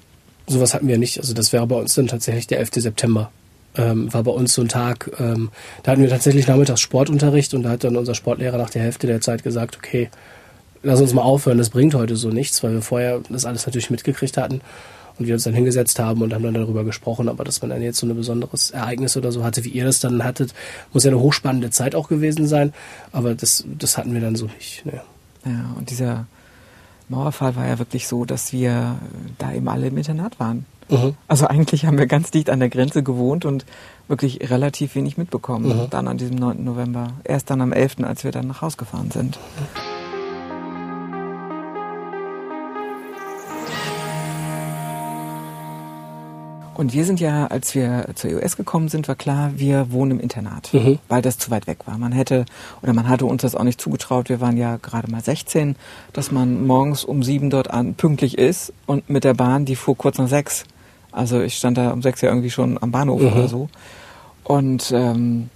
Sowas 0.48 0.74
hatten 0.74 0.88
wir 0.88 0.98
nicht. 0.98 1.20
Also 1.20 1.34
das 1.34 1.54
wäre 1.54 1.68
bei 1.68 1.76
uns 1.76 1.94
dann 1.96 2.08
tatsächlich 2.08 2.48
der 2.48 2.60
11. 2.60 2.72
September. 2.76 3.32
Ähm, 3.76 4.14
war 4.14 4.24
bei 4.24 4.32
uns 4.32 4.54
so 4.54 4.62
ein 4.62 4.68
Tag, 4.68 5.10
ähm, 5.20 5.50
da 5.82 5.92
hatten 5.92 6.04
wir 6.04 6.10
tatsächlich 6.10 6.48
nachmittags 6.48 6.80
Sportunterricht 6.80 7.56
und 7.56 7.64
da 7.64 7.70
hat 7.72 7.84
dann 7.84 7.98
unser 7.98 8.14
Sportlehrer 8.14 8.60
nach 8.60 8.70
der 8.70 8.84
Hälfte 8.84 9.08
der 9.08 9.20
Zeit 9.20 9.44
gesagt, 9.44 9.78
okay, 9.78 10.12
lass 10.84 11.02
uns 11.02 11.14
mal 11.14 11.24
aufhören, 11.24 11.58
das 11.58 11.72
bringt 11.72 11.96
heute 11.96 12.16
so 12.16 12.30
nichts, 12.30 12.62
weil 12.62 12.74
wir 12.74 12.82
vorher 12.84 13.22
das 13.30 13.46
alles 13.46 13.66
natürlich 13.66 13.90
mitgekriegt 13.90 14.38
hatten 14.38 14.62
und 15.18 15.26
wir 15.26 15.34
uns 15.34 15.44
dann 15.44 15.56
hingesetzt 15.56 15.98
haben 15.98 16.22
und 16.22 16.36
haben 16.36 16.44
dann 16.44 16.54
darüber 16.54 16.84
gesprochen, 16.84 17.30
aber 17.30 17.44
dass 17.44 17.62
man 17.62 17.72
dann 17.72 17.82
jetzt 17.82 17.98
so 17.98 18.06
ein 18.06 18.16
besonderes 18.16 18.70
Ereignis 18.70 19.18
oder 19.18 19.32
so 19.32 19.44
hatte, 19.44 19.64
wie 19.64 19.70
ihr 19.70 19.86
das 19.86 20.00
dann 20.00 20.24
hattet, 20.24 20.54
muss 20.92 21.04
ja 21.04 21.10
eine 21.10 21.20
hochspannende 21.20 21.72
Zeit 21.72 21.96
auch 21.96 22.10
gewesen 22.10 22.48
sein, 22.48 22.74
aber 23.12 23.34
das, 23.34 23.64
das 23.80 23.98
hatten 23.98 24.14
wir 24.14 24.22
dann 24.22 24.36
so 24.36 24.46
nicht. 24.46 24.86
Ne. 24.86 25.02
Ja, 25.46 25.76
und 25.78 25.90
dieser 25.90 26.28
Mauerfall 27.14 27.56
war 27.56 27.68
ja 27.68 27.80
wirklich 27.80 28.08
so, 28.08 28.26
dass 28.26 28.52
wir 28.54 28.96
da 29.38 29.54
eben 29.54 29.68
alle 29.68 29.88
im 29.88 29.98
Internat 29.98 30.40
waren. 30.40 30.66
Mhm. 30.90 31.16
Also 31.28 31.48
eigentlich 31.48 31.86
haben 31.86 31.98
wir 31.98 32.08
ganz 32.08 32.32
dicht 32.32 32.50
an 32.50 32.60
der 32.60 32.70
Grenze 32.70 33.04
gewohnt 33.04 33.46
und 33.46 33.66
wirklich 34.08 34.50
relativ 34.50 34.96
wenig 34.96 35.18
mitbekommen. 35.18 35.68
Mhm. 35.68 35.90
Dann 35.90 36.08
an 36.08 36.18
diesem 36.18 36.36
9. 36.36 36.64
November. 36.64 37.14
Erst 37.24 37.50
dann 37.50 37.62
am 37.62 37.72
11., 37.72 38.04
als 38.04 38.24
wir 38.24 38.32
dann 38.32 38.48
nach 38.48 38.62
Hause 38.62 38.78
gefahren 38.78 39.12
sind. 39.12 39.38
Mhm. 39.38 39.93
Und 46.76 46.94
wir 46.94 47.06
sind 47.06 47.20
ja, 47.20 47.48
als 47.48 47.76
wir 47.76 48.08
zur 48.16 48.32
EOS 48.32 48.58
gekommen 48.58 48.90
sind, 48.90 49.08
war 49.08 49.16
klar, 49.16 49.52
wir 49.56 49.92
wohnen 49.92 50.12
im 50.12 50.20
Internat, 50.20 50.74
mhm. 50.74 51.00
weil 51.08 51.22
das 51.22 51.38
zu 51.38 51.52
weit 51.52 51.68
weg 51.68 51.80
war. 51.86 51.98
Man 51.98 52.12
hätte, 52.12 52.46
oder 52.82 52.94
man 52.94 53.08
hatte 53.08 53.26
uns 53.26 53.44
das 53.44 53.56
auch 53.56 53.64
nicht 53.64 53.80
zugetraut, 53.80 54.30
wir 54.30 54.42
waren 54.42 54.58
ja 54.58 54.78
gerade 54.78 55.10
mal 55.10 55.22
16, 55.22 55.76
dass 56.14 56.32
man 56.32 56.66
morgens 56.66 57.04
um 57.04 57.22
sieben 57.22 57.50
dort 57.50 57.70
an, 57.70 57.94
pünktlich 57.94 58.38
ist 58.38 58.74
und 58.86 59.10
mit 59.10 59.24
der 59.24 59.36
Bahn, 59.36 59.66
die 59.66 59.76
fuhr 59.76 59.96
kurz 59.96 60.18
nach 60.18 60.28
sechs. 60.28 60.64
Also 61.12 61.42
ich 61.42 61.56
stand 61.56 61.78
da 61.78 61.92
um 61.92 62.02
sechs 62.02 62.22
ja 62.22 62.30
irgendwie 62.30 62.50
schon 62.50 62.82
am 62.82 62.92
Bahnhof 62.92 63.22
mhm. 63.22 63.28
oder 63.28 63.48
so. 63.48 63.70
Und 64.44 64.92
ähm, 64.96 65.50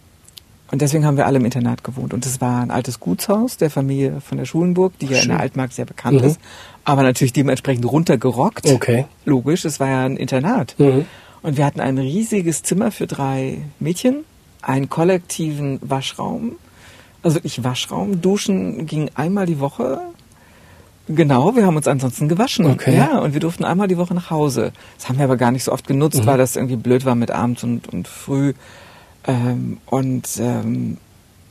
und 0.70 0.82
deswegen 0.82 1.06
haben 1.06 1.16
wir 1.16 1.26
alle 1.26 1.38
im 1.38 1.46
Internat 1.46 1.84
gewohnt. 1.84 2.14
Und 2.14 2.26
es 2.26 2.42
war 2.42 2.62
ein 2.62 2.72
altes 2.72 3.00
Gutshaus 3.00 3.58
der 3.58 3.70
Familie 3.70 4.20
von 4.20 4.38
der 4.38 4.46
Schulenburg, 4.46 5.00
die 5.00 5.06
ja 5.06 5.14
Schön. 5.14 5.24
in 5.24 5.30
der 5.30 5.40
Altmark 5.40 5.72
sehr 5.72 5.86
bekannt 5.86 6.22
mhm. 6.22 6.28
ist. 6.28 6.40
Aber 6.84 7.04
natürlich 7.04 7.34
dementsprechend 7.34 7.90
runtergerockt. 7.90 8.70
Okay. 8.70 9.06
Logisch, 9.26 9.64
es 9.64 9.80
war 9.80 9.88
ja 9.88 10.06
ein 10.06 10.18
Internat. 10.18 10.76
Mhm. 10.78 11.06
Und 11.42 11.58
wir 11.58 11.66
hatten 11.66 11.80
ein 11.80 11.98
riesiges 11.98 12.64
Zimmer 12.64 12.92
für 12.92 13.08
drei 13.08 13.60
Mädchen, 13.80 14.26
einen 14.62 14.90
kollektiven 14.90 15.80
Waschraum. 15.82 16.58
Also 17.24 17.38
wirklich 17.38 17.64
Waschraum. 17.64 18.22
Duschen 18.22 18.86
ging 18.86 19.10
einmal 19.16 19.46
die 19.46 19.60
Woche. 19.60 20.02
Genau, 21.08 21.56
wir 21.56 21.66
haben 21.66 21.78
uns 21.78 21.88
ansonsten 21.88 22.28
gewaschen. 22.28 22.66
Okay. 22.66 22.98
Ja, 22.98 23.20
und 23.20 23.34
wir 23.34 23.40
durften 23.40 23.64
einmal 23.64 23.88
die 23.88 23.98
Woche 23.98 24.14
nach 24.14 24.30
Hause. 24.30 24.74
Das 24.98 25.08
haben 25.08 25.18
wir 25.18 25.24
aber 25.24 25.38
gar 25.38 25.52
nicht 25.52 25.64
so 25.64 25.72
oft 25.72 25.88
genutzt, 25.88 26.24
mhm. 26.24 26.26
weil 26.26 26.38
das 26.38 26.58
irgendwie 26.58 26.76
blöd 26.76 27.06
war 27.06 27.16
mit 27.16 27.32
abends 27.32 27.64
und, 27.64 27.88
und 27.88 28.10
früh. 28.10 28.54
Ähm, 29.28 29.78
und 29.86 30.28
ähm, 30.40 30.98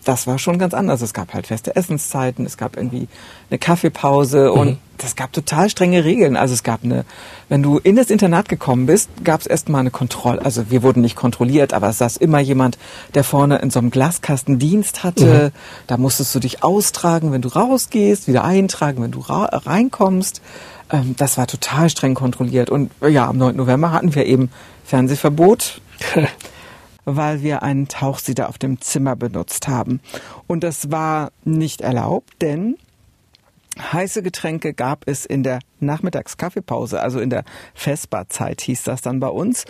das 0.06 0.26
war 0.26 0.38
schon 0.38 0.58
ganz 0.58 0.72
anders. 0.72 1.02
Es 1.02 1.12
gab 1.12 1.34
halt 1.34 1.48
feste 1.48 1.74
Essenszeiten, 1.74 2.46
es 2.46 2.56
gab 2.56 2.76
irgendwie 2.76 3.08
eine 3.50 3.58
Kaffeepause 3.58 4.52
und 4.52 4.68
mhm. 4.68 4.78
das 4.98 5.16
gab 5.16 5.32
total 5.32 5.68
strenge 5.68 6.04
Regeln. 6.04 6.36
Also 6.36 6.54
es 6.54 6.62
gab 6.62 6.84
eine, 6.84 7.04
wenn 7.48 7.62
du 7.62 7.78
in 7.78 7.96
das 7.96 8.10
Internat 8.10 8.48
gekommen 8.48 8.86
bist, 8.86 9.10
gab 9.24 9.40
es 9.40 9.46
erstmal 9.48 9.80
eine 9.80 9.90
Kontrolle. 9.90 10.44
Also 10.44 10.70
wir 10.70 10.84
wurden 10.84 11.00
nicht 11.00 11.16
kontrolliert, 11.16 11.74
aber 11.74 11.88
es 11.88 11.98
saß 11.98 12.18
immer 12.18 12.38
jemand, 12.38 12.78
der 13.14 13.24
vorne 13.24 13.58
in 13.58 13.70
so 13.70 13.80
einem 13.80 13.90
Glaskasten 13.90 14.60
Dienst 14.60 15.02
hatte. 15.02 15.52
Mhm. 15.52 15.58
Da 15.88 15.96
musstest 15.96 16.32
du 16.36 16.38
dich 16.38 16.62
austragen, 16.62 17.32
wenn 17.32 17.42
du 17.42 17.48
rausgehst, 17.48 18.28
wieder 18.28 18.44
eintragen, 18.44 19.02
wenn 19.02 19.10
du 19.10 19.24
reinkommst. 19.26 20.40
Ähm, 20.92 21.16
das 21.16 21.36
war 21.36 21.48
total 21.48 21.90
streng 21.90 22.14
kontrolliert. 22.14 22.70
Und 22.70 22.92
ja, 23.06 23.26
am 23.26 23.38
9. 23.38 23.56
November 23.56 23.90
hatten 23.90 24.14
wir 24.14 24.24
eben 24.24 24.50
Fernsehverbot. 24.84 25.80
weil 27.06 27.42
wir 27.42 27.62
einen 27.62 27.88
Tauchsieder 27.88 28.50
auf 28.50 28.58
dem 28.58 28.80
Zimmer 28.82 29.16
benutzt 29.16 29.68
haben. 29.68 30.00
Und 30.46 30.62
das 30.62 30.90
war 30.90 31.32
nicht 31.44 31.80
erlaubt, 31.80 32.34
denn 32.42 32.76
heiße 33.80 34.22
Getränke 34.22 34.74
gab 34.74 35.04
es 35.06 35.24
in 35.24 35.42
der 35.42 35.60
Nachmittagskaffeepause, 35.80 37.00
also 37.00 37.20
in 37.20 37.30
der 37.30 37.44
Vesperzeit 37.74 38.60
hieß 38.60 38.84
das 38.84 39.02
dann 39.02 39.20
bei 39.20 39.28
uns. 39.28 39.64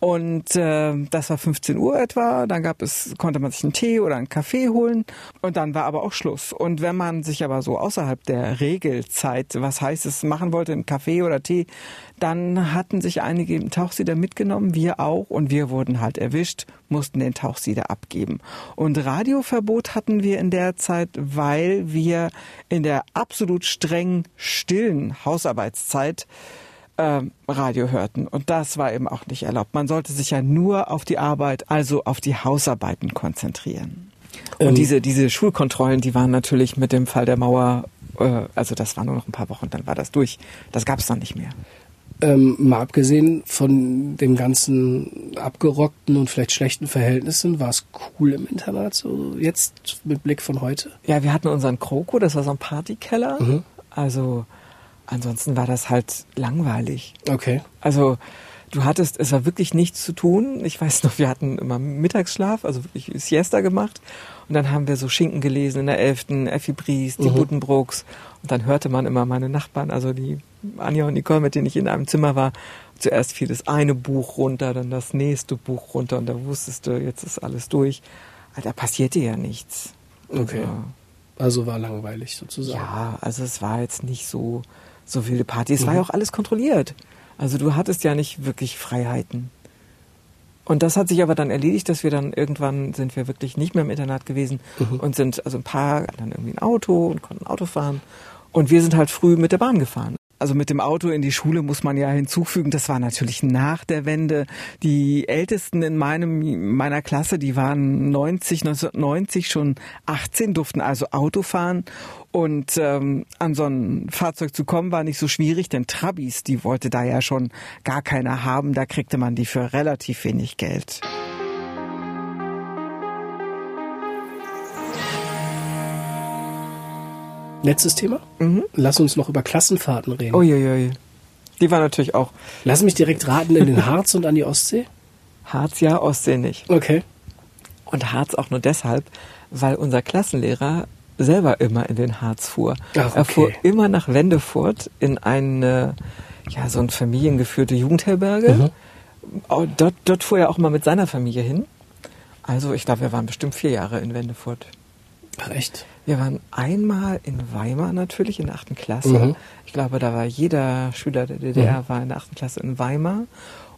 Und 0.00 0.56
äh, 0.56 0.94
das 1.10 1.30
war 1.30 1.38
15 1.38 1.76
Uhr 1.76 2.00
etwa. 2.00 2.46
Dann 2.48 2.64
gab 2.64 2.82
es, 2.82 3.14
konnte 3.18 3.38
man 3.38 3.52
sich 3.52 3.62
einen 3.62 3.72
Tee 3.72 4.00
oder 4.00 4.16
einen 4.16 4.28
Kaffee 4.28 4.68
holen. 4.68 5.04
Und 5.42 5.56
dann 5.56 5.74
war 5.74 5.84
aber 5.84 6.02
auch 6.02 6.12
Schluss. 6.12 6.52
Und 6.52 6.82
wenn 6.82 6.96
man 6.96 7.22
sich 7.22 7.44
aber 7.44 7.62
so 7.62 7.78
außerhalb 7.78 8.22
der 8.24 8.60
Regelzeit, 8.60 9.54
was 9.56 9.80
heißt 9.80 10.06
es, 10.06 10.24
machen 10.24 10.52
wollte, 10.52 10.72
einen 10.72 10.86
Kaffee 10.86 11.22
oder 11.22 11.40
Tee, 11.40 11.66
dann 12.18 12.74
hatten 12.74 13.00
sich 13.00 13.22
einige 13.22 13.54
im 13.54 13.70
Tauchsieder 13.70 14.16
mitgenommen, 14.16 14.74
wir 14.74 14.98
auch. 14.98 15.30
Und 15.30 15.50
wir 15.50 15.70
wurden 15.70 16.00
halt 16.00 16.18
erwischt, 16.18 16.66
mussten 16.88 17.20
den 17.20 17.34
Tauchsieder 17.34 17.88
abgeben. 17.88 18.40
Und 18.74 18.98
Radioverbot 18.98 19.94
hatten 19.94 20.24
wir 20.24 20.40
in 20.40 20.50
der 20.50 20.74
Zeit, 20.74 21.10
weil 21.16 21.92
wir 21.92 22.30
in 22.68 22.82
der 22.82 23.04
absolut 23.14 23.64
streng 23.64 24.24
stillen 24.34 25.24
Hausarbeitszeit 25.24 25.51
äh, 26.96 27.22
Radio 27.48 27.88
hörten. 27.90 28.26
Und 28.26 28.50
das 28.50 28.78
war 28.78 28.92
eben 28.92 29.08
auch 29.08 29.26
nicht 29.26 29.44
erlaubt. 29.44 29.74
Man 29.74 29.88
sollte 29.88 30.12
sich 30.12 30.30
ja 30.30 30.42
nur 30.42 30.90
auf 30.90 31.04
die 31.04 31.18
Arbeit, 31.18 31.70
also 31.70 32.04
auf 32.04 32.20
die 32.20 32.34
Hausarbeiten 32.34 33.14
konzentrieren. 33.14 34.12
Und 34.58 34.68
ähm. 34.68 34.74
diese, 34.74 35.00
diese 35.00 35.30
Schulkontrollen, 35.30 36.00
die 36.00 36.14
waren 36.14 36.30
natürlich 36.30 36.76
mit 36.76 36.92
dem 36.92 37.06
Fall 37.06 37.24
der 37.24 37.36
Mauer, 37.36 37.84
äh, 38.18 38.42
also 38.54 38.74
das 38.74 38.96
war 38.96 39.04
nur 39.04 39.14
noch 39.14 39.28
ein 39.28 39.32
paar 39.32 39.48
Wochen, 39.48 39.70
dann 39.70 39.86
war 39.86 39.94
das 39.94 40.10
durch. 40.10 40.38
Das 40.70 40.84
gab 40.84 40.98
es 40.98 41.06
dann 41.06 41.18
nicht 41.18 41.36
mehr. 41.36 41.50
Ähm, 42.20 42.54
mal 42.58 42.80
abgesehen 42.80 43.42
von 43.46 44.16
dem 44.16 44.36
ganzen 44.36 45.36
abgerockten 45.36 46.16
und 46.16 46.30
vielleicht 46.30 46.52
schlechten 46.52 46.86
Verhältnissen, 46.86 47.58
war 47.58 47.70
es 47.70 47.86
cool 48.20 48.32
im 48.32 48.46
Internat, 48.46 48.94
so 48.94 49.34
jetzt 49.36 50.02
mit 50.04 50.22
Blick 50.22 50.40
von 50.40 50.60
heute? 50.60 50.92
Ja, 51.04 51.24
wir 51.24 51.32
hatten 51.32 51.48
unseren 51.48 51.80
Kroko, 51.80 52.20
das 52.20 52.36
war 52.36 52.44
so 52.44 52.52
ein 52.52 52.58
Partykeller. 52.58 53.42
Mhm. 53.42 53.64
Also 53.90 54.46
ansonsten 55.12 55.56
war 55.56 55.66
das 55.66 55.90
halt 55.90 56.24
langweilig. 56.34 57.14
Okay. 57.28 57.60
Also 57.80 58.18
du 58.70 58.84
hattest, 58.84 59.20
es 59.20 59.30
war 59.32 59.44
wirklich 59.44 59.74
nichts 59.74 60.04
zu 60.04 60.12
tun. 60.12 60.64
Ich 60.64 60.80
weiß 60.80 61.04
noch, 61.04 61.18
wir 61.18 61.28
hatten 61.28 61.58
immer 61.58 61.78
Mittagsschlaf, 61.78 62.64
also 62.64 62.84
wirklich 62.84 63.10
Siesta 63.22 63.60
gemacht. 63.60 64.00
Und 64.48 64.54
dann 64.54 64.70
haben 64.70 64.88
wir 64.88 64.96
so 64.96 65.08
Schinken 65.08 65.40
gelesen 65.40 65.80
in 65.80 65.86
der 65.86 65.98
Elften, 65.98 66.46
Effi 66.46 66.72
Bries, 66.72 67.16
die 67.16 67.28
mhm. 67.28 67.34
Buddenbrooks. 67.34 68.04
Und 68.42 68.50
dann 68.50 68.64
hörte 68.64 68.88
man 68.88 69.06
immer 69.06 69.24
meine 69.26 69.48
Nachbarn, 69.48 69.90
also 69.90 70.12
die 70.12 70.38
Anja 70.78 71.06
und 71.06 71.14
Nicole, 71.14 71.40
mit 71.40 71.54
denen 71.54 71.66
ich 71.66 71.76
in 71.76 71.88
einem 71.88 72.06
Zimmer 72.06 72.34
war. 72.34 72.52
Zuerst 72.98 73.32
fiel 73.32 73.48
das 73.48 73.66
eine 73.66 73.94
Buch 73.94 74.38
runter, 74.38 74.74
dann 74.74 74.90
das 74.90 75.12
nächste 75.12 75.56
Buch 75.56 75.94
runter 75.94 76.18
und 76.18 76.26
da 76.26 76.44
wusstest 76.44 76.86
du, 76.86 76.92
jetzt 76.92 77.24
ist 77.24 77.38
alles 77.38 77.68
durch. 77.68 78.02
Aber 78.52 78.62
da 78.62 78.72
passierte 78.72 79.18
ja 79.18 79.36
nichts. 79.36 79.92
Okay. 80.28 80.60
Also, 80.60 80.84
also 81.38 81.66
war 81.66 81.78
langweilig 81.78 82.36
sozusagen. 82.36 82.78
Ja, 82.78 83.18
also 83.20 83.42
es 83.42 83.62
war 83.62 83.80
jetzt 83.80 84.02
nicht 84.02 84.26
so, 84.26 84.62
so 85.04 85.28
wilde 85.28 85.44
Party. 85.44 85.74
Es 85.74 85.82
mhm. 85.82 85.86
war 85.86 85.94
ja 85.94 86.00
auch 86.00 86.10
alles 86.10 86.32
kontrolliert. 86.32 86.94
Also 87.38 87.58
du 87.58 87.74
hattest 87.74 88.04
ja 88.04 88.14
nicht 88.14 88.44
wirklich 88.44 88.78
Freiheiten. 88.78 89.50
Und 90.64 90.82
das 90.82 90.96
hat 90.96 91.08
sich 91.08 91.22
aber 91.22 91.34
dann 91.34 91.50
erledigt, 91.50 91.88
dass 91.88 92.04
wir 92.04 92.10
dann 92.10 92.32
irgendwann 92.32 92.94
sind 92.94 93.16
wir 93.16 93.26
wirklich 93.26 93.56
nicht 93.56 93.74
mehr 93.74 93.82
im 93.82 93.90
Internat 93.90 94.26
gewesen 94.26 94.60
mhm. 94.78 95.00
und 95.00 95.16
sind 95.16 95.44
also 95.44 95.58
ein 95.58 95.64
paar 95.64 96.06
dann 96.18 96.30
irgendwie 96.30 96.52
ein 96.52 96.58
Auto 96.58 97.08
und 97.08 97.20
konnten 97.20 97.46
Auto 97.46 97.66
fahren. 97.66 98.00
Und 98.52 98.70
wir 98.70 98.80
sind 98.82 98.94
halt 98.94 99.10
früh 99.10 99.36
mit 99.36 99.50
der 99.50 99.58
Bahn 99.58 99.78
gefahren. 99.78 100.16
Also 100.42 100.56
mit 100.56 100.70
dem 100.70 100.80
Auto 100.80 101.08
in 101.10 101.22
die 101.22 101.30
Schule 101.30 101.62
muss 101.62 101.84
man 101.84 101.96
ja 101.96 102.10
hinzufügen, 102.10 102.72
das 102.72 102.88
war 102.88 102.98
natürlich 102.98 103.44
nach 103.44 103.84
der 103.84 104.04
Wende. 104.06 104.46
Die 104.82 105.28
Ältesten 105.28 105.82
in 105.82 105.96
meinem, 105.96 106.74
meiner 106.74 107.00
Klasse, 107.00 107.38
die 107.38 107.54
waren 107.54 108.10
90, 108.10 108.62
1990 108.62 109.46
schon 109.46 109.76
18, 110.06 110.52
durften 110.52 110.80
also 110.80 111.06
Auto 111.12 111.42
fahren. 111.42 111.84
Und 112.32 112.76
ähm, 112.76 113.24
an 113.38 113.54
so 113.54 113.66
ein 113.66 114.08
Fahrzeug 114.10 114.52
zu 114.52 114.64
kommen 114.64 114.90
war 114.90 115.04
nicht 115.04 115.18
so 115.18 115.28
schwierig, 115.28 115.68
denn 115.68 115.86
Trabis, 115.86 116.42
die 116.42 116.64
wollte 116.64 116.90
da 116.90 117.04
ja 117.04 117.22
schon 117.22 117.50
gar 117.84 118.02
keiner 118.02 118.44
haben. 118.44 118.72
Da 118.72 118.84
kriegte 118.84 119.18
man 119.18 119.36
die 119.36 119.46
für 119.46 119.72
relativ 119.72 120.24
wenig 120.24 120.56
Geld. 120.56 121.02
Letztes 127.62 127.94
Thema. 127.94 128.20
Mhm. 128.38 128.64
Lass 128.74 128.98
uns 128.98 129.16
noch 129.16 129.28
über 129.28 129.42
Klassenfahrten 129.42 130.12
reden. 130.14 130.34
Uiuiui. 130.34 130.90
Die 131.60 131.70
war 131.70 131.78
natürlich 131.78 132.14
auch. 132.14 132.32
Lass 132.64 132.82
mich 132.82 132.94
direkt 132.94 133.28
raten 133.28 133.54
in 133.54 133.66
den 133.66 133.86
Harz 133.86 134.14
und 134.14 134.26
an 134.26 134.34
die 134.34 134.44
Ostsee. 134.44 134.86
Harz 135.44 135.80
ja, 135.80 136.00
Ostsee 136.00 136.38
nicht. 136.38 136.68
Okay. 136.68 137.02
Und 137.84 138.12
Harz 138.12 138.34
auch 138.34 138.50
nur 138.50 138.58
deshalb, 138.58 139.04
weil 139.50 139.76
unser 139.76 140.02
Klassenlehrer 140.02 140.86
selber 141.18 141.60
immer 141.60 141.88
in 141.88 141.96
den 141.96 142.20
Harz 142.20 142.48
fuhr. 142.48 142.74
Ach, 142.96 143.06
okay. 143.06 143.12
Er 143.14 143.24
fuhr 143.24 143.52
immer 143.62 143.88
nach 143.88 144.08
Wendefurt 144.08 144.90
in 144.98 145.18
eine, 145.18 145.94
ja, 146.48 146.68
so 146.68 146.80
eine 146.80 146.88
familiengeführte 146.88 147.76
Jugendherberge. 147.76 148.54
Mhm. 148.54 148.70
Dort, 149.76 149.94
dort 150.04 150.24
fuhr 150.24 150.40
er 150.40 150.50
auch 150.50 150.58
mal 150.58 150.70
mit 150.70 150.82
seiner 150.82 151.06
Familie 151.06 151.42
hin. 151.42 151.66
Also 152.42 152.72
ich 152.72 152.84
glaube, 152.84 153.02
wir 153.02 153.12
waren 153.12 153.26
bestimmt 153.26 153.54
vier 153.54 153.70
Jahre 153.70 154.00
in 154.00 154.14
Wendefurt. 154.14 154.66
Ach, 155.40 155.50
echt? 155.50 155.86
Wir 156.04 156.18
waren 156.18 156.40
einmal 156.50 157.20
in 157.22 157.40
Weimar 157.52 157.92
natürlich 157.92 158.40
in 158.40 158.46
der 158.46 158.56
achten 158.56 158.74
Klasse. 158.74 159.08
Mhm. 159.08 159.36
Ich 159.66 159.72
glaube, 159.72 159.98
da 159.98 160.12
war 160.12 160.24
jeder 160.24 160.92
Schüler 160.92 161.26
der 161.26 161.38
DDR 161.38 161.82
mhm. 161.82 161.88
war 161.88 162.02
in 162.02 162.08
der 162.08 162.16
achten 162.16 162.34
Klasse 162.34 162.60
in 162.60 162.78
Weimar. 162.78 163.24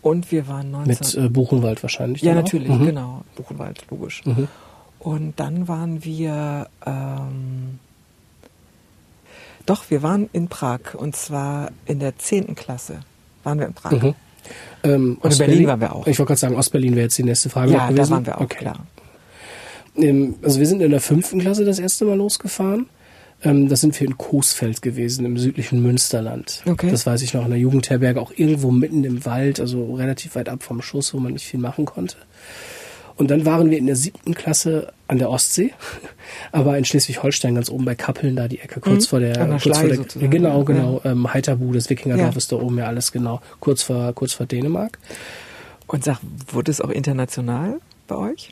Und 0.01 0.33
wir 0.33 0.49
waren 0.49 0.71
19... 0.71 0.89
Mit 0.89 1.15
äh, 1.15 1.29
Buchenwald 1.29 1.83
wahrscheinlich. 1.83 2.23
Ja, 2.23 2.35
natürlich, 2.35 2.69
mhm. 2.69 2.87
genau. 2.87 3.25
Buchenwald, 3.37 3.85
logisch. 3.91 4.25
Mhm. 4.25 4.49
Und 4.99 5.39
dann 5.39 5.69
waren 5.69 6.05
wir... 6.05 6.69
Ähm, 6.87 7.79
doch, 9.67 9.91
wir 9.91 10.03
waren 10.03 10.29
in 10.33 10.49
Prag. 10.49 10.95
Und 10.95 11.17
zwar 11.17 11.71
in 11.87 12.01
der 12.01 12.19
zehnten 12.19 12.55
Klasse 12.55 13.01
waren 13.45 13.59
wir 13.59 13.67
in 13.67 13.75
Prag. 13.75 13.93
Mhm. 13.93 14.15
Ähm, 14.83 15.19
und 15.21 15.33
in 15.33 15.39
Berlin 15.39 15.67
waren 15.67 15.81
wir 15.81 15.95
auch. 15.95 16.07
Ich 16.07 16.19
wollte 16.19 16.29
gerade 16.29 16.41
sagen, 16.41 16.57
Ostberlin 16.57 16.95
wäre 16.95 17.05
jetzt 17.05 17.17
die 17.17 17.23
nächste 17.23 17.49
Frage 17.51 17.73
ja, 17.73 17.89
gewesen. 17.89 17.99
Ja, 17.99 18.05
da 18.05 18.11
waren 18.11 18.27
wir 18.27 18.39
auch, 18.39 18.43
okay. 18.43 18.59
klar 18.59 18.87
also 19.97 20.59
wir 20.59 20.67
sind 20.67 20.83
in 20.83 20.91
der 20.91 21.01
fünften 21.01 21.41
Klasse 21.41 21.65
das 21.65 21.79
erste 21.79 22.05
Mal 22.05 22.17
losgefahren. 22.17 22.87
Ähm, 23.43 23.69
das 23.69 23.81
sind 23.81 23.99
wir 23.99 24.07
in 24.07 24.19
Coesfeld 24.19 24.83
gewesen, 24.83 25.25
im 25.25 25.37
südlichen 25.37 25.83
Münsterland. 25.83 26.63
Okay. 26.67 26.91
Das 26.91 27.07
weiß 27.07 27.23
ich 27.23 27.35
noch, 27.35 27.45
in 27.45 27.51
der 27.51 27.59
Jugendherberge, 27.59 28.21
auch 28.21 28.33
irgendwo 28.35 28.71
mitten 28.71 29.05
im 29.05 29.25
Wald, 29.25 29.61
also 29.61 29.95
relativ 29.95 30.35
weit 30.35 30.49
ab 30.49 30.63
vom 30.63 30.83
Schuss, 30.83 31.15
wo 31.15 31.19
man 31.19 31.35
nicht 31.35 31.47
viel 31.47 31.61
machen 31.61 31.85
konnte. 31.85 32.17
Und 33.17 33.31
dann 33.31 33.47
waren 33.47 33.71
wir 33.71 33.79
in 33.79 33.87
der 33.87 33.95
siebten 33.95 34.35
Klasse 34.35 34.93
an 35.07 35.19
der 35.19 35.31
Ostsee, 35.31 35.73
aber 36.53 36.77
in 36.77 36.85
Schleswig-Holstein, 36.85 37.55
ganz 37.55 37.71
oben 37.71 37.85
bei 37.85 37.95
Kappeln, 37.95 38.35
da 38.35 38.49
die 38.49 38.59
Ecke, 38.59 38.81
kurz 38.81 39.05
mhm. 39.05 39.09
vor 39.09 39.21
der, 39.21 39.47
kurz 39.63 39.79
vor 39.79 39.89
der 39.89 39.97
sozusagen. 39.97 40.31
genau, 40.31 40.65
genau, 40.65 41.01
ja. 41.05 41.13
ähm, 41.13 41.33
Heiterbu, 41.33 41.73
das 41.73 41.89
Wikingerdorf 41.91 42.33
ja. 42.33 42.37
ist 42.37 42.51
da 42.51 42.57
oben 42.57 42.79
ja 42.79 42.87
alles 42.87 43.13
genau, 43.13 43.41
kurz 43.61 43.83
vor, 43.83 44.13
kurz 44.15 44.33
vor 44.33 44.47
Dänemark. 44.47 44.99
Und 45.87 46.03
sag, 46.03 46.19
wurde 46.51 46.71
es 46.71 46.81
auch 46.81 46.91
international 46.91 47.79
bei 48.09 48.17
euch? 48.17 48.51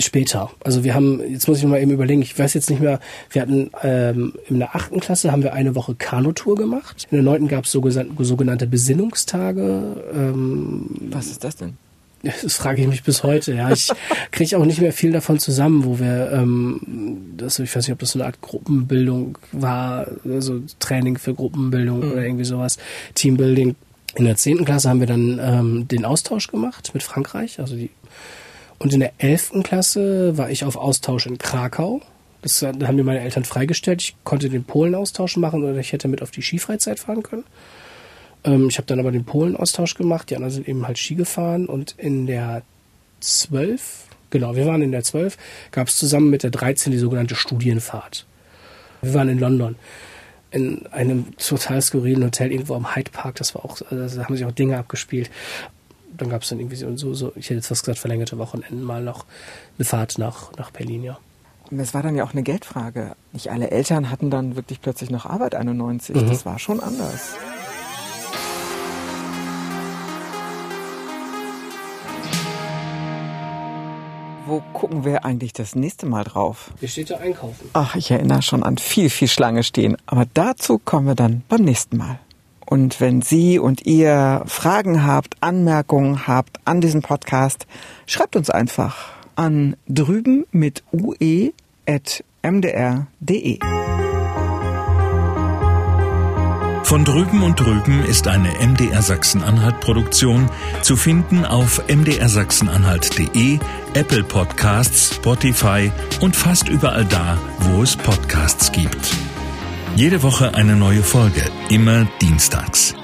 Später. 0.00 0.50
Also 0.64 0.84
wir 0.84 0.94
haben, 0.94 1.20
jetzt 1.30 1.46
muss 1.48 1.58
ich 1.58 1.64
mal 1.64 1.80
eben 1.80 1.90
überlegen, 1.90 2.22
ich 2.22 2.38
weiß 2.38 2.54
jetzt 2.54 2.70
nicht 2.70 2.80
mehr, 2.80 3.00
wir 3.30 3.42
hatten 3.42 3.70
ähm, 3.82 4.34
in 4.48 4.58
der 4.58 4.74
achten 4.74 5.00
Klasse 5.00 5.30
haben 5.30 5.42
wir 5.42 5.52
eine 5.52 5.74
Woche 5.74 5.94
Kanutour 5.94 6.56
gemacht. 6.56 7.06
In 7.10 7.16
der 7.16 7.24
neunten 7.24 7.48
gab 7.48 7.64
es 7.64 7.72
sogenannte 7.72 8.66
Besinnungstage. 8.66 10.04
Ähm, 10.14 10.86
Was 11.10 11.26
ist 11.26 11.44
das 11.44 11.56
denn? 11.56 11.76
Das 12.42 12.54
frage 12.56 12.82
ich 12.82 12.88
mich 12.88 13.02
bis 13.02 13.22
heute. 13.22 13.54
Ja, 13.54 13.70
ich 13.70 13.90
kriege 14.30 14.58
auch 14.58 14.64
nicht 14.64 14.80
mehr 14.80 14.92
viel 14.92 15.12
davon 15.12 15.38
zusammen, 15.38 15.84
wo 15.84 15.98
wir, 15.98 16.30
ähm, 16.32 17.32
das, 17.36 17.58
ich 17.58 17.74
weiß 17.74 17.86
nicht, 17.86 17.92
ob 17.92 17.98
das 17.98 18.10
so 18.10 18.18
eine 18.18 18.26
Art 18.26 18.40
Gruppenbildung 18.40 19.38
war, 19.52 20.06
also 20.24 20.60
Training 20.78 21.18
für 21.18 21.34
Gruppenbildung 21.34 22.00
mhm. 22.00 22.12
oder 22.12 22.22
irgendwie 22.22 22.44
sowas, 22.44 22.78
Teambuilding. 23.14 23.74
In 24.16 24.24
der 24.24 24.36
zehnten 24.36 24.64
Klasse 24.64 24.88
haben 24.90 25.00
wir 25.00 25.06
dann 25.06 25.40
ähm, 25.40 25.88
den 25.88 26.04
Austausch 26.04 26.48
gemacht 26.48 26.90
mit 26.94 27.02
Frankreich, 27.02 27.60
also 27.60 27.76
die 27.76 27.90
und 28.80 28.94
in 28.94 29.00
der 29.00 29.12
11. 29.18 29.62
Klasse 29.62 30.38
war 30.38 30.50
ich 30.50 30.64
auf 30.64 30.76
Austausch 30.76 31.26
in 31.26 31.36
Krakau. 31.36 32.00
Das 32.40 32.62
haben 32.62 32.96
mir 32.96 33.04
meine 33.04 33.20
Eltern 33.20 33.44
freigestellt. 33.44 34.00
Ich 34.00 34.16
konnte 34.24 34.48
den 34.48 34.64
Polen-Austausch 34.64 35.36
machen 35.36 35.62
oder 35.62 35.76
ich 35.76 35.92
hätte 35.92 36.08
mit 36.08 36.22
auf 36.22 36.30
die 36.30 36.40
Skifreizeit 36.40 36.98
fahren 36.98 37.22
können. 37.22 37.44
Ähm, 38.42 38.68
ich 38.70 38.78
habe 38.78 38.86
dann 38.86 38.98
aber 38.98 39.12
den 39.12 39.26
Polen-Austausch 39.26 39.94
gemacht. 39.94 40.30
Die 40.30 40.36
anderen 40.36 40.54
sind 40.54 40.66
eben 40.66 40.86
halt 40.86 40.98
Ski 40.98 41.14
gefahren. 41.14 41.66
Und 41.66 41.94
in 41.98 42.26
der 42.26 42.62
12, 43.20 44.04
genau, 44.30 44.56
wir 44.56 44.64
waren 44.64 44.80
in 44.80 44.92
der 44.92 45.04
12, 45.04 45.36
gab 45.72 45.88
es 45.88 45.98
zusammen 45.98 46.30
mit 46.30 46.42
der 46.42 46.50
13 46.50 46.90
die 46.90 46.98
sogenannte 46.98 47.34
Studienfahrt. 47.34 48.24
Wir 49.02 49.12
waren 49.12 49.28
in 49.28 49.38
London 49.38 49.76
in 50.52 50.86
einem 50.86 51.36
total 51.36 51.82
skurrilen 51.82 52.24
Hotel 52.24 52.50
irgendwo 52.50 52.74
am 52.76 52.96
Hyde 52.96 53.10
Park. 53.10 53.36
Das 53.36 53.54
war 53.54 53.62
auch, 53.62 53.82
also 53.90 54.16
da 54.16 54.24
haben 54.24 54.36
sich 54.36 54.46
auch 54.46 54.52
Dinge 54.52 54.78
abgespielt 54.78 55.30
dann 56.16 56.28
gab 56.28 56.42
es 56.42 56.48
dann 56.48 56.60
irgendwie 56.60 56.76
so, 56.76 57.14
so, 57.14 57.32
ich 57.36 57.46
hätte 57.46 57.54
jetzt 57.54 57.68
fast 57.68 57.82
gesagt, 57.84 57.98
verlängerte 57.98 58.38
Wochenenden 58.38 58.82
mal 58.82 59.02
noch 59.02 59.24
eine 59.78 59.84
Fahrt 59.84 60.18
nach, 60.18 60.52
nach 60.56 60.70
Berlin, 60.70 61.02
ja. 61.02 61.18
Es 61.70 61.94
war 61.94 62.02
dann 62.02 62.16
ja 62.16 62.24
auch 62.24 62.32
eine 62.32 62.42
Geldfrage. 62.42 63.14
Nicht 63.32 63.50
alle 63.50 63.70
Eltern 63.70 64.10
hatten 64.10 64.28
dann 64.30 64.56
wirklich 64.56 64.80
plötzlich 64.80 65.10
noch 65.10 65.24
Arbeit 65.24 65.54
91. 65.54 66.16
Mhm. 66.16 66.26
Das 66.26 66.44
war 66.44 66.58
schon 66.58 66.80
anders. 66.80 67.34
Wo 74.46 74.60
gucken 74.72 75.04
wir 75.04 75.24
eigentlich 75.24 75.52
das 75.52 75.76
nächste 75.76 76.06
Mal 76.06 76.24
drauf? 76.24 76.72
Hier 76.80 76.88
steht 76.88 77.10
ja 77.10 77.18
einkaufen. 77.18 77.70
Ach, 77.72 77.94
ich 77.94 78.10
erinnere 78.10 78.42
schon 78.42 78.64
an 78.64 78.78
viel, 78.78 79.08
viel 79.08 79.28
Schlange 79.28 79.62
stehen. 79.62 79.96
Aber 80.06 80.26
dazu 80.34 80.80
kommen 80.84 81.06
wir 81.06 81.14
dann 81.14 81.42
beim 81.48 81.62
nächsten 81.62 81.98
Mal. 81.98 82.18
Und 82.70 83.00
wenn 83.00 83.20
Sie 83.20 83.58
und 83.58 83.84
ihr 83.84 84.44
Fragen 84.46 85.04
habt, 85.04 85.34
Anmerkungen 85.40 86.28
habt 86.28 86.60
an 86.64 86.80
diesen 86.80 87.02
Podcast, 87.02 87.66
schreibt 88.06 88.36
uns 88.36 88.48
einfach 88.48 89.08
an 89.34 89.74
drüben 89.88 90.46
mit 90.52 90.84
ue.mdr.de. 90.92 91.50
Von 96.84 97.04
drüben 97.04 97.42
und 97.42 97.58
drüben 97.58 98.04
ist 98.04 98.28
eine 98.28 98.50
MDR 98.64 99.02
Sachsen-Anhalt 99.02 99.80
Produktion 99.80 100.48
zu 100.82 100.94
finden 100.94 101.44
auf 101.44 101.82
mdrsachsenanhalt.de, 101.88 103.58
Apple 103.94 104.22
Podcasts, 104.22 105.16
Spotify 105.16 105.90
und 106.20 106.36
fast 106.36 106.68
überall 106.68 107.04
da, 107.04 107.36
wo 107.58 107.82
es 107.82 107.96
Podcasts 107.96 108.70
gibt. 108.70 109.16
Jede 109.96 110.22
Woche 110.22 110.54
eine 110.54 110.76
neue 110.76 111.02
Folge, 111.02 111.42
immer 111.68 112.06
dienstags. 112.20 112.94